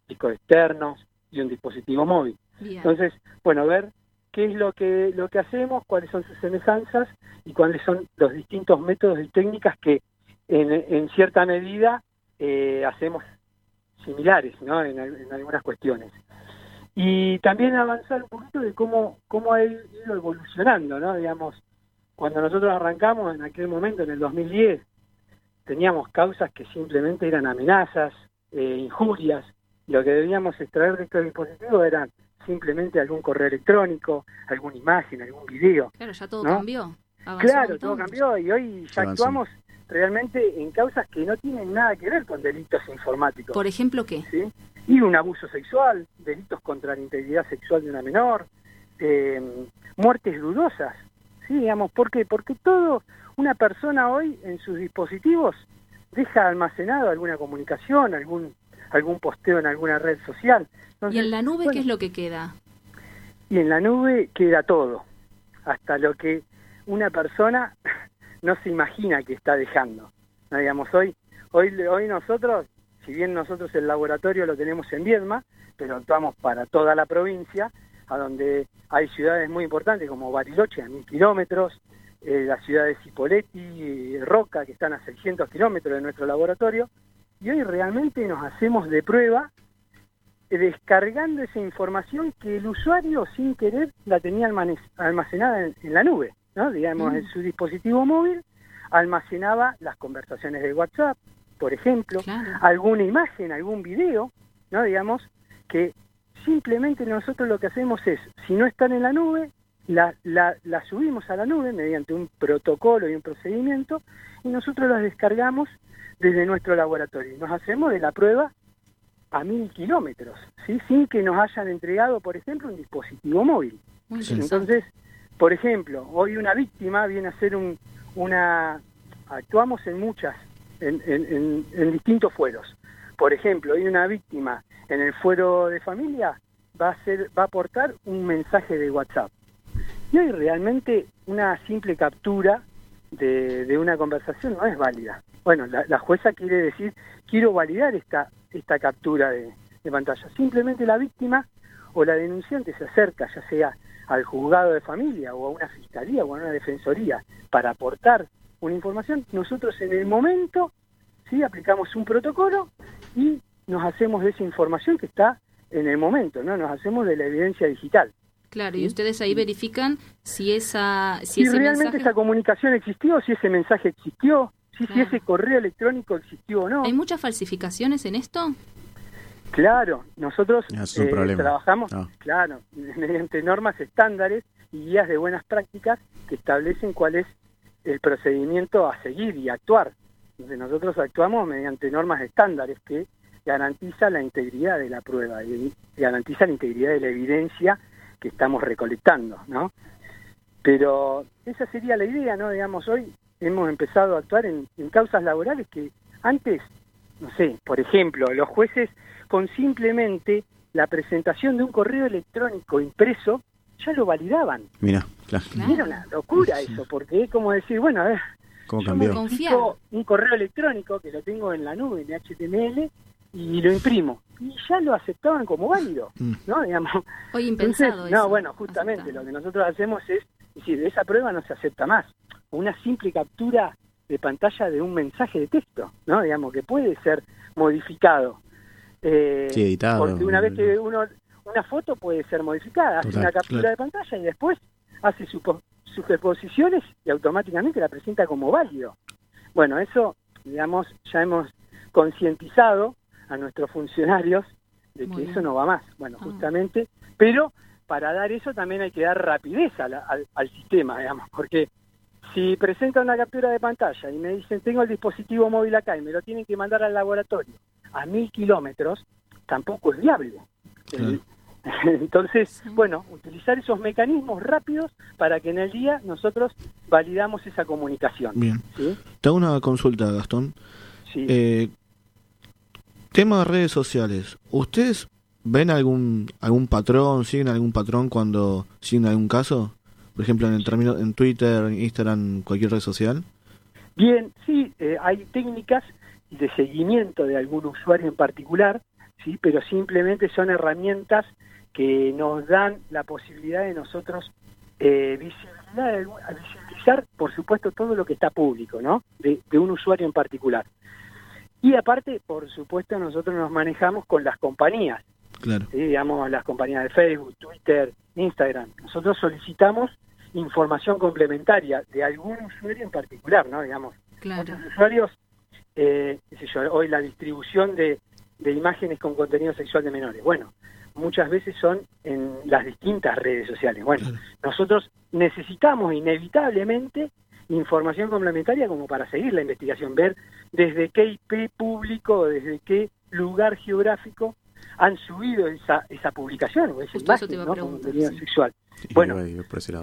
discos 0.08 0.34
externos 0.34 1.04
y 1.30 1.40
un 1.40 1.48
dispositivo 1.48 2.04
móvil. 2.04 2.36
Entonces, 2.76 3.12
bueno, 3.44 3.66
ver 3.66 3.90
qué 4.32 4.46
es 4.46 4.54
lo 4.54 4.72
que 4.72 5.12
lo 5.14 5.28
que 5.28 5.38
hacemos, 5.40 5.82
cuáles 5.86 6.10
son 6.10 6.24
sus 6.24 6.38
semejanzas 6.38 7.08
y 7.44 7.52
cuáles 7.52 7.82
son 7.82 8.08
los 8.16 8.32
distintos 8.32 8.80
métodos 8.80 9.18
y 9.20 9.28
técnicas 9.28 9.76
que 9.78 10.00
en, 10.48 10.72
en 10.72 11.08
cierta 11.10 11.44
medida 11.46 12.02
eh, 12.38 12.84
hacemos 12.84 13.22
similares, 14.04 14.60
¿no? 14.62 14.82
En, 14.84 14.98
al- 14.98 15.20
en 15.20 15.32
algunas 15.32 15.62
cuestiones. 15.62 16.12
Y 16.94 17.38
también 17.38 17.74
avanzar 17.74 18.22
un 18.22 18.28
poquito 18.28 18.60
de 18.60 18.74
cómo 18.74 19.18
cómo 19.28 19.52
ha 19.52 19.64
ido 19.64 19.80
evolucionando, 20.14 20.98
¿no? 21.00 21.14
Digamos, 21.14 21.54
cuando 22.16 22.40
nosotros 22.40 22.70
arrancamos 22.72 23.34
en 23.34 23.42
aquel 23.42 23.68
momento, 23.68 24.02
en 24.02 24.10
el 24.10 24.18
2010, 24.18 24.80
teníamos 25.64 26.08
causas 26.08 26.52
que 26.52 26.64
simplemente 26.66 27.26
eran 27.26 27.46
amenazas, 27.46 28.12
eh, 28.50 28.76
injurias. 28.78 29.44
Lo 29.86 30.04
que 30.04 30.10
debíamos 30.10 30.60
extraer 30.60 30.96
de 30.96 31.04
estos 31.04 31.24
dispositivos 31.24 31.84
eran 31.86 32.10
simplemente 32.46 33.00
algún 33.00 33.22
correo 33.22 33.48
electrónico, 33.48 34.24
alguna 34.48 34.76
imagen, 34.76 35.22
algún 35.22 35.46
video. 35.46 35.90
Claro, 35.96 36.12
ya 36.12 36.28
todo 36.28 36.44
¿no? 36.44 36.56
cambió. 36.56 36.96
Claro, 37.38 37.78
todo 37.78 37.96
cambió 37.96 38.36
y 38.38 38.50
hoy 38.50 38.86
ya 38.92 39.02
avanzó. 39.02 39.24
actuamos 39.24 39.48
realmente 39.88 40.60
en 40.60 40.70
causas 40.72 41.06
que 41.08 41.24
no 41.24 41.36
tienen 41.36 41.72
nada 41.72 41.94
que 41.96 42.10
ver 42.10 42.26
con 42.26 42.42
delitos 42.42 42.80
informáticos. 42.88 43.54
Por 43.54 43.66
ejemplo, 43.66 44.04
¿qué? 44.04 44.22
¿sí? 44.30 44.52
Y 44.88 45.00
un 45.00 45.14
abuso 45.14 45.46
sexual, 45.48 46.06
delitos 46.18 46.60
contra 46.60 46.96
la 46.96 47.00
integridad 47.00 47.48
sexual 47.48 47.84
de 47.84 47.90
una 47.90 48.02
menor, 48.02 48.46
eh, 48.98 49.40
muertes 49.96 50.40
dudosas, 50.40 50.94
¿sí? 51.46 51.54
Digamos, 51.54 51.92
¿por 51.92 52.10
qué? 52.10 52.24
Porque 52.24 52.54
todo, 52.56 53.02
una 53.36 53.54
persona 53.54 54.10
hoy 54.10 54.38
en 54.42 54.58
sus 54.58 54.78
dispositivos 54.78 55.54
deja 56.12 56.48
almacenado 56.48 57.10
alguna 57.10 57.36
comunicación, 57.36 58.14
algún 58.14 58.54
algún 58.90 59.20
posteo 59.20 59.58
en 59.58 59.66
alguna 59.66 59.98
red 59.98 60.18
social. 60.26 60.66
¿Y 61.10 61.18
en 61.18 61.30
la 61.30 61.42
nube 61.42 61.64
bueno, 61.64 61.72
qué 61.72 61.80
es 61.80 61.86
lo 61.86 61.98
que 61.98 62.12
queda? 62.12 62.54
y 63.52 63.58
en 63.58 63.68
la 63.68 63.80
nube 63.80 64.30
queda 64.34 64.62
todo, 64.62 65.04
hasta 65.66 65.98
lo 65.98 66.14
que 66.14 66.42
una 66.86 67.10
persona 67.10 67.76
no 68.40 68.56
se 68.62 68.70
imagina 68.70 69.22
que 69.22 69.34
está 69.34 69.56
dejando. 69.56 70.10
No, 70.50 70.56
digamos, 70.56 70.88
hoy, 70.94 71.14
hoy, 71.50 71.70
hoy 71.82 72.08
nosotros, 72.08 72.64
si 73.04 73.12
bien 73.12 73.34
nosotros 73.34 73.70
el 73.74 73.86
laboratorio 73.86 74.46
lo 74.46 74.56
tenemos 74.56 74.90
en 74.94 75.04
Viedma, 75.04 75.44
pero 75.76 75.96
actuamos 75.96 76.34
para 76.36 76.64
toda 76.64 76.94
la 76.94 77.04
provincia, 77.04 77.70
a 78.08 78.16
donde 78.16 78.68
hay 78.88 79.06
ciudades 79.08 79.50
muy 79.50 79.64
importantes 79.64 80.08
como 80.08 80.32
Bariloche, 80.32 80.80
a 80.80 80.88
mil 80.88 81.04
kilómetros, 81.04 81.78
eh, 82.22 82.44
las 82.46 82.64
ciudades 82.64 82.96
Cipolletti 83.04 83.60
y 83.60 84.18
Roca, 84.20 84.64
que 84.64 84.72
están 84.72 84.94
a 84.94 85.04
600 85.04 85.50
kilómetros 85.50 85.94
de 85.94 86.00
nuestro 86.00 86.24
laboratorio, 86.24 86.88
y 87.42 87.50
hoy 87.50 87.62
realmente 87.62 88.26
nos 88.26 88.42
hacemos 88.44 88.88
de 88.88 89.02
prueba 89.02 89.50
eh, 90.50 90.58
descargando 90.58 91.42
esa 91.42 91.58
información 91.60 92.32
que 92.40 92.56
el 92.58 92.66
usuario 92.66 93.24
sin 93.36 93.54
querer 93.54 93.92
la 94.06 94.20
tenía 94.20 94.48
almacenada 94.96 95.64
en, 95.66 95.74
en 95.82 95.94
la 95.94 96.04
nube, 96.04 96.34
¿no? 96.54 96.70
Digamos, 96.70 97.12
Mm. 97.12 97.16
en 97.16 97.24
su 97.26 97.40
dispositivo 97.40 98.04
móvil 98.06 98.42
almacenaba 98.90 99.74
las 99.80 99.96
conversaciones 99.96 100.62
de 100.62 100.74
WhatsApp, 100.74 101.16
por 101.58 101.72
ejemplo, 101.72 102.20
Claro. 102.22 102.50
alguna 102.60 103.02
imagen, 103.02 103.50
algún 103.52 103.82
video, 103.82 104.30
¿no? 104.70 104.82
Digamos, 104.82 105.22
que 105.68 105.94
simplemente 106.44 107.06
nosotros 107.06 107.48
lo 107.48 107.58
que 107.58 107.68
hacemos 107.68 108.06
es, 108.06 108.20
si 108.46 108.52
no 108.54 108.66
están 108.66 108.92
en 108.92 109.02
la 109.02 109.12
nube, 109.12 109.50
la, 109.88 110.14
la, 110.24 110.54
la 110.64 110.82
subimos 110.84 111.28
a 111.30 111.36
la 111.36 111.46
nube 111.46 111.72
mediante 111.72 112.14
un 112.14 112.28
protocolo 112.38 113.08
y 113.08 113.14
un 113.14 113.22
procedimiento 113.22 114.02
y 114.44 114.48
nosotros 114.48 114.88
las 114.88 115.02
descargamos 115.02 115.68
desde 116.20 116.46
nuestro 116.46 116.76
laboratorio. 116.76 117.34
Y 117.34 117.38
Nos 117.38 117.50
hacemos 117.50 117.90
de 117.92 117.98
la 117.98 118.12
prueba 118.12 118.52
a 119.30 119.44
mil 119.44 119.70
kilómetros, 119.70 120.38
¿sí? 120.66 120.78
sin 120.88 121.06
que 121.06 121.22
nos 121.22 121.38
hayan 121.38 121.68
entregado, 121.68 122.20
por 122.20 122.36
ejemplo, 122.36 122.68
un 122.68 122.76
dispositivo 122.76 123.44
móvil. 123.44 123.78
Entonces, 124.42 124.84
por 125.38 125.52
ejemplo, 125.52 126.06
hoy 126.12 126.36
una 126.36 126.54
víctima 126.54 127.06
viene 127.06 127.28
a 127.28 127.38
ser 127.38 127.56
un, 127.56 127.78
una... 128.14 128.80
Actuamos 129.30 129.84
en 129.86 129.98
muchas, 129.98 130.36
en, 130.80 131.00
en- 131.06 131.24
en- 131.24 131.66
en 131.72 131.92
distintos 131.92 132.32
fueros. 132.34 132.76
Por 133.16 133.32
ejemplo, 133.32 133.72
hoy 133.72 133.86
una 133.86 134.06
víctima 134.06 134.62
en 134.88 135.00
el 135.00 135.14
fuero 135.14 135.68
de 135.68 135.80
familia 135.80 136.38
va 136.80 136.90
a, 136.90 137.04
ser, 137.04 137.30
va 137.36 137.42
a 137.42 137.46
aportar 137.46 137.94
un 138.04 138.26
mensaje 138.26 138.76
de 138.76 138.90
WhatsApp. 138.90 139.30
Y 140.12 140.18
hoy 140.18 140.30
realmente 140.30 141.06
una 141.26 141.58
simple 141.66 141.96
captura 141.96 142.62
de, 143.10 143.64
de 143.64 143.78
una 143.78 143.96
conversación 143.96 144.54
no 144.54 144.66
es 144.66 144.76
válida. 144.76 145.22
Bueno, 145.42 145.66
la, 145.66 145.84
la 145.88 145.98
jueza 145.98 146.32
quiere 146.34 146.56
decir, 146.56 146.92
quiero 147.26 147.54
validar 147.54 147.94
esta, 147.94 148.28
esta 148.50 148.78
captura 148.78 149.30
de, 149.30 149.54
de 149.82 149.90
pantalla. 149.90 150.28
Simplemente 150.36 150.84
la 150.84 150.98
víctima 150.98 151.48
o 151.94 152.04
la 152.04 152.14
denunciante 152.14 152.74
se 152.76 152.84
acerca, 152.84 153.26
ya 153.34 153.48
sea 153.48 153.76
al 154.06 154.24
juzgado 154.24 154.74
de 154.74 154.82
familia 154.82 155.34
o 155.34 155.46
a 155.46 155.50
una 155.50 155.68
fiscalía 155.68 156.24
o 156.24 156.34
a 156.34 156.38
una 156.38 156.50
defensoría 156.50 157.24
para 157.50 157.70
aportar 157.70 158.26
una 158.60 158.74
información, 158.74 159.24
nosotros 159.32 159.80
en 159.80 159.92
el 159.92 160.06
momento 160.06 160.72
sí 161.30 161.42
aplicamos 161.42 161.96
un 161.96 162.04
protocolo 162.04 162.68
y 163.16 163.40
nos 163.66 163.82
hacemos 163.84 164.22
de 164.22 164.30
esa 164.30 164.44
información 164.44 164.98
que 164.98 165.06
está 165.06 165.40
en 165.70 165.88
el 165.88 165.96
momento, 165.96 166.42
¿no? 166.42 166.56
Nos 166.56 166.70
hacemos 166.70 167.06
de 167.06 167.16
la 167.16 167.24
evidencia 167.24 167.66
digital. 167.66 168.12
Claro, 168.52 168.76
y 168.76 168.86
ustedes 168.86 169.18
ahí 169.22 169.34
verifican 169.34 169.96
si 170.24 170.52
esa 170.52 171.20
si 171.22 171.26
Si 171.26 171.42
ese 171.44 171.52
realmente 171.56 171.84
mensaje 171.84 172.02
esa 172.02 172.12
comunicación 172.12 172.74
existió, 172.74 173.18
si 173.22 173.32
ese 173.32 173.48
mensaje 173.48 173.88
existió, 173.88 174.52
si, 174.76 174.86
si 174.88 175.00
ese 175.00 175.20
correo 175.20 175.58
electrónico 175.58 176.16
existió 176.16 176.64
o 176.64 176.68
no. 176.68 176.84
¿Hay 176.84 176.92
muchas 176.92 177.18
falsificaciones 177.18 178.04
en 178.04 178.14
esto? 178.14 178.54
Claro, 179.52 180.04
nosotros 180.18 180.66
Ah, 180.76 180.82
es 180.82 180.98
un 180.98 181.30
eh, 181.30 181.34
trabajamos, 181.34 181.94
Ah. 181.94 182.06
claro, 182.18 182.60
mediante 182.76 183.42
normas 183.42 183.80
estándares 183.80 184.44
y 184.70 184.84
guías 184.84 185.08
de 185.08 185.16
buenas 185.16 185.44
prácticas 185.44 185.98
que 186.28 186.34
establecen 186.34 186.92
cuál 186.92 187.14
es 187.14 187.26
el 187.84 188.00
procedimiento 188.00 188.86
a 188.86 189.02
seguir 189.02 189.34
y 189.36 189.48
actuar. 189.48 189.92
Entonces 190.32 190.58
nosotros 190.58 190.98
actuamos 190.98 191.48
mediante 191.48 191.90
normas 191.90 192.20
estándares 192.20 192.78
que 192.86 193.06
garantiza 193.46 194.10
la 194.10 194.20
integridad 194.22 194.78
de 194.78 194.90
la 194.90 195.00
prueba 195.00 195.42
y 195.42 195.72
garantiza 195.96 196.44
la 196.44 196.52
integridad 196.52 196.90
de 196.90 197.00
la 197.00 197.08
evidencia 197.08 197.78
que 198.22 198.28
estamos 198.28 198.62
recolectando, 198.62 199.36
¿no? 199.48 199.72
Pero 200.62 201.24
esa 201.44 201.66
sería 201.72 201.96
la 201.96 202.04
idea, 202.04 202.36
¿no? 202.36 202.50
Digamos, 202.50 202.86
hoy 202.86 203.12
hemos 203.40 203.68
empezado 203.68 204.14
a 204.14 204.20
actuar 204.20 204.46
en, 204.46 204.68
en 204.78 204.90
causas 204.90 205.24
laborales 205.24 205.66
que 205.68 205.90
antes, 206.22 206.62
no 207.20 207.28
sé, 207.36 207.56
por 207.64 207.80
ejemplo, 207.80 208.26
los 208.32 208.48
jueces 208.48 208.88
con 209.26 209.48
simplemente 209.56 210.44
la 210.72 210.86
presentación 210.86 211.56
de 211.56 211.64
un 211.64 211.72
correo 211.72 212.06
electrónico 212.06 212.80
impreso 212.80 213.42
ya 213.84 213.92
lo 213.92 214.06
validaban. 214.06 214.62
Mira, 214.80 215.04
claro. 215.26 215.44
Era 215.68 215.84
una 215.84 216.06
locura 216.06 216.60
eso, 216.60 216.86
porque 216.88 217.24
es 217.24 217.30
como 217.30 217.50
decir, 217.50 217.80
bueno, 217.80 218.02
a 218.02 218.04
ver, 218.04 218.20
¿Cómo 218.68 218.82
yo 218.82 218.86
cambió? 218.86 219.14
me 219.90 219.98
un 219.98 220.04
correo 220.04 220.34
electrónico 220.34 221.00
que 221.00 221.10
lo 221.10 221.22
tengo 221.22 221.52
en 221.52 221.64
la 221.64 221.74
nube, 221.74 222.02
en 222.02 222.14
HTML, 222.14 222.88
y 223.32 223.60
lo 223.62 223.72
imprimo. 223.72 224.22
Y 224.40 224.54
ya 224.68 224.80
lo 224.80 224.94
aceptaban 224.94 225.44
como 225.46 225.68
válido, 225.68 226.10
Mm. 226.18 226.32
¿no? 226.46 226.62
Digamos, 226.62 226.92
Hoy 227.32 227.48
entonces, 227.48 227.88
impensado 227.88 228.10
no, 228.10 228.28
bueno, 228.28 228.52
justamente 228.54 229.02
aceptado. 229.02 229.24
lo 229.24 229.26
que 229.26 229.32
nosotros 229.32 229.66
hacemos 229.68 230.02
es 230.10 230.24
decir, 230.54 230.84
esa 230.84 231.04
prueba 231.04 231.32
no 231.32 231.42
se 231.42 231.52
acepta 231.52 231.86
más. 231.86 232.04
Una 232.50 232.74
simple 232.82 233.12
captura 233.12 233.76
de 234.08 234.18
pantalla 234.18 234.68
de 234.70 234.82
un 234.82 234.92
mensaje 234.92 235.40
de 235.40 235.46
texto, 235.46 235.90
¿no? 236.06 236.20
Digamos, 236.22 236.52
que 236.52 236.62
puede 236.62 236.96
ser 237.02 237.22
modificado. 237.56 238.40
Eh, 239.00 239.48
Sí, 239.50 239.62
editado. 239.62 240.04
Porque 240.06 240.24
una 240.24 240.40
vez 240.40 240.52
que 240.54 240.78
uno, 240.78 241.04
una 241.44 241.62
foto 241.64 241.96
puede 241.96 242.22
ser 242.24 242.42
modificada, 242.42 242.98
hace 243.00 243.16
una 243.18 243.32
captura 243.32 243.60
claro. 243.62 243.70
de 243.70 243.76
pantalla 243.76 244.16
y 244.18 244.22
después 244.22 244.58
hace 245.02 245.26
supo- 245.28 245.62
superposiciones 245.84 246.82
y 247.04 247.10
automáticamente 247.10 247.80
la 247.80 247.88
presenta 247.88 248.26
como 248.26 248.50
válido. 248.50 248.96
Bueno, 249.54 249.78
eso, 249.78 250.16
digamos, 250.44 250.86
ya 251.12 251.22
hemos 251.22 251.48
concientizado 251.92 252.96
a 253.32 253.36
nuestros 253.38 253.70
funcionarios 253.70 254.44
de 254.94 255.08
que 255.08 255.22
eso 255.30 255.40
no 255.40 255.54
va 255.54 255.64
más. 255.66 255.82
Bueno, 255.98 256.18
Ah. 256.20 256.24
justamente, 256.24 256.88
pero 257.16 257.52
para 257.86 258.12
dar 258.12 258.30
eso 258.30 258.52
también 258.52 258.82
hay 258.82 258.90
que 258.90 259.02
dar 259.02 259.22
rapidez 259.24 259.72
a 259.80 259.88
la- 259.88 260.04
al, 260.08 260.26
al 260.34 260.50
sistema, 260.50 260.98
digamos, 260.98 261.28
porque 261.30 261.68
si 262.34 262.56
presenta 262.56 263.00
una 263.00 263.16
captura 263.16 263.50
de 263.50 263.58
pantalla 263.60 264.10
y 264.10 264.18
me 264.18 264.36
dicen 264.36 264.60
tengo 264.60 264.82
el 264.82 264.88
dispositivo 264.88 265.50
móvil 265.50 265.74
acá 265.74 265.96
y 265.96 266.02
me 266.02 266.12
lo 266.12 266.22
tienen 266.22 266.44
que 266.44 266.56
mandar 266.56 266.82
al 266.82 266.94
laboratorio 266.94 267.54
a 267.92 268.06
mil 268.06 268.30
kilómetros, 268.30 269.04
tampoco 269.46 269.92
es 269.94 270.00
viable. 270.00 270.34
Claro. 270.90 271.18
Entonces, 271.84 272.48
Sí. 272.64 272.68
bueno, 272.70 273.04
utilizar 273.10 273.58
esos 273.58 273.78
mecanismos 273.78 274.42
rápidos 274.42 274.90
para 275.16 275.40
que 275.40 275.50
en 275.50 275.58
el 275.58 275.70
día 275.70 276.00
nosotros 276.04 276.52
validamos 276.88 277.46
esa 277.46 277.64
comunicación. 277.64 278.32
Bien. 278.36 278.60
¿sí? 278.76 278.96
Te 279.20 279.28
hago 279.28 279.36
una 279.38 279.60
consulta, 279.60 280.10
Gastón. 280.10 280.54
Sí. 281.12 281.26
Eh, 281.28 281.68
tema 283.12 283.40
de 283.40 283.44
redes 283.44 283.72
sociales. 283.72 284.38
¿Ustedes 284.50 285.08
ven 285.44 285.70
algún 285.70 286.28
algún 286.40 286.66
patrón, 286.66 287.24
siguen 287.24 287.48
algún 287.48 287.72
patrón 287.72 288.08
cuando 288.08 288.66
siguen 288.80 289.06
algún 289.06 289.28
caso? 289.28 289.74
Por 290.14 290.22
ejemplo, 290.24 290.48
en 290.48 290.54
el 290.54 290.64
término 290.64 290.98
en 290.98 291.14
Twitter, 291.14 291.64
en 291.66 291.80
Instagram, 291.80 292.42
cualquier 292.42 292.70
red 292.70 292.80
social. 292.80 293.22
Bien, 293.96 294.32
sí, 294.46 294.72
eh, 294.78 294.96
hay 295.00 295.24
técnicas 295.32 295.84
de 296.30 296.50
seguimiento 296.56 297.24
de 297.24 297.36
algún 297.36 297.66
usuario 297.66 298.08
en 298.08 298.16
particular, 298.16 298.80
sí, 299.24 299.38
pero 299.40 299.60
simplemente 299.62 300.28
son 300.30 300.50
herramientas 300.50 301.26
que 301.74 302.12
nos 302.16 302.46
dan 302.46 302.78
la 302.90 303.02
posibilidad 303.02 303.62
de 303.62 303.74
nosotros 303.74 304.30
eh, 304.78 305.18
a 305.76 306.32
visibilizar, 306.32 307.04
por 307.16 307.34
supuesto, 307.34 307.70
todo 307.70 307.94
lo 307.94 308.04
que 308.04 308.14
está 308.14 308.30
público, 308.30 308.80
¿no? 308.80 309.02
De 309.18 309.58
un 309.58 309.70
usuario 309.70 310.06
en 310.06 310.12
particular. 310.12 310.66
Y 311.62 311.74
aparte, 311.76 312.20
por 312.26 312.48
supuesto, 312.50 312.98
nosotros 312.98 313.34
nos 313.36 313.50
manejamos 313.50 314.04
con 314.06 314.24
las 314.24 314.36
compañías, 314.38 315.02
Claro. 315.40 315.66
¿sí? 315.70 315.78
digamos, 315.78 316.28
las 316.30 316.44
compañías 316.44 316.82
de 316.84 316.90
Facebook, 316.90 317.34
Twitter, 317.38 317.92
Instagram. 318.16 318.70
Nosotros 318.82 319.16
solicitamos 319.18 319.90
información 320.34 320.98
complementaria 320.98 321.82
de 321.92 322.02
algún 322.04 322.36
usuario 322.44 322.82
en 322.84 322.90
particular, 322.90 323.46
¿no? 323.48 323.62
Digamos, 323.62 323.94
Claro. 324.20 324.42
otros 324.42 324.58
usuarios, 324.66 325.10
eh, 325.76 326.18
qué 326.30 326.36
sé 326.36 326.46
yo, 326.52 326.72
hoy 326.72 326.88
la 326.88 326.98
distribución 327.00 327.74
de, 327.76 327.98
de 328.38 328.52
imágenes 328.52 328.98
con 328.98 329.14
contenido 329.14 329.52
sexual 329.54 329.84
de 329.84 329.90
menores. 329.90 330.22
Bueno, 330.24 330.52
muchas 330.94 331.30
veces 331.30 331.54
son 331.60 331.80
en 332.04 332.34
las 332.44 332.64
distintas 332.64 333.16
redes 333.16 333.46
sociales. 333.46 333.84
Bueno, 333.84 334.04
Claro. 334.08 334.18
nosotros 334.42 334.90
necesitamos 335.12 335.92
inevitablemente 335.94 337.10
información 337.48 338.08
complementaria 338.10 338.66
como 338.68 338.86
para 338.86 339.08
seguir 339.10 339.32
la 339.34 339.42
investigación, 339.42 339.94
ver 339.94 340.16
desde 340.52 340.90
qué 340.90 341.06
IP 341.06 341.50
público, 341.56 342.26
desde 342.26 342.60
qué 342.60 342.90
lugar 343.10 343.56
geográfico 343.56 344.36
han 344.78 344.96
subido 344.98 345.46
esa, 345.48 345.84
esa 345.88 346.10
publicación 346.12 346.70
o 346.72 346.82
esa 346.82 346.92
Justo 346.92 347.12
eso 347.12 347.28
te 347.28 347.34
imagen 347.34 347.56
¿no? 347.56 347.70
contenido 347.72 348.10
sí. 348.10 348.18
sexual. 348.18 348.52
Y 348.88 348.94
Bueno. 348.94 349.16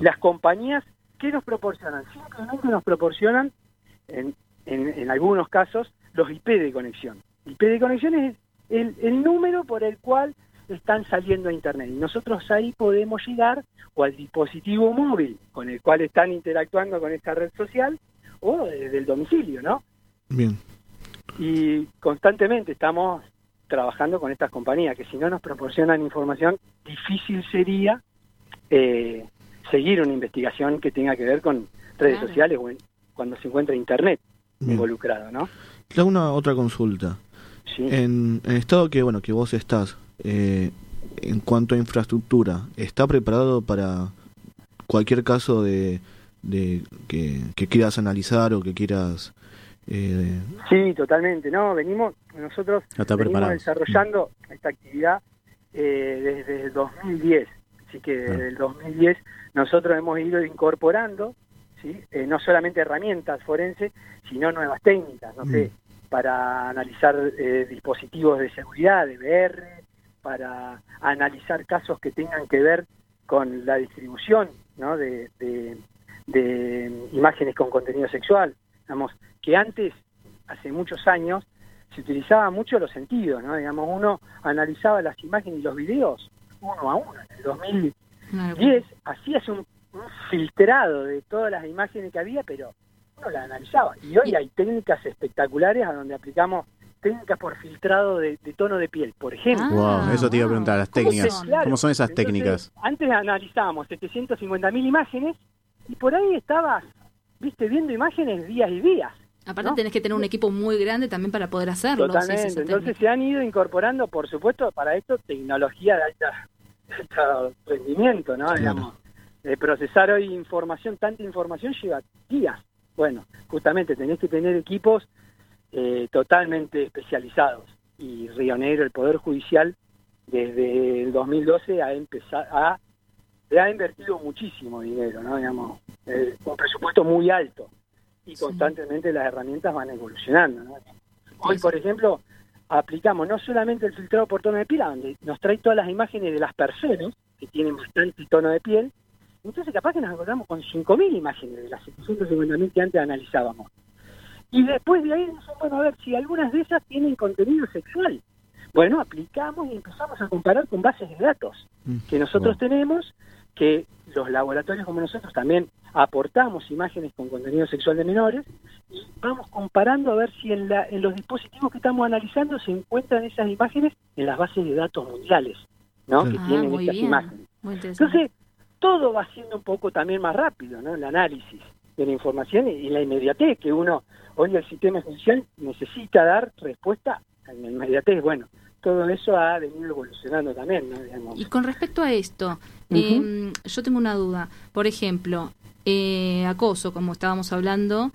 Las 0.02 0.18
compañías, 0.18 0.84
¿qué 1.18 1.32
nos 1.32 1.44
proporcionan? 1.44 2.04
Simplemente 2.12 2.68
nos 2.68 2.84
proporcionan, 2.84 3.52
en, 4.08 4.36
en, 4.66 4.88
en 4.88 5.12
algunos 5.12 5.48
casos, 5.50 5.92
los 6.14 6.30
IP 6.30 6.48
de 6.48 6.72
conexión. 6.72 7.22
IP 7.46 7.62
de 7.62 7.80
conexión 7.80 8.14
es 8.16 8.36
el, 8.70 8.96
el 9.02 9.24
número 9.24 9.64
por 9.64 9.84
el 9.84 9.98
cual 9.98 10.36
están 10.68 11.06
saliendo 11.06 11.50
a 11.50 11.54
Internet. 11.54 11.90
Y 11.90 11.94
nosotros 11.94 12.50
ahí 12.52 12.74
podemos 12.74 13.26
llegar 13.26 13.64
o 13.96 14.04
al 14.04 14.16
dispositivo 14.16 14.94
móvil 14.94 15.40
con 15.52 15.70
el 15.70 15.82
cual 15.82 16.02
están 16.02 16.32
interactuando 16.32 17.00
con 17.00 17.12
esta 17.12 17.34
red 17.34 17.52
social 17.58 18.00
o 18.40 18.66
desde 18.66 18.98
el 18.98 19.06
domicilio, 19.06 19.62
¿no? 19.62 19.84
Bien. 20.30 20.58
Y 21.38 21.86
constantemente 22.00 22.72
estamos 22.74 23.24
trabajando 23.68 24.20
con 24.20 24.32
estas 24.32 24.50
compañías 24.50 24.96
que 24.98 25.06
si 25.06 25.18
no 25.18 25.30
nos 25.30 25.42
proporcionan 25.42 26.02
información, 26.02 26.58
difícil 26.86 27.44
sería 27.52 28.02
eh, 28.70 29.26
seguir 29.72 30.02
una 30.02 30.14
investigación 30.14 30.80
que 30.82 30.92
tenga 30.92 31.16
que 31.16 31.24
ver 31.24 31.42
con 31.42 31.68
redes 31.98 32.16
Claro. 32.18 32.28
sociales 32.28 32.60
o 32.62 32.70
en- 32.70 32.78
cuando 33.14 33.36
se 33.38 33.48
encuentra 33.48 33.76
Internet 33.76 34.20
Bien. 34.60 34.74
involucrado, 34.74 35.32
¿no? 35.32 35.50
Te 35.88 36.00
hago 36.00 36.10
una 36.10 36.32
otra 36.32 36.56
consulta. 36.56 37.18
Sí. 37.76 37.84
En, 37.90 38.42
en 38.44 38.52
el 38.52 38.58
estado 38.58 38.90
que 38.90 39.04
bueno 39.04 39.22
que 39.22 39.32
vos 39.32 39.54
estás, 39.54 39.98
eh, 40.24 40.72
en 41.22 41.40
cuanto 41.40 41.76
a 41.76 41.78
infraestructura, 41.78 42.62
¿está 42.78 43.06
preparado 43.08 43.62
para 43.62 44.10
cualquier 44.88 45.24
caso 45.24 45.62
de, 45.64 46.00
de 46.42 46.82
que, 47.08 47.42
que 47.56 47.68
quieras 47.68 47.98
analizar 48.00 48.54
o 48.54 48.62
que 48.62 48.74
quieras 48.74 49.34
eh, 49.90 50.40
Sí, 50.70 50.94
totalmente. 50.94 51.50
No, 51.52 51.74
venimos 51.76 52.16
nosotros 52.36 52.84
No 52.98 53.06
venimos 53.18 53.50
desarrollando 53.50 54.30
esta 54.50 54.70
actividad 54.70 55.22
eh, 55.74 56.22
desde 56.46 56.64
el 56.66 56.74
2010. 56.74 57.48
Así 57.88 58.00
que 58.00 58.12
Ah. 58.14 58.32
desde 58.32 58.48
el 58.50 58.56
2010 58.56 59.18
nosotros 59.54 59.98
hemos 59.98 60.20
ido 60.20 60.44
incorporando, 60.44 61.36
¿sí? 61.82 62.00
Eh, 62.12 62.26
no 62.28 62.40
solamente 62.40 62.82
herramientas 62.82 63.42
forenses, 63.44 63.92
sino 64.30 64.52
nuevas 64.52 64.82
técnicas, 64.84 65.36
no 65.36 65.46
sé, 65.46 65.72
para 66.10 66.70
analizar 66.70 67.16
eh, 67.38 67.66
dispositivos 67.70 68.40
de 68.40 68.50
seguridad, 68.52 69.08
de 69.08 69.18
VR, 69.18 69.64
para 70.22 70.82
analizar 71.02 71.66
casos 71.66 72.00
que 72.00 72.12
tengan 72.12 72.48
que 72.48 72.60
ver 72.60 72.86
con 73.26 73.66
la 73.66 73.76
distribución 73.76 74.50
¿no? 74.78 74.98
de, 74.98 75.30
de- 75.40 75.78
de 76.28 77.08
imágenes 77.12 77.56
con 77.56 77.70
contenido 77.72 78.08
sexual. 78.10 78.54
Digamos, 78.84 79.12
que 79.42 79.56
antes, 79.56 79.94
hace 80.48 80.72
muchos 80.72 81.08
años, 81.08 81.44
se 81.96 82.02
utilizaba 82.02 82.50
mucho 82.52 82.78
los 82.80 82.92
sentidos, 82.92 83.44
¿no? 83.44 83.56
Digamos, 83.56 83.88
uno 83.92 84.22
analizaba 84.44 85.02
las 85.02 85.18
imágenes 85.24 85.60
y 85.60 85.64
los 85.64 85.76
videos 85.76 86.30
uno 86.62 86.92
a 86.92 86.96
uno. 86.96 87.14
En 87.30 87.38
el 87.38 87.44
2010 87.44 87.94
Claro. 88.30 88.86
hacías 89.06 89.48
un, 89.50 89.58
un 89.60 90.02
filtrado 90.30 91.04
de 91.06 91.22
todas 91.24 91.50
las 91.52 91.66
imágenes 91.66 92.12
que 92.12 92.20
había, 92.20 92.44
pero 92.44 92.74
uno 93.18 93.30
las 93.32 93.46
analizaba. 93.46 93.94
Y 94.04 94.18
hoy 94.18 94.36
hay 94.36 94.50
técnicas 94.50 95.04
espectaculares 95.06 95.88
a 95.88 95.94
donde 95.94 96.14
aplicamos 96.14 96.66
técnicas 97.02 97.40
por 97.40 97.56
filtrado 97.58 98.18
de, 98.20 98.38
de 98.44 98.54
tono 98.54 98.78
de 98.78 98.88
piel, 98.90 99.14
por 99.18 99.34
ejemplo. 99.34 99.66
Ah, 99.72 100.04
Wow, 100.06 100.14
eso 100.14 100.30
te 100.30 100.38
iba 100.38 100.46
a 100.46 100.50
preguntar, 100.50 100.78
las 100.78 100.90
¿Cómo 100.90 101.06
técnicas. 101.06 101.34
son? 101.34 101.48
Claro. 101.48 101.64
¿Cómo 101.64 101.78
son 101.78 101.92
esas 101.92 102.10
Entonces, 102.10 102.26
técnicas? 102.34 102.72
Antes 102.84 103.10
analizábamos 103.10 103.88
750.000 103.88 104.86
imágenes 104.86 105.38
y 105.88 105.96
por 105.96 106.14
ahí 106.14 106.36
estabas, 106.36 106.84
viste, 107.40 107.68
viendo 107.68 107.92
imágenes 107.94 108.46
días 108.48 108.70
y 108.70 108.82
días. 108.82 109.14
Aparte 109.50 109.72
¿no? 109.72 109.76
tenés 109.76 109.92
que 109.92 110.00
tener 110.00 110.16
un 110.16 110.24
equipo 110.24 110.52
muy 110.52 110.78
grande 110.78 111.08
también 111.08 111.32
para 111.32 111.50
poder 111.50 111.72
hacerlo. 111.72 112.08
sí, 112.22 112.38
sí, 112.38 112.60
Entonces 112.60 112.96
se 112.98 113.08
han 113.08 113.20
ido 113.24 113.42
incorporando, 113.42 114.08
por 114.08 114.30
supuesto, 114.30 114.72
para 114.72 114.96
esto 114.96 115.18
tecnología 115.18 115.98
de 115.98 116.04
alta, 116.04 116.50
de 116.88 116.94
alto 116.94 117.54
rendimiento, 117.66 118.38
¿no? 118.38 118.46
Claro. 118.46 118.60
Digamos, 118.60 118.94
eh, 119.44 119.58
procesar 119.58 120.12
hoy 120.12 120.26
información, 120.26 120.98
tanta 120.98 121.24
información 121.24 121.74
lleva 121.82 122.02
días. 122.30 122.60
Bueno, 122.96 123.26
justamente 123.48 123.96
tenés 123.96 124.20
que 124.20 124.28
tener 124.28 124.56
equipos 124.56 125.08
eh, 125.72 126.08
totalmente 126.12 126.84
especializados. 126.84 127.66
Y 127.98 128.28
Río 128.28 128.56
Negro, 128.56 128.84
el 128.84 128.92
Poder 128.92 129.18
Judicial, 129.18 129.76
desde 130.28 131.04
el 131.04 131.12
2012 131.12 131.82
ha 131.82 131.94
empezado 131.94 132.46
a 132.52 132.80
le 133.50 133.60
ha 133.60 133.72
invertido 133.72 134.20
muchísimo 134.20 134.82
dinero, 134.82 135.24
¿no? 135.24 135.38
Digamos, 135.38 135.82
eh, 136.06 136.38
un 136.46 136.56
presupuesto 136.56 137.04
muy 137.04 137.32
alto 137.32 137.68
y 138.30 138.36
Sí. 138.36 138.44
constantemente 138.46 139.12
las 139.12 139.26
herramientas 139.26 139.74
van 139.74 139.90
evolucionando, 139.90 140.64
¿no? 140.64 140.74
Hoy, 141.40 141.56
Sí, 141.58 141.62
por 141.62 141.76
ejemplo, 141.76 142.22
aplicamos 142.70 143.28
no 143.28 143.40
solamente 143.40 143.86
el 143.86 143.96
filtrado 143.96 144.28
por 144.28 144.42
tono 144.42 144.58
de 144.58 144.66
piel, 144.66 144.82
a 144.82 144.90
donde 144.90 145.16
nos 145.22 145.40
trae 145.40 145.58
todas 145.58 145.76
las 145.78 145.90
imágenes 145.90 146.34
de 146.34 146.40
las 146.40 146.54
personas 146.54 147.14
que 147.40 147.48
tienen 147.48 147.76
bastante 147.78 148.26
tono 148.30 148.50
de 148.50 148.60
piel, 148.60 148.92
entonces 149.44 149.74
capaz 149.74 149.94
que 149.94 150.02
nos 150.02 150.12
encontramos 150.12 150.46
con 150.48 150.62
5.000 150.62 151.16
imágenes 151.16 151.64
de 151.64 151.70
las 151.70 151.82
750.000 151.86 152.72
que 152.74 152.82
antes 152.82 153.02
analizábamos. 153.02 153.72
Y 154.52 154.64
después 154.64 155.04
de 155.04 155.14
ahí, 155.14 155.26
dicen, 155.26 155.54
bueno, 155.60 155.78
a 155.78 155.82
ver 155.82 155.96
si 156.04 156.16
algunas 156.16 156.52
de 156.52 156.62
esas 156.62 156.84
tienen 156.86 157.16
contenido 157.16 157.66
sexual. 157.68 158.22
Bueno, 158.74 159.00
aplicamos 159.00 159.68
y 159.72 159.76
empezamos 159.76 160.20
a 160.22 160.28
comparar 160.28 160.68
con 160.68 160.82
bases 160.82 161.10
de 161.10 161.26
datos 161.26 161.68
que 162.10 162.20
nosotros 162.20 162.58
tenemos, 162.58 163.14
que 163.56 163.86
los 164.16 164.30
laboratorios 164.30 164.86
como 164.86 165.02
nosotros 165.02 165.32
también 165.34 165.70
aportamos 165.94 166.70
imágenes 166.72 167.14
con 167.16 167.30
contenido 167.30 167.66
sexual 167.68 167.98
de 167.98 168.04
menores 168.06 168.46
y 168.92 169.06
vamos 169.20 169.48
comparando 169.50 170.12
a 170.12 170.16
ver 170.16 170.32
si 170.42 170.52
en, 170.52 170.70
la, 170.70 170.88
en 170.88 171.02
los 171.02 171.16
dispositivos 171.16 171.72
que 171.72 171.78
estamos 171.80 172.06
analizando 172.06 172.60
se 172.60 172.72
encuentran 172.72 173.24
esas 173.24 173.48
imágenes 173.50 173.94
en 174.16 174.26
las 174.26 174.38
bases 174.38 174.66
de 174.66 174.76
datos 174.76 175.10
mundiales, 175.10 175.58
¿no? 176.08 176.24
Que 176.30 176.38
Ah, 176.40 176.46
tienen 176.48 176.74
estas 176.74 176.94
bien. 176.96 177.06
imágenes. 177.06 177.48
Entonces, 177.84 178.32
todo 178.80 179.14
va 179.14 179.28
siendo 179.34 179.58
un 179.58 179.64
poco 179.64 179.92
también 179.92 180.22
más 180.22 180.36
rápido, 180.36 180.82
¿no? 180.82 180.96
El 180.96 181.04
análisis 181.04 181.62
de 181.98 182.06
la 182.06 182.12
información 182.12 182.68
y 182.68 182.72
y 182.72 182.90
la 182.90 183.02
inmediatez 183.02 183.60
que 183.60 183.74
uno, 183.74 184.04
hoy 184.36 184.56
el 184.56 184.66
sistema 184.70 185.02
judicial 185.02 185.44
necesita 185.58 186.24
dar 186.24 186.52
respuesta 186.58 187.22
en 187.48 187.62
la 187.62 187.72
inmediatez. 187.72 188.22
Bueno, 188.22 188.48
todo 188.82 189.08
eso 189.10 189.36
ha 189.36 189.60
venido 189.60 189.86
evolucionando 189.86 190.54
también, 190.54 190.90
¿no? 190.90 191.00
Digamos. 191.00 191.40
Y 191.40 191.46
con 191.46 191.64
respecto 191.64 192.02
a 192.02 192.14
esto, 192.14 192.60
eh, 192.90 193.52
yo 193.66 193.84
tengo 193.84 193.98
una 193.98 194.14
duda. 194.16 194.50
Por 194.72 194.88
ejemplo, 194.88 195.52
eh, 195.86 196.46
acoso, 196.48 196.94
como 196.94 197.12
estábamos 197.14 197.52
hablando, 197.54 198.12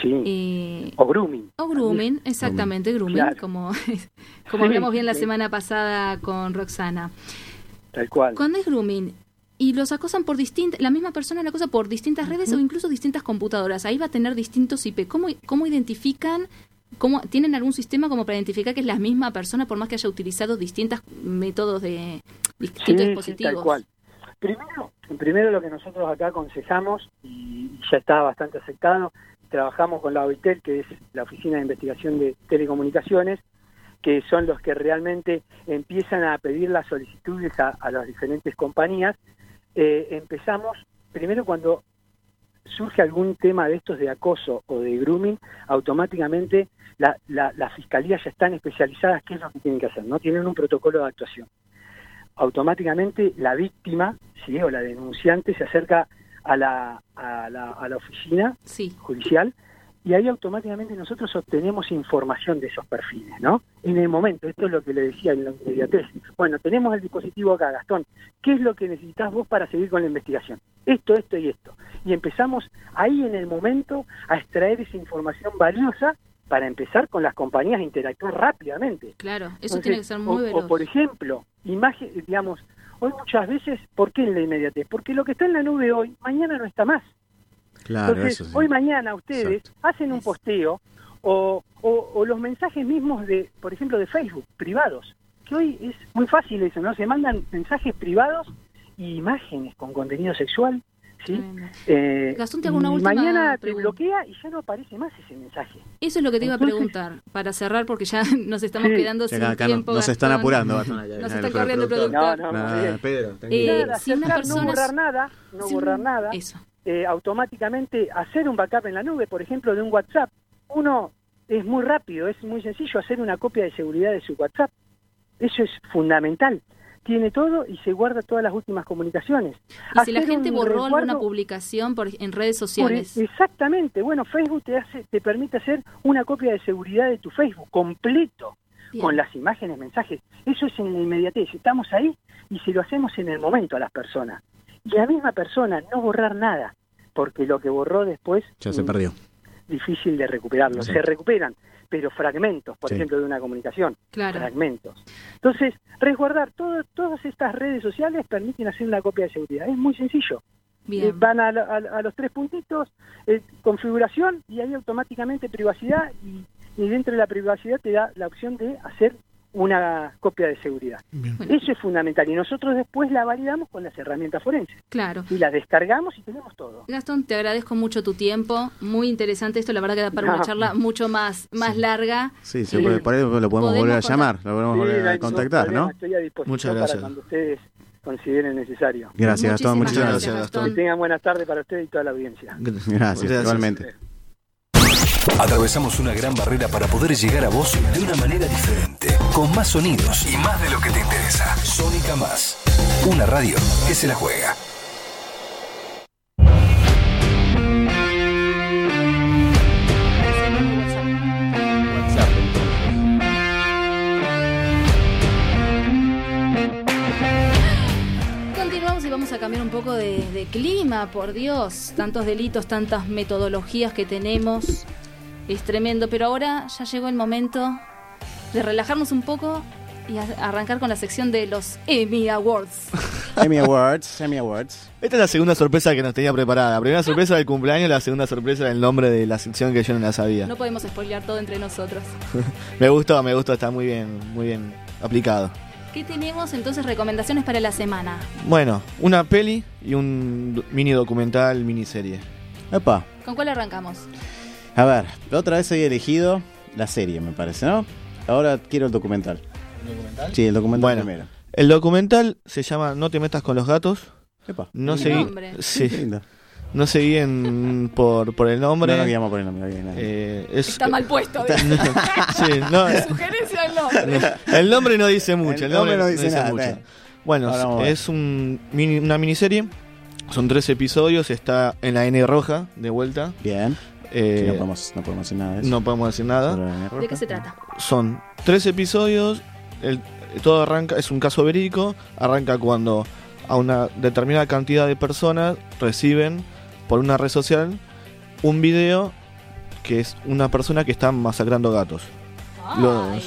Sí. 0.00 0.08
eh, 0.24 0.92
O 0.96 1.06
grooming. 1.06 1.50
o 1.58 1.68
grooming, 1.68 2.20
exactamente, 2.24 2.92
grooming, 2.92 3.16
Claro. 3.16 3.36
como, 3.40 3.70
como 4.50 4.64
Sí, 4.64 4.68
hablamos 4.68 4.92
bien 4.92 5.04
la 5.06 5.14
sí. 5.14 5.20
semana 5.20 5.48
pasada 5.48 6.18
con 6.20 6.54
Roxana. 6.54 7.10
Tal 7.92 8.08
cual. 8.08 8.34
Cuando 8.36 8.58
es 8.58 8.64
grooming 8.66 9.12
y 9.58 9.72
los 9.74 9.90
acosan 9.92 10.24
por 10.24 10.36
distintas, 10.36 10.80
la 10.80 10.90
misma 10.90 11.10
persona 11.12 11.42
la 11.42 11.50
acosa 11.50 11.66
por 11.66 11.88
distintas 11.88 12.28
redes 12.28 12.52
o 12.52 12.58
incluso 12.60 12.88
distintas 12.88 13.22
computadoras, 13.22 13.84
ahí 13.84 13.98
va 13.98 14.06
a 14.06 14.10
tener 14.10 14.34
distintos 14.34 14.86
IP. 14.86 15.06
¿Cómo, 15.08 15.26
cómo 15.44 15.66
identifican, 15.66 16.46
cómo 16.98 17.20
tienen 17.22 17.54
algún 17.54 17.72
sistema 17.72 18.08
como 18.08 18.24
para 18.26 18.36
identificar 18.36 18.74
que 18.74 18.80
es 18.80 18.86
la 18.86 18.98
misma 18.98 19.32
persona 19.32 19.66
por 19.66 19.78
más 19.78 19.88
que 19.88 19.94
haya 19.96 20.08
utilizado 20.08 20.56
distintos 20.56 21.00
métodos 21.22 21.82
de 21.82 22.20
distintos 22.58 22.84
Sí, 22.86 22.98
sí, 22.98 23.06
dispositivos? 23.08 23.54
tal 23.54 23.62
cual. 23.62 23.84
Primero, 24.38 24.92
primero 25.18 25.50
lo 25.50 25.60
que 25.60 25.68
nosotros 25.68 26.10
acá 26.10 26.28
aconsejamos, 26.28 27.08
y 27.22 27.78
ya 27.90 27.98
está 27.98 28.22
bastante 28.22 28.58
aceptado, 28.58 29.12
trabajamos 29.50 30.00
con 30.00 30.14
la 30.14 30.24
OITEL, 30.24 30.62
que 30.62 30.80
es 30.80 30.86
la 31.12 31.24
Oficina 31.24 31.56
de 31.56 31.62
Investigación 31.62 32.18
de 32.18 32.36
Telecomunicaciones, 32.48 33.40
que 34.02 34.22
son 34.30 34.46
los 34.46 34.58
que 34.60 34.72
realmente 34.72 35.42
empiezan 35.66 36.24
a 36.24 36.38
pedir 36.38 36.70
las 36.70 36.86
solicitudes 36.86 37.58
a, 37.60 37.76
a 37.80 37.90
las 37.90 38.06
diferentes 38.06 38.56
compañías. 38.56 39.14
Eh, 39.74 40.08
empezamos, 40.12 40.78
primero 41.12 41.44
cuando 41.44 41.82
surge 42.64 43.02
algún 43.02 43.36
tema 43.36 43.68
de 43.68 43.76
estos 43.76 43.98
de 43.98 44.08
acoso 44.08 44.62
o 44.66 44.80
de 44.80 44.96
grooming, 44.98 45.38
automáticamente 45.66 46.68
la, 47.00 47.16
la, 47.28 47.52
las 47.56 47.74
fiscalías 47.74 48.22
ya 48.22 48.30
están 48.30 48.54
especializadas, 48.54 49.22
¿qué 49.24 49.34
es 49.34 49.40
lo 49.40 49.50
que 49.50 49.58
tienen 49.60 49.80
que 49.80 49.86
hacer? 49.86 50.04
No 50.04 50.18
tienen 50.18 50.46
un 50.46 50.54
protocolo 50.54 51.00
de 51.00 51.08
actuación 51.08 51.48
automáticamente 52.36 53.34
la 53.36 53.54
víctima 53.54 54.16
¿sí? 54.46 54.60
o 54.62 54.70
la 54.70 54.80
denunciante 54.80 55.54
se 55.54 55.64
acerca 55.64 56.08
a 56.42 56.56
la, 56.56 57.02
a 57.14 57.50
la, 57.50 57.72
a 57.72 57.88
la 57.88 57.96
oficina 57.96 58.56
Sí, 58.64 58.96
judicial 58.98 59.52
y 60.02 60.14
ahí 60.14 60.26
automáticamente 60.26 60.94
nosotros 60.94 61.36
obtenemos 61.36 61.92
información 61.92 62.58
de 62.58 62.68
esos 62.68 62.86
perfiles, 62.86 63.38
¿no? 63.40 63.60
En 63.82 63.98
el 63.98 64.08
momento, 64.08 64.48
esto 64.48 64.64
es 64.64 64.72
lo 64.72 64.82
que 64.82 64.94
le 64.94 65.02
decía 65.02 65.32
en 65.32 65.44
la 65.44 65.50
inmediatez. 65.50 66.06
Bueno, 66.38 66.58
tenemos 66.58 66.94
el 66.94 67.02
dispositivo 67.02 67.52
acá, 67.52 67.70
Gastón. 67.70 68.06
¿Qué 68.40 68.54
es 68.54 68.60
lo 68.62 68.74
que 68.74 68.88
necesitas 68.88 69.30
vos 69.30 69.46
para 69.46 69.66
seguir 69.66 69.90
con 69.90 70.00
la 70.00 70.08
investigación? 70.08 70.58
Esto, 70.86 71.12
esto 71.12 71.36
y 71.36 71.50
esto. 71.50 71.74
Y 72.06 72.14
empezamos 72.14 72.64
ahí 72.94 73.22
en 73.22 73.34
el 73.34 73.46
momento 73.46 74.06
a 74.28 74.38
extraer 74.38 74.80
esa 74.80 74.96
información 74.96 75.52
valiosa 75.58 76.16
para 76.50 76.66
empezar 76.66 77.08
con 77.08 77.22
las 77.22 77.32
compañías 77.32 77.78
a 77.80 77.84
interactuar 77.84 78.34
rápidamente. 78.34 79.14
claro, 79.16 79.46
eso 79.46 79.76
Entonces, 79.76 79.82
tiene 79.82 79.98
que 79.98 80.04
ser 80.04 80.18
muy 80.18 80.42
o- 80.42 80.44
veloz. 80.46 80.64
o, 80.64 80.66
por 80.68 80.82
ejemplo, 80.82 81.44
imagen, 81.64 82.10
digamos, 82.26 82.60
hoy 82.98 83.12
muchas 83.16 83.48
veces, 83.48 83.78
¿por 83.94 84.10
qué 84.12 84.24
en 84.24 84.34
la 84.34 84.40
inmediatez? 84.40 84.86
Porque 84.90 85.14
lo 85.14 85.24
que 85.24 85.32
está 85.32 85.44
en 85.46 85.52
la 85.52 85.62
nube 85.62 85.92
hoy, 85.92 86.14
mañana 86.20 86.58
no 86.58 86.64
está 86.64 86.84
más. 86.84 87.04
Claro, 87.84 88.14
Entonces, 88.14 88.40
eso 88.40 88.44
sí. 88.46 88.50
hoy 88.52 88.68
mañana 88.68 89.14
ustedes 89.14 89.62
Exacto. 89.62 89.78
hacen 89.88 90.12
un 90.12 90.20
posteo 90.22 90.80
o, 91.22 91.62
o, 91.82 92.10
o 92.14 92.24
los 92.26 92.38
mensajes 92.40 92.84
mismos 92.84 93.26
de, 93.28 93.48
por 93.60 93.72
ejemplo, 93.72 93.96
de 93.96 94.08
Facebook, 94.08 94.44
privados, 94.56 95.14
que 95.44 95.54
hoy 95.54 95.78
es 95.80 95.94
muy 96.14 96.26
fácil 96.26 96.60
eso, 96.64 96.80
¿no? 96.80 96.94
Se 96.96 97.06
mandan 97.06 97.44
mensajes 97.52 97.94
privados 97.94 98.52
y 98.96 99.14
imágenes 99.16 99.74
con 99.76 99.92
contenido 99.92 100.34
sexual, 100.34 100.82
¿sí? 101.26 101.40
Eh, 101.86 102.34
Gastón, 102.38 102.60
te 102.62 102.68
hago 102.68 102.76
una 102.78 102.90
última 102.90 103.12
mañana 103.14 103.52
te 103.56 103.62
pregunta. 103.62 103.82
bloquea 103.82 104.26
y 104.26 104.34
ya 104.42 104.50
no 104.50 104.58
aparece 104.58 104.96
más 104.98 105.12
ese 105.24 105.36
mensaje. 105.36 105.78
Eso 106.00 106.18
es 106.18 106.24
lo 106.24 106.30
que 106.30 106.38
te 106.38 106.46
iba 106.46 106.54
a 106.54 106.58
preguntar, 106.58 107.20
para 107.32 107.52
cerrar, 107.52 107.86
porque 107.86 108.04
ya 108.04 108.22
nos 108.46 108.62
estamos 108.62 108.88
Sí. 108.90 108.96
quedando 108.96 109.28
sin 109.28 109.38
acá, 109.42 109.50
acá 109.52 109.64
no- 109.64 109.68
tiempo. 109.68 109.92
nos 109.92 110.08
están 110.08 110.30
Gastón. 110.30 110.40
apurando. 110.40 110.74
Nos 111.20 111.32
está 111.32 111.50
corriendo 111.50 111.84
el 111.84 111.90
No, 111.90 111.96
productor. 111.96 112.38
no, 112.38 112.52
Nada, 112.52 112.72
muy 112.74 112.80
bien. 112.82 112.98
Pedro, 112.98 113.36
Eh. 113.42 113.82
Nada, 113.86 113.98
si 113.98 114.12
una 114.12 114.34
persona- 114.34 114.64
no 114.64 114.92
nada, 114.92 115.30
no 115.52 115.68
borrar 115.68 115.98
nada, 115.98 116.30
Eso. 116.32 116.58
eh, 116.84 117.06
automáticamente 117.06 118.08
hacer 118.14 118.48
un 118.48 118.56
backup 118.56 118.86
en 118.86 118.94
la 118.94 119.02
nube, 119.02 119.26
por 119.26 119.42
ejemplo, 119.42 119.74
de 119.74 119.82
un 119.82 119.92
WhatsApp. 119.92 120.30
Uno 120.68 121.12
es 121.48 121.64
muy 121.64 121.82
rápido, 121.84 122.28
es 122.28 122.42
muy 122.42 122.62
sencillo 122.62 123.00
hacer 123.00 123.20
una 123.20 123.36
copia 123.36 123.64
de 123.64 123.72
seguridad 123.72 124.12
de 124.12 124.20
su 124.20 124.34
WhatsApp. 124.34 124.70
Eso 125.38 125.62
es 125.62 125.70
fundamental. 125.92 126.60
Tiene 127.10 127.32
todo 127.32 127.66
y 127.66 127.76
se 127.78 127.92
guarda 127.92 128.22
todas 128.22 128.44
las 128.44 128.52
últimas 128.52 128.84
comunicaciones. 128.84 129.56
Y 129.96 130.04
si 130.04 130.12
la 130.12 130.22
gente 130.22 130.50
un 130.50 130.54
borró 130.54 130.84
alguna 130.84 131.18
publicación 131.18 131.96
por, 131.96 132.06
en 132.20 132.30
redes 132.30 132.60
por- 132.60 132.68
sociales. 132.68 133.16
exactamente. 133.16 134.00
Bueno, 134.00 134.24
Facebook 134.24 134.62
te 134.62 134.76
hace, 134.76 135.02
te 135.10 135.20
permite 135.20 135.56
hacer 135.56 135.82
una 136.04 136.22
copia 136.24 136.52
de 136.52 136.60
seguridad 136.60 137.10
de 137.10 137.18
tu 137.18 137.30
Facebook 137.30 137.66
completo 137.72 138.56
Bien. 138.92 139.04
con 139.04 139.16
las 139.16 139.34
imágenes, 139.34 139.76
mensajes. 139.76 140.20
Eso 140.46 140.66
es 140.66 140.78
en 140.78 140.92
la 140.92 141.00
inmediatez. 141.00 141.48
Estamos 141.52 141.92
ahí 141.92 142.16
y 142.48 142.60
se 142.60 142.70
lo 142.70 142.80
hacemos 142.80 143.10
en 143.18 143.28
el 143.28 143.40
momento 143.40 143.74
a 143.74 143.80
las 143.80 143.90
personas. 143.90 144.40
Y 144.84 144.90
la 144.90 145.08
misma 145.08 145.32
persona, 145.32 145.82
no 145.92 146.00
borrar 146.00 146.36
nada, 146.36 146.76
porque 147.12 147.44
lo 147.44 147.58
que 147.58 147.70
borró 147.70 148.04
después 148.04 148.44
Ya 148.60 148.72
se 148.72 148.84
mm, 148.84 148.86
perdió. 148.86 149.12
Difícil 149.70 150.16
de 150.18 150.26
recuperarlo. 150.26 150.82
Sí. 150.82 150.92
Se 150.92 151.00
recuperan, 151.02 151.54
pero 151.88 152.10
fragmentos, 152.10 152.76
por 152.78 152.90
Sí. 152.90 152.96
ejemplo, 152.96 153.18
de 153.18 153.24
una 153.24 153.40
comunicación, 153.40 153.96
Claro. 154.10 154.38
fragmentos. 154.38 155.02
Entonces, 155.34 155.74
resguardar 156.00 156.50
todo, 156.52 156.82
todas 156.94 157.24
estas 157.24 157.54
redes 157.54 157.82
sociales 157.82 158.26
permiten 158.28 158.68
hacer 158.68 158.86
una 158.86 159.00
copia 159.00 159.24
de 159.26 159.32
seguridad. 159.32 159.68
Es 159.68 159.76
muy 159.76 159.94
sencillo. 159.94 160.38
Eh, 160.38 160.82
Bien. 160.86 161.20
Van 161.20 161.38
a, 161.40 161.52
la- 161.52 161.62
a- 161.64 161.98
a 161.98 162.02
los 162.02 162.14
tres 162.14 162.30
puntitos, 162.32 162.88
eh, 163.26 163.40
configuración, 163.62 164.42
y 164.48 164.60
ahí 164.60 164.74
automáticamente 164.74 165.48
privacidad, 165.48 166.10
y, 166.24 166.44
y 166.82 166.88
dentro 166.88 167.12
de 167.12 167.18
la 167.18 167.26
privacidad 167.26 167.78
te 167.80 167.92
da 167.92 168.10
la 168.16 168.26
opción 168.26 168.56
de 168.56 168.76
hacer 168.84 169.14
una 169.52 170.12
copia 170.20 170.46
de 170.46 170.56
seguridad. 170.62 171.00
Eso 171.48 171.72
es 171.72 171.78
fundamental, 171.78 172.28
y 172.28 172.34
nosotros 172.34 172.76
después 172.76 173.10
la 173.10 173.24
validamos 173.24 173.68
con 173.68 173.82
las 173.82 173.96
herramientas 173.98 174.42
forenses, 174.42 174.76
claro. 174.88 175.24
y 175.28 175.38
la 175.38 175.50
descargamos 175.50 176.16
y 176.18 176.22
tenemos 176.22 176.54
todo. 176.56 176.84
Gastón, 176.88 177.24
te 177.24 177.34
agradezco 177.34 177.74
mucho 177.74 178.02
tu 178.02 178.14
tiempo. 178.14 178.70
Muy 178.80 179.08
interesante 179.08 179.58
esto. 179.58 179.72
La 179.72 179.80
verdad 179.80 179.96
que 179.96 180.02
da 180.02 180.10
para 180.12 180.34
una 180.34 180.42
charla 180.42 180.74
mucho 180.74 181.08
más, 181.08 181.48
más 181.52 181.76
larga. 181.76 182.32
Sí, 182.42 182.64
se 182.64 182.78
puede- 182.80 183.00
por 183.00 183.14
ahí 183.14 183.20
lo 183.22 183.30
podemos 183.30 183.50
podemos 183.50 183.74
volver 183.78 183.96
a 183.96 184.00
llamar, 184.00 184.36
lo 184.44 184.52
podemos 184.52 184.74
Sí, 184.74 184.78
volver 184.78 185.08
a 185.08 185.18
contactar, 185.18 185.64
problema, 185.66 185.86
¿no? 185.86 185.90
Estoy 185.92 186.14
a 186.14 186.18
disposición 186.18 186.50
Muchas 186.52 186.68
para 186.70 186.78
gracias. 186.80 187.00
cuando 187.00 187.20
ustedes 187.20 187.60
consideren 188.04 188.56
necesario. 188.56 189.10
Gracias, 189.14 189.52
Gastón, 189.52 189.78
Muchísimas 189.78 190.06
muchas 190.06 190.12
gracias, 190.12 190.34
gracias. 190.34 190.50
Que 190.52 190.58
Gastón. 190.58 190.74
tengan 190.74 190.98
buenas 190.98 191.20
tardes 191.22 191.46
para 191.46 191.60
ustedes 191.62 191.84
y 191.84 191.88
toda 191.88 192.04
la 192.04 192.10
audiencia. 192.12 192.56
Gracias, 192.58 193.42
igualmente. 193.42 194.09
Atravesamos 195.40 195.98
una 195.98 196.12
gran 196.12 196.34
barrera 196.34 196.68
para 196.68 196.86
poder 196.86 197.16
llegar 197.16 197.46
a 197.46 197.48
vos 197.48 197.72
de 197.94 198.00
una 198.00 198.14
manera 198.16 198.46
diferente, 198.46 199.16
con 199.32 199.50
más 199.54 199.68
sonidos 199.68 200.26
y 200.30 200.36
más 200.36 200.60
de 200.60 200.68
lo 200.68 200.78
que 200.82 200.90
te 200.90 201.00
interesa. 201.00 201.56
Sónica 201.64 202.14
Más, 202.14 202.58
una 203.06 203.24
radio 203.24 203.56
que 203.88 203.94
se 203.94 204.06
la 204.06 204.14
juega. 204.14 204.54
Continuamos 218.54 219.04
y 219.06 219.08
vamos 219.08 219.32
a 219.32 219.38
cambiar 219.38 219.62
un 219.62 219.70
poco 219.70 219.94
de, 219.94 220.46
clima, 220.52 221.10
por 221.10 221.32
Dios. 221.32 221.94
Tantos 221.96 222.26
delitos, 222.26 222.66
tantas 222.66 223.08
metodologías 223.08 223.94
que 223.94 224.04
tenemos. 224.04 224.84
Es 225.50 225.62
tremendo, 225.62 226.08
pero 226.08 226.26
ahora 226.26 226.66
ya 226.78 226.84
llegó 226.84 227.08
el 227.08 227.14
momento 227.16 227.76
de 228.52 228.62
relajarnos 228.62 229.10
un 229.10 229.22
poco 229.22 229.62
y 230.08 230.16
a- 230.16 230.48
arrancar 230.48 230.78
con 230.78 230.88
la 230.88 230.94
sección 230.96 231.32
de 231.32 231.46
los 231.48 231.76
Emmy 231.88 232.28
Awards. 232.28 232.88
Emmy 233.36 233.58
Awards, 233.58 234.20
Emmy 234.20 234.36
Awards. 234.38 234.88
Esta 235.00 235.16
es 235.16 235.20
la 235.20 235.26
segunda 235.26 235.54
sorpresa 235.56 235.92
que 235.94 236.02
nos 236.04 236.14
tenía 236.14 236.32
preparada. 236.32 236.70
La 236.72 236.80
primera 236.80 237.02
sorpresa 237.02 237.34
del 237.34 237.46
cumpleaños, 237.46 237.88
la 237.88 238.00
segunda 238.00 238.26
sorpresa 238.28 238.64
del 238.66 238.80
nombre 238.80 239.10
de 239.10 239.26
la 239.26 239.38
sección 239.38 239.72
que 239.72 239.82
yo 239.82 239.92
no 239.94 239.98
la 240.00 240.12
sabía. 240.12 240.46
No 240.46 240.54
podemos 240.56 240.82
spoilear 240.84 241.22
todo 241.24 241.38
entre 241.38 241.58
nosotros. 241.58 242.02
Me 242.78 242.88
gustó, 242.88 243.20
me 243.22 243.34
gustó, 243.34 243.52
está 243.52 243.70
muy 243.72 243.86
bien, 243.86 244.20
muy 244.34 244.46
bien 244.46 244.72
aplicado. 245.02 245.50
¿Qué 245.92 246.04
tenemos 246.04 246.52
entonces 246.54 246.86
recomendaciones 246.86 247.42
para 247.42 247.58
la 247.58 247.72
semana? 247.72 248.18
Bueno, 248.46 248.80
una 249.00 249.24
peli 249.24 249.64
y 249.84 249.94
un 249.94 250.64
mini 250.70 250.92
documental, 250.92 251.64
miniserie. 251.64 252.20
Epa, 252.70 253.04
¿Con 253.24 253.34
cuál 253.34 253.48
arrancamos? 253.48 253.98
A 254.76 254.84
ver, 254.84 255.04
la 255.30 255.38
otra 255.38 255.56
vez 255.58 255.70
había 255.72 255.86
elegido 255.86 256.42
la 256.76 256.86
serie, 256.86 257.20
me 257.20 257.32
parece, 257.32 257.66
¿no? 257.66 257.84
Ahora 258.26 258.58
quiero 258.58 258.86
el 258.86 258.92
documental. 258.92 259.40
Sí, 260.32 260.46
el 260.46 260.54
documental 260.54 260.80
Bueno. 260.96 261.02
primero. 261.04 261.24
El 261.52 261.68
documental 261.68 262.36
se 262.46 262.62
llama 262.62 262.94
No 262.94 263.10
te 263.10 263.18
metas 263.18 263.42
con 263.42 263.56
los 263.56 263.66
gatos. 263.66 264.00
Epa. 264.46 264.68
No 264.72 264.94
Qué 264.96 265.02
seguí, 265.02 265.26
sí, 265.58 265.88
lindo. 265.88 266.20
no 266.74 266.86
seguí 266.86 267.16
en, 267.16 267.90
por, 267.94 268.34
por 268.36 268.48
el 268.48 268.60
nombre. 268.60 268.92
No 268.92 268.98
nos 268.98 269.06
guiamos 269.06 269.30
por 269.30 269.40
el 269.40 269.46
nombre. 269.46 269.68
bien, 269.68 269.82
bien. 269.82 269.94
Eh, 269.98 270.46
es, 270.52 270.68
Está 270.68 270.86
mal 270.88 271.04
puesto. 271.04 271.42
dice. 271.44 271.58
sí, 272.36 272.60
no, 272.70 272.86
Sugerencia 273.08 273.62
del 273.62 273.74
nombre. 273.74 274.32
el 274.58 274.70
nombre 274.70 274.98
no 274.98 275.06
dice 275.08 275.34
mucho. 275.36 275.66
El 275.66 275.72
nombre 275.72 275.96
no 275.96 276.06
dice 276.06 276.30
nada, 276.30 276.50
mucho. 276.50 276.62
está. 276.62 276.80
Bueno, 277.24 277.84
es 277.84 278.08
un 278.08 278.60
mini- 278.72 278.98
una 279.00 279.18
miniserie. 279.18 279.66
Son 280.30 280.46
tres 280.46 280.68
episodios. 280.68 281.30
Está 281.30 281.74
en 281.82 281.94
la 281.94 282.06
N 282.06 282.24
roja 282.26 282.68
de 282.76 282.90
vuelta. 282.90 283.32
Bien. 283.42 283.76
Eh, 284.12 284.38
Sí, 284.40 284.46
no, 284.46 284.54
podemos, 284.54 284.92
no 284.96 285.02
podemos 285.02 285.26
decir 285.26 285.38
nada 285.38 285.52
de 285.54 285.60
eso. 285.60 285.70
no 285.70 285.80
podemos 285.82 286.08
decir 286.08 286.24
nada. 286.24 286.56
¿De 286.98 287.08
qué 287.08 287.16
se 287.16 287.26
trata? 287.26 287.54
Son 287.78 288.20
tres 288.44 288.66
episodios. 288.66 289.42
El, 289.82 290.00
todo 290.42 290.62
arranca, 290.62 290.96
es 290.96 291.10
un 291.10 291.20
caso 291.20 291.44
verídico. 291.44 291.94
Arranca 292.16 292.58
cuando 292.58 293.06
a 293.48 293.56
una 293.56 293.88
determinada 293.96 294.46
cantidad 294.46 294.86
de 294.86 294.96
personas 294.96 295.56
reciben 295.80 296.44
por 296.88 296.98
una 297.00 297.16
red 297.16 297.28
social 297.28 297.78
un 298.42 298.60
video 298.60 299.12
que 299.82 300.00
es 300.00 300.16
una 300.26 300.48
persona 300.50 300.84
que 300.84 300.92
está 300.92 301.10
masacrando 301.12 301.70
gatos. 301.72 302.02
Los- 302.78 303.12
Ay, 303.12 303.22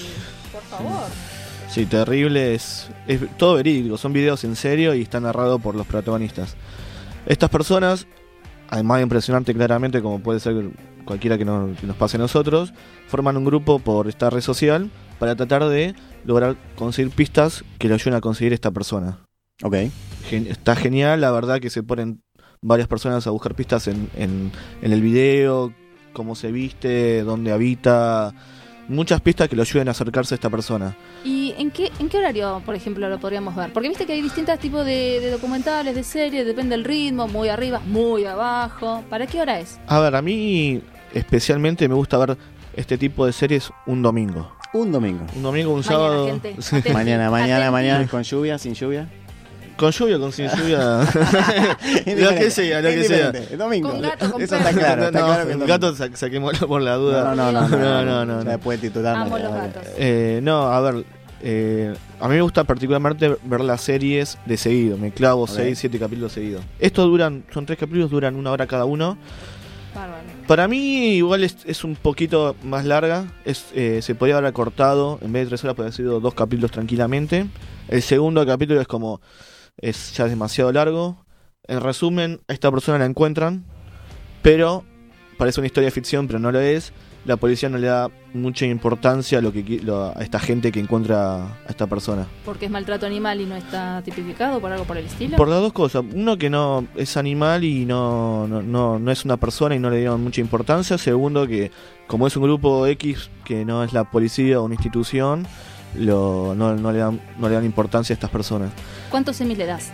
por 0.52 0.62
favor. 0.64 1.04
Sí, 1.70 1.86
terrible, 1.88 2.54
es, 2.54 2.90
es 3.08 3.22
todo 3.38 3.56
verídico, 3.56 3.98
son 3.98 4.14
videos 4.14 4.44
en 4.44 4.56
serio 4.56 4.94
y 4.94 5.02
está 5.02 5.20
narrado 5.20 5.58
por 5.60 5.76
los 5.76 5.88
protagonistas. 5.88 6.56
Estas 7.26 7.50
personas, 7.50 8.06
además 8.74 8.98
de 8.98 9.04
impresionante 9.04 9.54
claramente 9.54 10.02
como 10.02 10.20
puede 10.20 10.40
ser 10.40 10.72
cualquiera 11.06 11.38
que, 11.38 11.46
no- 11.46 11.70
que 11.80 11.86
nos 11.86 11.96
pase 11.96 12.18
a 12.18 12.20
nosotros, 12.20 12.74
forman 13.08 13.38
un 13.38 13.46
grupo 13.46 13.78
por 13.80 14.08
esta 14.08 14.30
red 14.32 14.42
social 14.42 14.90
para 15.20 15.36
tratar 15.36 15.66
de 15.66 15.94
lograr 16.26 16.56
conseguir 16.76 17.12
pistas 17.12 17.64
que 17.78 17.88
lo 17.88 17.94
ayuden 17.94 18.16
a 18.16 18.22
conseguir 18.22 18.52
esta 18.52 18.72
persona. 18.72 19.20
Ok. 19.64 19.76
Gen- 20.28 20.48
está 20.48 20.76
genial, 20.76 21.22
la 21.22 21.32
verdad 21.32 21.60
que 21.60 21.70
se 21.70 21.84
ponen 21.84 22.22
varias 22.62 22.88
personas 22.88 23.28
a 23.28 23.30
buscar 23.32 23.54
pistas 23.54 23.88
en, 23.88 24.10
en, 24.16 24.52
en 24.82 24.92
el 24.92 25.02
video, 25.02 25.72
cómo 26.14 26.34
se 26.36 26.52
viste, 26.52 27.22
dónde 27.24 27.52
habita, 27.52 28.34
muchas 28.88 29.22
pistas 29.22 29.48
que 29.50 29.56
lo 29.56 29.62
ayuden 29.64 29.88
a 29.88 29.92
acercarse 29.92 30.34
a 30.34 30.36
esta 30.36 30.50
persona. 30.50 30.96
¿Y 31.24 31.54
en 31.58 31.72
qué, 31.72 31.92
en 32.00 32.10
qué 32.10 32.18
horario, 32.18 32.62
por 32.66 32.76
ejemplo, 32.76 33.08
lo 33.10 33.20
podríamos 33.20 33.56
ver? 33.56 33.72
Porque 33.74 33.90
viste 33.90 34.06
que 34.06 34.14
hay 34.14 34.22
distintos 34.22 34.58
tipos 34.60 34.86
de, 34.86 35.20
de 35.20 35.32
documentales, 35.32 35.96
de 35.96 36.04
series, 36.04 36.46
depende 36.46 36.76
del 36.76 36.84
ritmo, 36.86 37.28
muy 37.28 37.50
arriba, 37.50 37.80
muy 37.86 38.26
abajo. 38.26 39.04
¿Para 39.10 39.28
qué 39.28 39.42
hora 39.42 39.60
es? 39.60 39.80
A 39.88 40.00
ver, 40.00 40.16
a 40.16 40.22
mí 40.22 40.82
especialmente 41.14 41.88
me 41.88 41.96
gusta 41.96 42.18
ver 42.18 42.38
este 42.76 42.98
tipo 42.98 43.26
de 43.26 43.34
series 43.34 43.72
un 43.86 44.02
domingo. 44.02 44.52
Un 44.74 44.92
domingo. 44.92 45.26
Un 45.36 45.44
domingo, 45.44 45.70
un 45.72 45.82
Mañana, 45.82 45.92
sábado. 45.96 46.26
gente. 46.26 46.56
Sí. 46.60 46.76
Atenti, 46.78 46.94
Mañana, 46.94 47.30
mañana, 47.30 47.70
mañana. 47.72 48.08
Con 48.08 48.24
lluvia, 48.24 48.58
sin 48.58 48.74
lluvia. 48.74 49.08
Con 49.78 49.92
lluvia, 49.92 50.20
con 50.20 50.32
sin 50.32 50.48
lluvia. 50.50 51.00
lo 52.18 52.30
que 52.30 52.52
sea, 52.52 52.82
lo 52.82 52.90
que 52.90 53.04
sea. 53.06 53.30
El 53.30 53.58
domingo. 53.58 53.90
Con 53.90 54.02
gato, 54.02 54.32
con 54.32 54.42
Eso 54.42 54.56
perro. 54.58 54.70
está 54.70 54.80
claro. 54.80 55.06
Está 55.06 55.20
no, 55.20 55.26
claro 55.26 55.48
que 55.48 55.54
el 55.54 55.66
gato 55.66 55.96
sa- 55.96 56.16
saquémoslo 56.16 56.68
por 56.68 56.82
la 56.82 56.96
duda. 56.96 57.36
No, 57.36 57.52
no, 57.52 57.52
no. 57.52 57.68
No, 57.70 57.78
No, 57.78 58.06
no, 58.06 58.26
no, 58.26 58.44
no. 58.44 58.50
después 58.52 58.80
de 58.82 58.90
titular. 58.90 59.16
Amo 59.16 59.38
no, 59.38 59.44
los 59.44 59.54
gatos. 59.54 59.84
Eh, 59.98 60.40
no, 60.44 60.68
a 60.68 60.80
ver. 60.82 61.06
eh, 61.42 61.94
a 62.20 62.28
mí 62.30 62.36
me 62.36 62.42
gusta 62.42 62.64
particularmente 62.64 63.36
ver 63.44 63.62
las 63.62 63.82
series 63.82 64.38
de 64.46 64.58
seguido. 64.58 64.98
Me 64.98 65.12
clavo 65.12 65.44
Ok. 65.44 65.50
6, 65.56 65.78
7 65.80 66.00
capítulos 66.00 66.32
seguidos. 66.32 66.64
Estos 66.80 67.06
duran, 67.06 67.44
son 67.54 67.66
tres 67.66 67.80
capítulos, 67.80 68.12
duran 68.12 68.36
una 68.36 68.52
hora 68.52 68.68
cada 68.68 68.86
uno. 68.86 69.18
Bárbaro. 69.96 70.24
Para 70.48 70.68
mí 70.68 71.16
igual 71.16 71.44
es, 71.44 71.58
es 71.66 71.84
un 71.84 71.96
poquito 71.96 72.56
más 72.64 72.86
larga. 72.86 73.26
Es, 73.46 73.66
eh, 73.76 74.00
se 74.02 74.14
podría 74.16 74.38
haber 74.38 74.50
acortado. 74.50 75.20
En 75.22 75.34
vez 75.34 75.44
de 75.46 75.50
tres 75.50 75.64
horas 75.64 75.76
podría 75.76 75.88
haber 75.88 75.96
sido 75.98 76.20
dos 76.20 76.34
capítulos 76.34 76.72
tranquilamente. 76.72 77.48
El 77.88 78.02
segundo 78.02 78.46
capítulo 78.46 78.80
es 78.80 78.88
como... 78.88 79.20
Es 79.78 80.14
ya 80.16 80.26
demasiado 80.28 80.72
largo. 80.72 81.26
En 81.68 81.82
resumen, 81.82 82.42
a 82.48 82.54
esta 82.54 82.72
persona 82.72 83.00
la 83.00 83.06
encuentran. 83.06 83.66
Pero 84.42 84.84
parece 85.38 85.60
una 85.60 85.68
historia 85.68 85.88
de 85.88 85.92
ficción, 85.92 86.28
pero 86.28 86.40
no 86.40 86.52
lo 86.52 86.60
es. 86.60 86.94
La 87.26 87.38
policía 87.38 87.70
no 87.70 87.78
le 87.78 87.88
da 87.88 88.10
mucha 88.34 88.66
importancia 88.66 89.38
a, 89.38 89.42
lo 89.42 89.54
que, 89.54 89.64
lo- 89.82 90.08
a 90.08 90.22
esta 90.22 90.40
gente 90.40 90.74
que 90.74 90.82
encuentra 90.82 91.46
a 91.46 91.70
esta 91.70 91.88
persona. 91.88 92.28
Porque 92.44 92.66
es 92.66 92.72
maltrato 92.72 93.06
animal 93.06 93.40
y 93.40 93.46
no 93.46 93.56
está 93.56 94.02
tipificado 94.04 94.60
por 94.60 94.74
algo 94.74 94.84
por 94.84 94.98
el 94.98 95.06
estilo. 95.06 95.38
Por 95.38 95.48
las 95.48 95.62
dos 95.62 95.72
cosas. 95.72 96.04
Uno, 96.14 96.38
que 96.38 96.50
no 96.50 96.86
es 96.98 97.16
animal 97.16 97.64
y 97.64 97.86
no, 97.86 98.46
no, 98.50 98.62
no, 98.62 99.00
no 99.00 99.10
es 99.12 99.24
una 99.24 99.38
persona 99.38 99.74
y 99.74 99.80
no 99.80 99.90
le 99.90 100.00
dieron 100.00 100.22
mucha 100.22 100.42
importancia. 100.42 100.98
Segundo, 100.98 101.48
que 101.48 101.72
como 102.08 102.28
es 102.28 102.36
un 102.36 102.44
grupo 102.44 102.86
X 102.88 103.30
que 103.46 103.64
no 103.64 103.86
es 103.86 103.94
la 103.94 104.04
policía 104.12 104.60
o 104.60 104.66
una 104.66 104.74
institución, 104.76 105.48
lo, 105.96 106.54
no, 106.56 106.76
no 106.76 106.92
le 106.92 107.00
dan, 107.00 107.20
no 107.38 107.50
le 107.50 107.56
dan 107.56 107.66
importancia 107.66 108.14
a 108.14 108.16
estas 108.16 108.30
personas. 108.30 108.72
¿Cuántos 109.10 109.36
semis 109.38 109.58
le 109.58 109.66
das? 109.66 109.90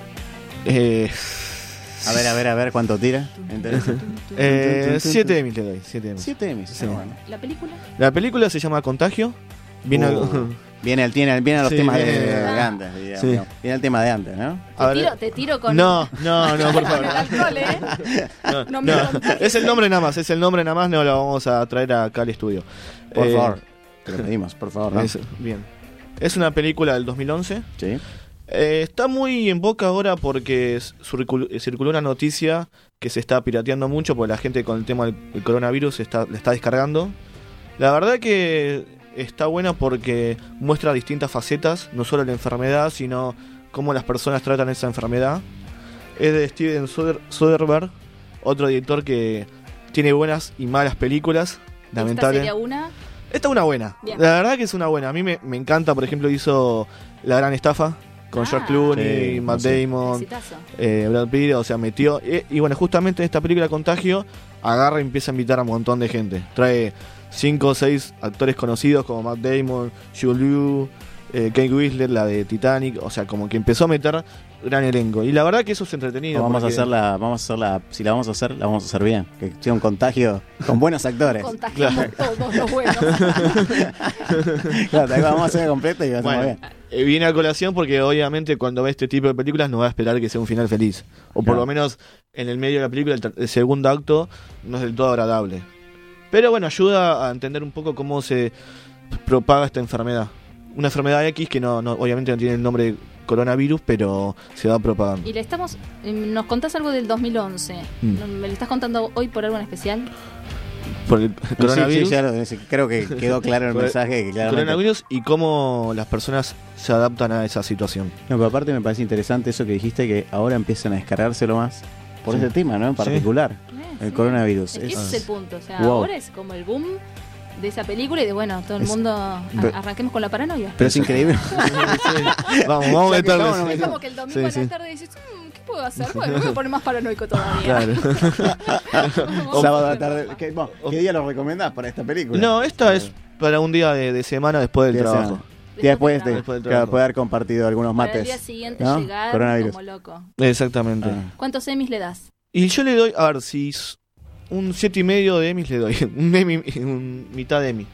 Eh, 0.65 1.09
A 2.07 2.13
ver, 2.13 2.27
a 2.27 2.33
ver, 2.33 2.47
a 2.47 2.55
ver 2.55 2.71
cuánto 2.71 2.97
tira. 2.97 3.29
Eh, 4.37 4.97
siete 4.99 5.33
de 5.33 5.43
mil 5.43 5.53
le 5.53 5.63
doy. 5.63 5.81
Siete 5.83 6.07
de 6.07 6.13
mil. 6.13 6.23
7 6.23 6.49
Emmys. 6.49 6.69
Sí. 6.69 6.83
está 6.85 6.95
bueno. 6.95 7.11
¿La 7.27 7.37
película? 7.37 7.71
La 7.97 8.11
película 8.11 8.49
se 8.49 8.59
llama 8.59 8.81
Contagio. 8.81 9.33
Viene 9.83 10.05
a- 10.05 10.11
Uh, 10.11 10.47
Viene, 10.81 11.03
al- 11.03 11.11
tiene, 11.11 11.41
viene 11.41 11.59
a 11.59 11.63
los 11.63 11.71
Sí, 11.71 11.75
temas 11.77 11.97
de, 11.97 12.05
de 12.05 12.45
antes, 12.61 12.95
digamos. 12.95 13.19
Sí. 13.19 13.39
Viene 13.61 13.75
al 13.75 13.81
tema 13.81 14.01
de 14.01 14.11
antes, 14.11 14.37
¿no? 14.37 14.57
Te 14.77 14.85
ver- 14.85 14.93
tiro, 14.97 15.15
te 15.17 15.31
tiro 15.31 15.59
con... 15.59 15.75
No, 15.75 16.07
no, 16.21 16.55
no, 16.57 16.71
por 16.71 16.83
favor. 16.85 17.05
alcohol, 17.05 17.57
¿eh? 17.57 18.27
No, 18.49 18.63
No 18.65 18.81
me 18.81 18.91
no. 18.93 19.11
contagies. 19.11 19.41
Es 19.41 19.55
el 19.55 19.65
nombre 19.65 19.89
nada 19.89 20.01
más, 20.01 20.15
es 20.15 20.29
el 20.29 20.39
nombre 20.39 20.63
nada 20.63 20.75
más, 20.75 20.89
no 20.89 21.03
lo 21.03 21.17
vamos 21.17 21.47
a 21.47 21.65
traer 21.65 21.91
acá 21.91 22.21
al 22.21 22.29
estudio. 22.29 22.63
Por 23.13 23.27
Eh, 23.27 23.35
favor. 23.35 23.59
Te 24.05 24.11
lo 24.13 24.17
pedimos, 24.23 24.55
por 24.55 24.71
favor. 24.71 24.93
bien. 25.39 25.65
Es 26.19 26.37
una 26.37 26.51
película 26.51 26.93
del 26.93 27.05
2011. 27.05 27.61
Sí. 27.77 27.97
Eh, 28.47 28.81
está 28.83 29.07
muy 29.07 29.49
en 29.49 29.61
boca 29.61 29.85
ahora 29.85 30.15
porque 30.15 30.77
eh, 30.77 31.59
circuló 31.59 31.89
una 31.91 32.01
noticia 32.01 32.67
que 32.99 33.09
se 33.09 33.19
está 33.19 33.41
pirateando 33.43 33.87
mucho 33.87 34.15
porque 34.15 34.31
la 34.31 34.37
gente 34.37 34.63
con 34.63 34.79
el 34.79 34.85
tema 34.85 35.05
del 35.05 35.43
coronavirus 35.43 35.99
está, 35.99 36.25
la 36.29 36.35
está 36.37 36.51
descargando. 36.51 37.09
La 37.77 37.91
verdad 37.91 38.19
que 38.19 38.85
está 39.15 39.45
buena 39.45 39.73
porque 39.73 40.37
muestra 40.59 40.93
distintas 40.93 41.29
facetas, 41.31 41.89
no 41.93 42.03
solo 42.03 42.25
la 42.25 42.31
enfermedad, 42.31 42.89
sino 42.89 43.35
cómo 43.71 43.93
las 43.93 44.03
personas 44.03 44.41
tratan 44.41 44.67
esa 44.69 44.87
enfermedad. 44.87 45.41
Es 46.19 46.33
de 46.33 46.47
Steven 46.49 46.87
Soder- 46.87 47.19
Soderbergh, 47.29 47.91
otro 48.43 48.67
director 48.67 49.03
que 49.03 49.45
tiene 49.93 50.11
buenas 50.11 50.53
y 50.57 50.65
malas 50.65 50.95
películas. 50.95 51.59
Esta 51.89 52.01
Lamentable. 52.01 52.37
sería 52.39 52.55
una... 52.55 52.89
Esta 53.31 53.47
es 53.47 53.51
una 53.51 53.63
buena. 53.63 53.95
Bien. 54.01 54.19
La 54.19 54.35
verdad 54.35 54.57
que 54.57 54.63
es 54.63 54.73
una 54.73 54.87
buena. 54.87 55.09
A 55.09 55.13
mí 55.13 55.23
me, 55.23 55.39
me 55.43 55.57
encanta, 55.57 55.93
por 55.95 56.03
ejemplo, 56.03 56.29
hizo 56.29 56.87
La 57.23 57.37
Gran 57.37 57.53
Estafa 57.53 57.95
con 58.29 58.43
Ah. 58.43 58.45
George 58.45 58.67
Clooney, 58.67 59.35
Sí, 59.35 59.41
Matt. 59.41 59.61
Damon, 59.61 60.25
eh, 60.77 61.07
Brad 61.09 61.27
Pitt, 61.29 61.53
o 61.53 61.63
sea, 61.63 61.77
metió. 61.77 62.19
eh, 62.23 62.45
y 62.49 62.59
bueno, 62.59 62.75
justamente 62.75 63.21
en 63.23 63.25
esta 63.25 63.41
película 63.41 63.67
Contagio, 63.69 64.25
agarra 64.61 64.99
y 64.99 65.03
empieza 65.03 65.31
a 65.31 65.33
invitar 65.33 65.59
a 65.59 65.61
un 65.63 65.69
montón 65.69 65.99
de 65.99 66.07
gente. 66.09 66.43
Trae 66.53 66.93
cinco 67.31 67.69
o 67.69 67.75
seis 67.75 68.13
actores 68.21 68.55
conocidos 68.55 69.05
como 69.05 69.23
Matt 69.23 69.39
Damon, 69.39 69.91
Julie 70.19 70.43
Liu, 70.47 70.89
eh, 71.33 71.47
Kate 71.53 71.73
Winslet, 71.73 72.09
la 72.09 72.25
de 72.25 72.45
Titanic, 72.45 72.97
o 73.01 73.09
sea, 73.09 73.25
como 73.27 73.47
que 73.49 73.57
empezó 73.57 73.85
a 73.85 73.87
meter 73.87 74.23
gran 74.63 74.83
elenco. 74.83 75.23
Y 75.23 75.31
la 75.31 75.43
verdad 75.43 75.63
que 75.63 75.71
eso 75.71 75.83
es 75.85 75.93
entretenido. 75.93 76.41
vamos 76.43 76.63
a 76.63 76.67
hacerla, 76.67 77.11
vamos 77.17 77.41
a 77.41 77.43
hacerla, 77.43 77.81
si 77.89 78.03
la 78.03 78.11
vamos 78.11 78.27
a 78.27 78.31
hacer, 78.31 78.51
la 78.51 78.65
vamos 78.65 78.83
a 78.83 78.85
hacer 78.87 79.03
bien. 79.03 79.25
Que 79.39 79.53
sea 79.59 79.73
un 79.73 79.79
contagio 79.79 80.41
con 80.65 80.79
buenos 80.79 81.05
actores. 81.05 81.43
Contagiamos 81.43 82.07
todos 82.17 82.55
los 82.55 82.71
buenos. 82.71 82.95
Claro, 84.89 85.13
vamos 85.21 85.41
a 85.41 85.45
hacer 85.45 85.67
completo 85.67 86.03
y 86.05 86.09
lo 86.11 86.19
hacemos 86.19 86.35
Bueno, 86.35 86.57
bien. 86.59 86.71
eh, 86.91 87.03
viene 87.03 87.25
a 87.25 87.33
colación 87.33 87.73
porque 87.73 88.01
obviamente 88.01 88.57
cuando 88.57 88.83
ve 88.83 88.91
este 88.91 89.07
tipo 89.07 89.27
de 89.27 89.33
películas 89.35 89.69
no 89.69 89.79
va 89.79 89.85
a 89.85 89.89
esperar 89.89 90.19
que 90.19 90.29
sea 90.29 90.39
un 90.41 90.47
final 90.47 90.67
feliz. 90.67 91.03
O 91.29 91.35
por 91.35 91.45
Claro. 91.45 91.59
lo 91.61 91.65
menos 91.65 91.99
en 92.33 92.49
el 92.49 92.57
medio 92.57 92.77
de 92.79 92.83
la 92.83 92.89
película, 92.89 93.15
el, 93.35 93.47
segundo 93.47 93.89
acto 93.89 94.29
no 94.63 94.77
es 94.77 94.83
del 94.83 94.95
todo 94.95 95.09
agradable. 95.09 95.61
Pero 96.31 96.51
bueno, 96.51 96.67
ayuda 96.67 97.27
a 97.27 97.31
entender 97.31 97.63
un 97.63 97.71
poco 97.71 97.95
cómo 97.95 98.21
se 98.21 98.51
propaga 99.25 99.65
esta 99.65 99.79
enfermedad. 99.79 100.27
Una 100.75 100.87
enfermedad 100.89 101.25
X 101.27 101.49
que 101.49 101.59
no, 101.59 101.81
no- 101.81 101.93
obviamente 101.93 102.31
no 102.31 102.37
tiene 102.37 102.53
el 102.55 102.61
nombre 102.61 102.83
de 102.83 102.95
coronavirus, 103.29 103.79
pero 103.85 104.35
se 104.55 104.67
va 104.67 104.79
propagando. 104.79 105.29
Y 105.29 105.33
le 105.33 105.39
estamos... 105.39 105.77
eh, 106.03 106.11
Nos 106.11 106.45
contás 106.47 106.75
algo 106.75 106.91
del 106.91 107.07
2011. 107.07 107.75
Mm. 108.01 108.07
¿Me 108.41 108.47
lo 108.47 108.53
estás 108.53 108.67
contando 108.67 109.11
hoy 109.13 109.27
por 109.27 109.45
algo 109.45 109.55
en 109.57 109.63
especial? 109.63 110.09
Por 111.07 111.21
el 111.21 111.33
coronavirus. 111.57 112.09
sí, 112.09 112.15
ya 112.15 112.67
creo 112.69 112.87
que 112.87 113.05
quedó 113.19 113.41
claro 113.41 113.69
el 113.69 113.75
mensaje. 113.75 114.25
Que 114.25 114.31
claramente- 114.31 114.63
coronavirus 114.65 115.05
y 115.09 115.21
cómo 115.21 115.93
las 115.95 116.07
personas 116.07 116.55
se 116.75 116.91
adaptan 116.91 117.31
a 117.31 117.45
esa 117.45 117.61
situación. 117.63 118.11
No, 118.29 118.37
pero 118.37 118.45
aparte 118.47 118.73
me 118.73 118.81
parece 118.81 119.01
interesante 119.01 119.49
eso 119.51 119.65
que 119.65 119.73
dijiste, 119.73 120.07
que 120.07 120.25
ahora 120.31 120.55
empiezan 120.55 120.93
a 120.93 120.95
descargárselo 120.97 121.55
más 121.57 121.81
por 122.25 122.35
Sí. 122.35 122.41
ese 122.41 122.49
tema, 122.51 122.77
¿no? 122.77 122.87
En 122.87 122.95
particular, 122.95 123.51
Eh, 123.51 123.97
el 124.01 124.09
sí. 124.09 124.15
coronavirus. 124.15 124.75
Es 124.75 124.79
que 124.79 124.87
Es- 124.87 124.93
ese 124.93 125.17
es 125.17 125.21
el 125.21 125.27
punto. 125.27 125.55
O 125.57 125.61
sea, 125.61 125.79
Wow. 125.81 125.91
ahora 125.91 126.15
es 126.15 126.29
como 126.31 126.53
el 126.53 126.63
boom 126.63 126.85
de 127.61 127.67
esa 127.67 127.83
película 127.83 128.21
y 128.21 128.25
de 128.25 128.33
bueno, 128.33 128.61
todo 128.67 128.77
el 128.77 128.83
Es- 128.83 128.89
mundo 128.89 129.11
a- 129.11 129.43
arranquemos 129.73 130.11
con 130.11 130.21
la 130.21 130.29
paranoia. 130.29 130.73
pero 130.77 130.87
es 130.87 130.95
increíble. 130.95 131.37
Vamos, 132.67 132.85
vamos 132.91 133.13
a 133.13 133.15
meterle. 133.17 133.73
Es 133.73 133.81
como 133.81 133.99
que 133.99 134.07
el 134.07 134.15
domingo 134.15 134.49
Sí, 134.51 134.59
a 134.59 134.61
la 134.63 134.67
tarde 134.69 134.89
dices, 134.89 135.09
"Mm, 135.09 135.49
¿qué 135.51 135.59
puedo 135.65 135.83
hacer? 135.85 136.07
Bueno, 136.13 136.33
me 136.33 136.39
voy 136.39 136.49
a 136.49 136.53
poner 136.53 136.69
más 136.71 136.81
paranoico 136.81 137.27
todavía. 137.27 137.63
Claro. 137.63 137.93
Vamos 139.45 139.61
Sábado 139.61 139.85
a 139.87 139.89
la 139.91 139.99
tarde. 139.99 140.27
¿Qué, 140.37 140.51
bueno, 140.51 140.71
¿qué 140.89 140.99
día 140.99 141.13
lo 141.13 141.27
recomendás 141.27 141.71
para 141.73 141.87
esta 141.87 142.03
película? 142.03 142.39
No, 142.39 142.61
esta 142.63 142.93
es 142.93 143.11
para 143.39 143.59
un 143.59 143.71
día 143.71 143.93
de, 143.93 144.11
de 144.13 144.23
semana 144.23 144.59
después 144.59 144.87
del 144.87 144.95
de 144.95 145.01
trabajo. 145.01 145.23
semana. 145.25 145.43
Después 145.81 146.25
de, 146.25 146.33
Después 146.35 146.55
del 146.57 146.63
claro, 146.63 146.69
trabajo. 146.75 146.91
puede 146.91 147.03
haber 147.05 147.15
compartido 147.15 147.67
algunos 147.67 147.95
Para 147.95 148.07
mates. 148.07 148.19
el 148.21 148.25
día 148.25 148.37
siguiente 148.37 148.83
¿no? 148.83 148.99
llegar 148.99 149.31
Coronavirus. 149.31 149.71
como 149.71 149.81
loco. 149.83 150.23
Exactamente. 150.37 151.09
Ah. 151.09 151.31
¿Cuántos 151.37 151.63
semis 151.63 151.89
le 151.89 151.99
das? 151.99 152.29
Y 152.51 152.67
yo 152.67 152.83
le 152.83 152.95
doy, 152.95 153.13
a 153.15 153.27
ver, 153.31 153.41
si 153.41 153.71
un 154.49 154.73
siete 154.73 154.99
y 155.01 155.03
medio 155.03 155.37
de 155.39 155.49
Emmys 155.49 155.69
le 155.69 155.77
doy, 155.77 155.95
un 156.17 156.35
Emmy, 156.35 156.57
un 156.77 157.27
mitad 157.33 157.61
de 157.61 157.69
Emmy. 157.69 157.87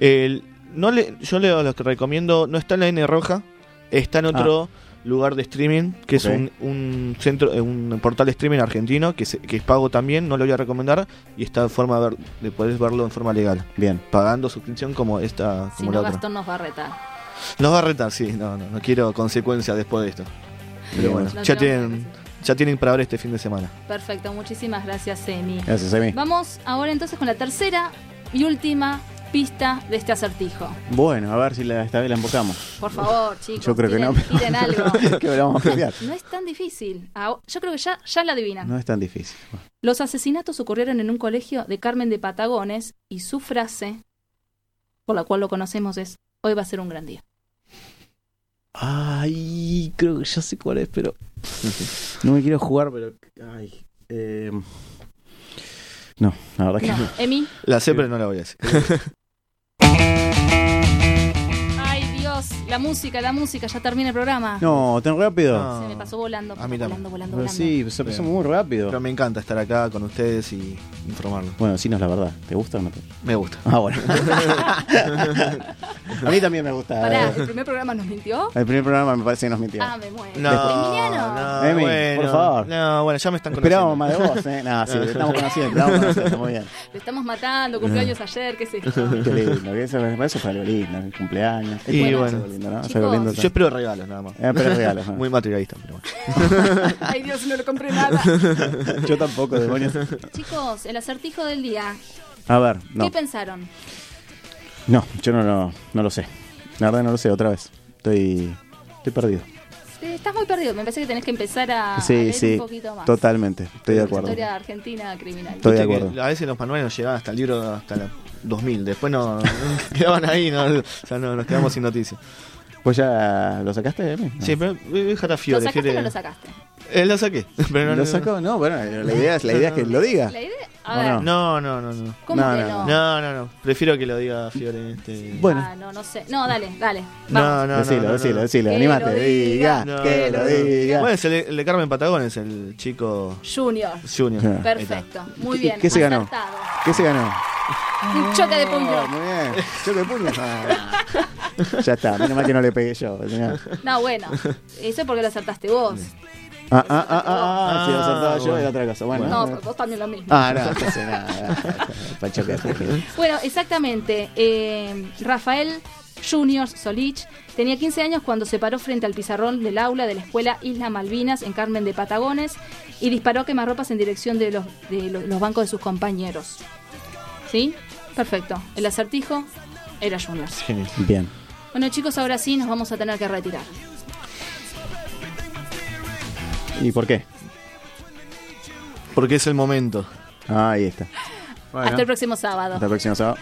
El- 0.00 0.42
no 0.74 0.90
le, 0.90 1.14
yo 1.20 1.38
le 1.38 1.48
lo 1.62 1.74
que 1.74 1.82
recomiendo, 1.82 2.46
no 2.46 2.58
está 2.58 2.74
en 2.74 2.80
la 2.80 2.88
N 2.88 3.06
roja, 3.06 3.42
está 3.90 4.18
en 4.20 4.26
otro 4.26 4.68
lugar 5.04 5.34
de 5.34 5.42
streaming, 5.42 5.92
que 6.06 6.16
es 6.16 6.26
un, 6.26 6.50
un 6.60 7.16
centro, 7.18 7.50
un 7.52 7.98
portal 8.02 8.26
de 8.26 8.32
streaming 8.32 8.58
argentino, 8.58 9.14
que, 9.16 9.24
se- 9.24 9.38
que 9.38 9.56
es 9.56 9.62
pago 9.62 9.88
también, 9.88 10.28
no 10.28 10.36
lo 10.36 10.44
voy 10.44 10.52
a 10.52 10.56
recomendar, 10.58 11.08
y 11.36 11.44
está 11.44 11.62
en 11.62 11.70
forma 11.70 11.98
de, 11.98 12.10
ver- 12.10 12.18
de 12.42 12.50
poder 12.50 12.76
verlo 12.78 13.04
en 13.04 13.10
forma 13.10 13.32
legal, 13.32 13.64
Bien. 13.76 13.98
pagando 14.10 14.48
suscripción 14.50 14.92
como 14.92 15.20
esta, 15.20 15.70
Si 15.70 15.78
como 15.78 15.92
no, 15.92 15.94
la 15.94 16.00
otra. 16.00 16.12
Gastón 16.12 16.34
nos 16.34 16.46
va 16.48 16.54
a 16.56 16.58
retar. 16.58 16.90
Nos 17.58 17.72
va 17.72 17.78
a 17.78 17.82
retar, 17.82 18.10
sí, 18.12 18.32
no, 18.32 18.58
no, 18.58 18.68
no 18.70 18.80
quiero 18.80 19.12
consecuencias 19.14 19.76
después 19.76 20.04
de 20.04 20.10
esto. 20.10 20.24
Pero 20.96 21.12
bueno, 21.12 21.30
No 21.34 21.42
ya 21.42 21.56
tienen, 21.56 22.06
ya 22.44 22.54
tienen 22.54 22.78
para 22.78 22.92
ver 22.92 23.02
este 23.02 23.18
fin 23.18 23.32
de 23.32 23.38
semana. 23.38 23.70
Perfecto, 23.86 24.32
muchísimas 24.32 24.84
gracias, 24.86 25.26
Emi. 25.28 25.60
Gracias, 25.66 25.92
Emi. 25.92 26.12
Vamos 26.12 26.60
ahora 26.64 26.92
entonces 26.92 27.18
con 27.18 27.26
la 27.26 27.34
tercera 27.34 27.90
y 28.32 28.44
última 28.44 29.00
pista 29.32 29.82
de 29.90 29.96
este 29.96 30.12
acertijo. 30.12 30.68
Bueno, 30.92 31.30
a 31.32 31.36
ver 31.36 31.54
si 31.54 31.62
la, 31.64 31.82
esta 31.84 32.00
vez 32.00 32.08
la 32.08 32.16
embocamos. 32.16 32.76
Por 32.80 32.90
favor, 32.90 33.38
chicos. 33.40 33.66
Yo 33.66 33.76
creo 33.76 33.90
que 33.90 33.98
no. 33.98 34.14
pero- 34.14 34.38
tiren 34.38 34.54
algo. 34.56 34.84
que 35.18 35.36
lo 35.36 35.46
vamos 35.48 35.66
a 35.66 35.68
cambiar. 35.68 35.92
No 36.02 36.14
es 36.14 36.22
tan 36.22 36.44
difícil. 36.46 37.10
Ah, 37.14 37.36
Yo 37.46 37.60
creo 37.60 37.72
que 37.72 37.78
ya, 37.78 37.98
ya 38.06 38.24
la 38.24 38.32
adivinan. 38.32 38.66
No 38.68 38.78
es 38.78 38.84
tan 38.86 39.00
difícil. 39.00 39.36
Los 39.82 40.00
asesinatos 40.00 40.60
ocurrieron 40.60 40.98
en 41.00 41.10
un 41.10 41.18
colegio 41.18 41.64
de 41.64 41.78
Carmen 41.78 42.08
de 42.08 42.18
Patagones 42.18 42.94
y 43.10 43.20
su 43.20 43.38
frase, 43.40 44.02
por 45.04 45.14
la 45.14 45.24
cual 45.24 45.40
lo 45.40 45.48
conocemos, 45.50 45.98
es: 45.98 46.16
Hoy 46.40 46.54
va 46.54 46.62
a 46.62 46.64
ser 46.64 46.80
un 46.80 46.88
gran 46.88 47.04
día. 47.04 47.22
Ay, 48.72 49.92
creo 49.96 50.18
que 50.18 50.24
ya 50.24 50.40
sé 50.42 50.56
cuál 50.56 50.78
es, 50.78 50.88
pero. 50.88 51.14
No 52.24 52.32
me 52.32 52.42
quiero 52.42 52.58
jugar, 52.58 52.90
pero. 52.92 53.12
Ay. 53.52 53.84
eh, 54.08 54.50
No, 56.18 56.34
la 56.56 56.64
verdad 56.66 56.80
que 56.80 56.86
No, 56.88 56.98
no. 56.98 57.08
Emi. 57.18 57.46
La 57.64 57.80
sé, 57.80 57.94
pero 57.94 58.08
no 58.08 58.18
la 58.18 58.26
voy 58.26 58.36
a 58.36 58.40
decir. 58.40 58.56
Dios, 62.38 62.68
la 62.68 62.78
música, 62.78 63.20
la 63.20 63.32
música, 63.32 63.66
ya 63.66 63.80
termina 63.80 64.10
el 64.10 64.14
programa. 64.14 64.58
No, 64.60 65.00
tan 65.02 65.18
rápido. 65.18 65.58
No. 65.58 65.82
Se 65.82 65.88
me 65.88 65.96
pasó 65.96 66.16
volando, 66.16 66.54
A 66.54 66.68
mí 66.68 66.76
volando, 66.76 66.94
también. 66.94 67.10
volando, 67.10 67.36
Pero 67.36 67.46
volando. 67.48 67.52
sí, 67.52 67.90
se 67.90 68.04
pasó 68.04 68.22
muy 68.22 68.44
rápido. 68.44 68.88
Pero 68.88 69.00
me 69.00 69.10
encanta 69.10 69.40
estar 69.40 69.58
acá 69.58 69.90
con 69.90 70.02
ustedes 70.04 70.52
y 70.52 70.78
informarlos. 71.08 71.56
Bueno, 71.58 71.72
decinos 71.72 72.00
la 72.00 72.06
verdad. 72.06 72.30
¿Te 72.48 72.54
gusta 72.54 72.78
o 72.78 72.82
no 72.82 72.90
te 72.90 73.00
Me 73.24 73.34
gusta. 73.34 73.58
Ah, 73.64 73.78
bueno. 73.78 73.98
a 76.26 76.30
mí 76.30 76.40
también 76.40 76.64
me 76.64 76.72
gusta. 76.72 77.00
Pará. 77.00 77.28
¿el 77.36 77.44
primer 77.46 77.64
programa 77.64 77.94
nos 77.94 78.06
mintió? 78.06 78.50
El 78.54 78.64
primer 78.64 78.84
programa 78.84 79.16
me 79.16 79.24
parece 79.24 79.46
que 79.46 79.50
nos 79.50 79.60
mintió. 79.60 79.82
Ah, 79.82 79.96
me 79.98 80.10
muero. 80.10 80.32
No, 80.38 80.50
no, 81.10 81.64
Emi, 81.64 81.82
bueno, 81.82 82.22
por 82.22 82.30
favor. 82.30 82.66
No, 82.68 83.04
bueno, 83.04 83.18
ya 83.18 83.30
me 83.30 83.36
están 83.36 83.52
Esperábamos 83.54 83.98
conociendo. 83.98 84.24
más 84.28 84.34
de 84.34 84.42
vos, 84.42 84.46
¿eh? 84.46 84.62
No, 84.62 84.86
sí, 84.86 84.98
te 84.98 85.12
estamos 85.12 85.34
conociendo, 85.34 85.72
te 85.74 85.78
estamos 85.80 86.00
conociendo, 86.00 86.38
muy 86.38 86.52
bien. 86.52 86.64
Le 86.92 86.98
estamos 86.98 87.24
matando, 87.24 87.80
cumpleaños 87.80 88.20
ayer, 88.20 88.56
¿qué 88.56 88.64
es 88.64 88.74
esto? 88.74 88.92
Qué 89.24 89.32
lindo, 89.32 89.72
que 89.72 89.82
eso, 89.82 89.98
eso 90.06 90.38
fue 90.38 90.50
algo 90.50 90.64
lindo, 90.64 90.98
el 90.98 91.14
cumpleaños. 91.16 91.80
Y 91.88 92.14
Bueno, 92.14 92.27
bueno. 92.32 92.44
algo 92.44 92.52
lindo, 92.52 92.70
¿no? 92.70 92.80
Es 92.80 92.86
Chicos, 92.88 92.96
algo 93.02 93.12
lindo. 93.14 93.32
Yo 93.32 93.42
espero 93.48 93.70
regalos 93.70 94.08
nada 94.08 94.22
más. 94.22 94.32
Eh, 94.38 94.52
pero 94.54 94.74
regalos, 94.74 95.06
¿no? 95.08 95.12
Muy 95.14 95.28
materialista, 95.30 95.76
pero 95.82 95.98
bueno. 96.00 96.94
Ay, 97.00 97.22
Dios, 97.22 97.46
no 97.46 97.56
le 97.56 97.64
compré 97.64 97.90
nada. 97.92 98.20
Yo 99.06 99.16
tampoco, 99.18 99.58
demonios. 99.58 99.92
Chicos, 100.32 100.86
el 100.86 100.96
acertijo 100.96 101.44
del 101.44 101.62
día. 101.62 101.94
A 102.48 102.58
ver, 102.58 102.78
no. 102.94 103.04
¿Qué 103.04 103.10
pensaron? 103.10 103.68
No, 104.86 105.04
yo 105.22 105.32
no, 105.32 105.42
lo- 105.42 105.72
no 105.92 106.02
lo 106.02 106.10
sé. 106.10 106.26
La 106.78 106.86
verdad 106.90 107.02
no 107.04 107.10
lo 107.12 107.18
sé, 107.18 107.30
otra 107.30 107.50
vez. 107.50 107.70
Estoy, 107.98 108.54
estoy 108.98 109.12
perdido. 109.12 109.40
Estás 110.00 110.32
muy 110.34 110.46
perdido. 110.46 110.72
Me 110.74 110.82
parece 110.82 111.00
que 111.00 111.06
tenés 111.08 111.24
que 111.24 111.30
empezar 111.32 111.70
a, 111.72 111.96
a 111.96 112.00
Sí, 112.00 112.12
leer 112.14 112.32
sí, 112.34 112.52
un 112.52 112.58
poquito 112.58 112.94
más. 112.94 113.04
totalmente. 113.04 113.64
Estoy 113.64 113.96
de 113.96 114.02
acuerdo. 114.02 114.28
Historia 114.28 114.54
argentina 114.54 115.16
criminal. 115.18 115.54
Estoy 115.56 115.76
de 115.76 115.82
acuerdo. 115.82 116.22
A 116.22 116.28
veces 116.28 116.46
los 116.46 116.58
manuales 116.58 116.84
nos 116.84 116.96
llegaban 116.96 117.18
hasta 117.18 117.32
el 117.32 117.36
libro 117.36 117.74
hasta 117.74 117.96
la 117.96 118.08
2000. 118.42 118.84
Después 118.84 119.10
no, 119.12 119.38
quedaban 119.94 120.28
ahí, 120.28 120.50
no, 120.50 120.64
o 120.64 120.82
sea, 121.06 121.18
no, 121.18 121.36
nos 121.36 121.46
quedamos 121.46 121.72
sin 121.72 121.82
noticias. 121.82 122.20
¿Vos 122.84 122.96
ya 122.96 123.60
lo 123.64 123.74
sacaste, 123.74 124.12
Emi? 124.12 124.32
No. 124.38 124.44
Sí, 124.46 124.56
pero 124.56 124.76
voy 124.88 125.00
a 125.00 125.04
dejar 125.04 125.30
a 125.30 125.34
¿Lo 125.34 125.38
Fiore. 125.38 125.60
sacaste 125.66 125.80
o 125.80 125.82
Fiore- 125.82 125.94
no 125.96 126.02
lo 126.02 126.10
sacaste? 126.10 126.48
Eh, 126.92 127.04
lo 127.06 127.18
saqué. 127.18 127.44
Pero 127.72 127.90
no, 127.90 127.96
¿Lo 127.96 128.06
sacó? 128.06 128.40
No, 128.40 128.58
bueno, 128.58 128.76
la 128.76 129.12
idea 129.14 129.36
es, 129.36 129.44
la 129.44 129.52
idea 129.52 129.68
es 129.68 129.74
que 129.74 129.84
lo 129.84 130.00
diga. 130.00 130.30
La 130.30 130.40
idea. 130.40 130.52
A 130.84 130.94
¿O 130.94 130.98
ver, 131.02 131.06
no? 131.16 131.20
No, 131.20 131.60
no, 131.60 131.80
no, 131.82 131.92
no. 131.92 132.14
¿cómo 132.24 132.40
No, 132.40 132.56
que 132.56 132.62
no, 132.62 132.68
no? 132.68 132.86
No, 132.86 133.20
no, 133.20 133.34
no. 133.44 133.48
Prefiero 133.62 133.98
que 133.98 134.06
lo 134.06 134.16
diga 134.16 134.50
Fiore. 134.50 134.92
Este... 134.92 135.36
Bueno. 135.38 135.62
Ah, 135.62 135.76
no, 135.76 135.92
no 135.92 136.02
sé. 136.02 136.24
No, 136.30 136.48
dale, 136.48 136.70
dale. 136.78 137.02
No, 137.28 137.40
Vamos. 137.40 137.68
no, 137.68 137.76
decilo, 137.78 138.02
no, 138.02 138.06
no, 138.08 138.12
decilo, 138.14 138.34
no. 138.36 138.40
decilo, 138.40 138.70
Que 138.70 138.76
animate, 138.76 139.04
lo 139.04 139.12
diga, 139.12 139.84
diga. 139.84 139.84
No, 139.84 140.02
que 140.02 140.30
no, 140.32 140.38
lo 140.38 140.44
no. 140.44 140.50
diga. 140.50 141.00
Bueno, 141.00 141.14
es 141.14 141.24
el, 141.26 141.32
el 141.34 141.56
de 141.58 141.64
Carmen 141.66 141.88
Patagones, 141.90 142.34
el 142.38 142.74
chico 142.78 143.36
Junior. 143.54 143.92
Junior. 144.16 144.62
Perfecto. 144.62 145.26
Muy 145.36 145.58
¿Qué- 145.58 145.62
bien. 145.64 145.80
qué 145.80 145.90
se 145.90 146.00
ganó? 146.00 146.16
acertado. 146.22 146.56
¿Qué 146.86 146.94
se 146.94 147.02
ganó? 147.02 147.34
Un 148.14 148.32
choque 148.32 148.54
de 148.54 148.62
Ah, 148.62 148.70
puño. 148.70 149.08
muy 149.08 149.20
bien. 149.20 149.64
Choque 149.84 149.98
de 149.98 150.04
puño. 150.06 150.30
Ah. 150.38 151.04
ya 151.84 151.92
está, 151.94 152.12
menos 152.16 152.30
mal 152.34 152.46
que 152.46 152.54
no 152.54 152.62
le 152.62 152.72
pegué 152.72 152.94
yo. 152.94 153.18
señor. 153.28 153.60
No, 153.82 154.00
bueno. 154.00 154.28
Eso 154.80 155.00
es 155.02 155.06
porque 155.06 155.20
lo 155.20 155.28
acertaste 155.28 155.68
vos. 155.68 156.00
Ah, 156.70 156.84
ah, 156.88 157.06
ah, 157.08 157.22
ah, 157.24 157.24
ah, 157.26 157.84
si 157.86 157.92
lo 157.92 157.98
Ah, 157.98 158.02
acertaba 158.02 158.38
yo 158.38 158.42
bueno. 158.44 158.58
era 158.58 158.68
otra 158.68 158.86
cosa. 158.86 159.04
Bueno, 159.06 159.26
No, 159.26 159.48
eh. 159.48 159.58
vos 159.64 159.76
también 159.76 159.98
lo 160.00 160.06
mismo. 160.06 160.26
Ah, 160.30 160.52
no, 160.54 160.60
entonces 160.68 161.06
nada. 161.06 161.26
Bueno, 163.16 163.38
exactamente. 163.42 164.28
eh, 164.36 165.10
Rafael 165.20 165.80
Junior 166.28 166.68
Solich 166.68 167.26
tenía 167.56 167.76
15 167.78 168.02
años 168.02 168.22
cuando 168.22 168.44
se 168.44 168.58
paró 168.58 168.78
frente 168.78 169.06
al 169.06 169.14
pizarrón 169.14 169.62
del 169.62 169.78
aula 169.78 170.06
de 170.06 170.14
la 170.14 170.20
escuela 170.22 170.58
Isla 170.62 170.90
Malvinas 170.90 171.42
en 171.42 171.52
Carmen 171.52 171.84
de 171.84 171.94
Patagones 171.94 172.54
y 173.00 173.08
disparó 173.10 173.44
quemarropas 173.44 173.90
en 173.90 173.98
dirección 173.98 174.38
de 174.38 174.50
los, 174.50 174.64
de 174.90 175.10
lo- 175.10 175.20
los 175.20 175.40
bancos 175.40 175.64
de 175.64 175.68
sus 175.68 175.80
compañeros. 175.80 176.56
¿Sí? 177.50 177.74
Perfecto. 178.14 178.60
El 178.76 178.84
acertijo 178.86 179.44
era 180.00 180.18
Junior. 180.20 180.48
Genial. 180.48 180.88
Bien. 180.98 181.28
Bueno, 181.72 181.88
chicos, 181.88 182.18
ahora 182.18 182.36
sí 182.36 182.56
nos 182.56 182.68
vamos 182.68 182.90
a 182.92 182.96
tener 182.96 183.16
que 183.18 183.28
retirar. 183.28 183.62
¿Y 186.80 186.92
por 186.92 187.06
qué? 187.06 187.24
Porque 189.14 189.36
es 189.36 189.46
el 189.46 189.54
momento. 189.54 190.06
Ah, 190.48 190.70
ahí 190.72 190.84
está. 190.84 191.06
Bueno, 191.72 191.88
Hasta 191.88 192.00
el 192.00 192.06
próximo 192.06 192.36
sábado. 192.36 192.74
hasta 192.74 192.86
el 192.86 192.90
próximo 192.90 193.14
sábado. 193.14 193.36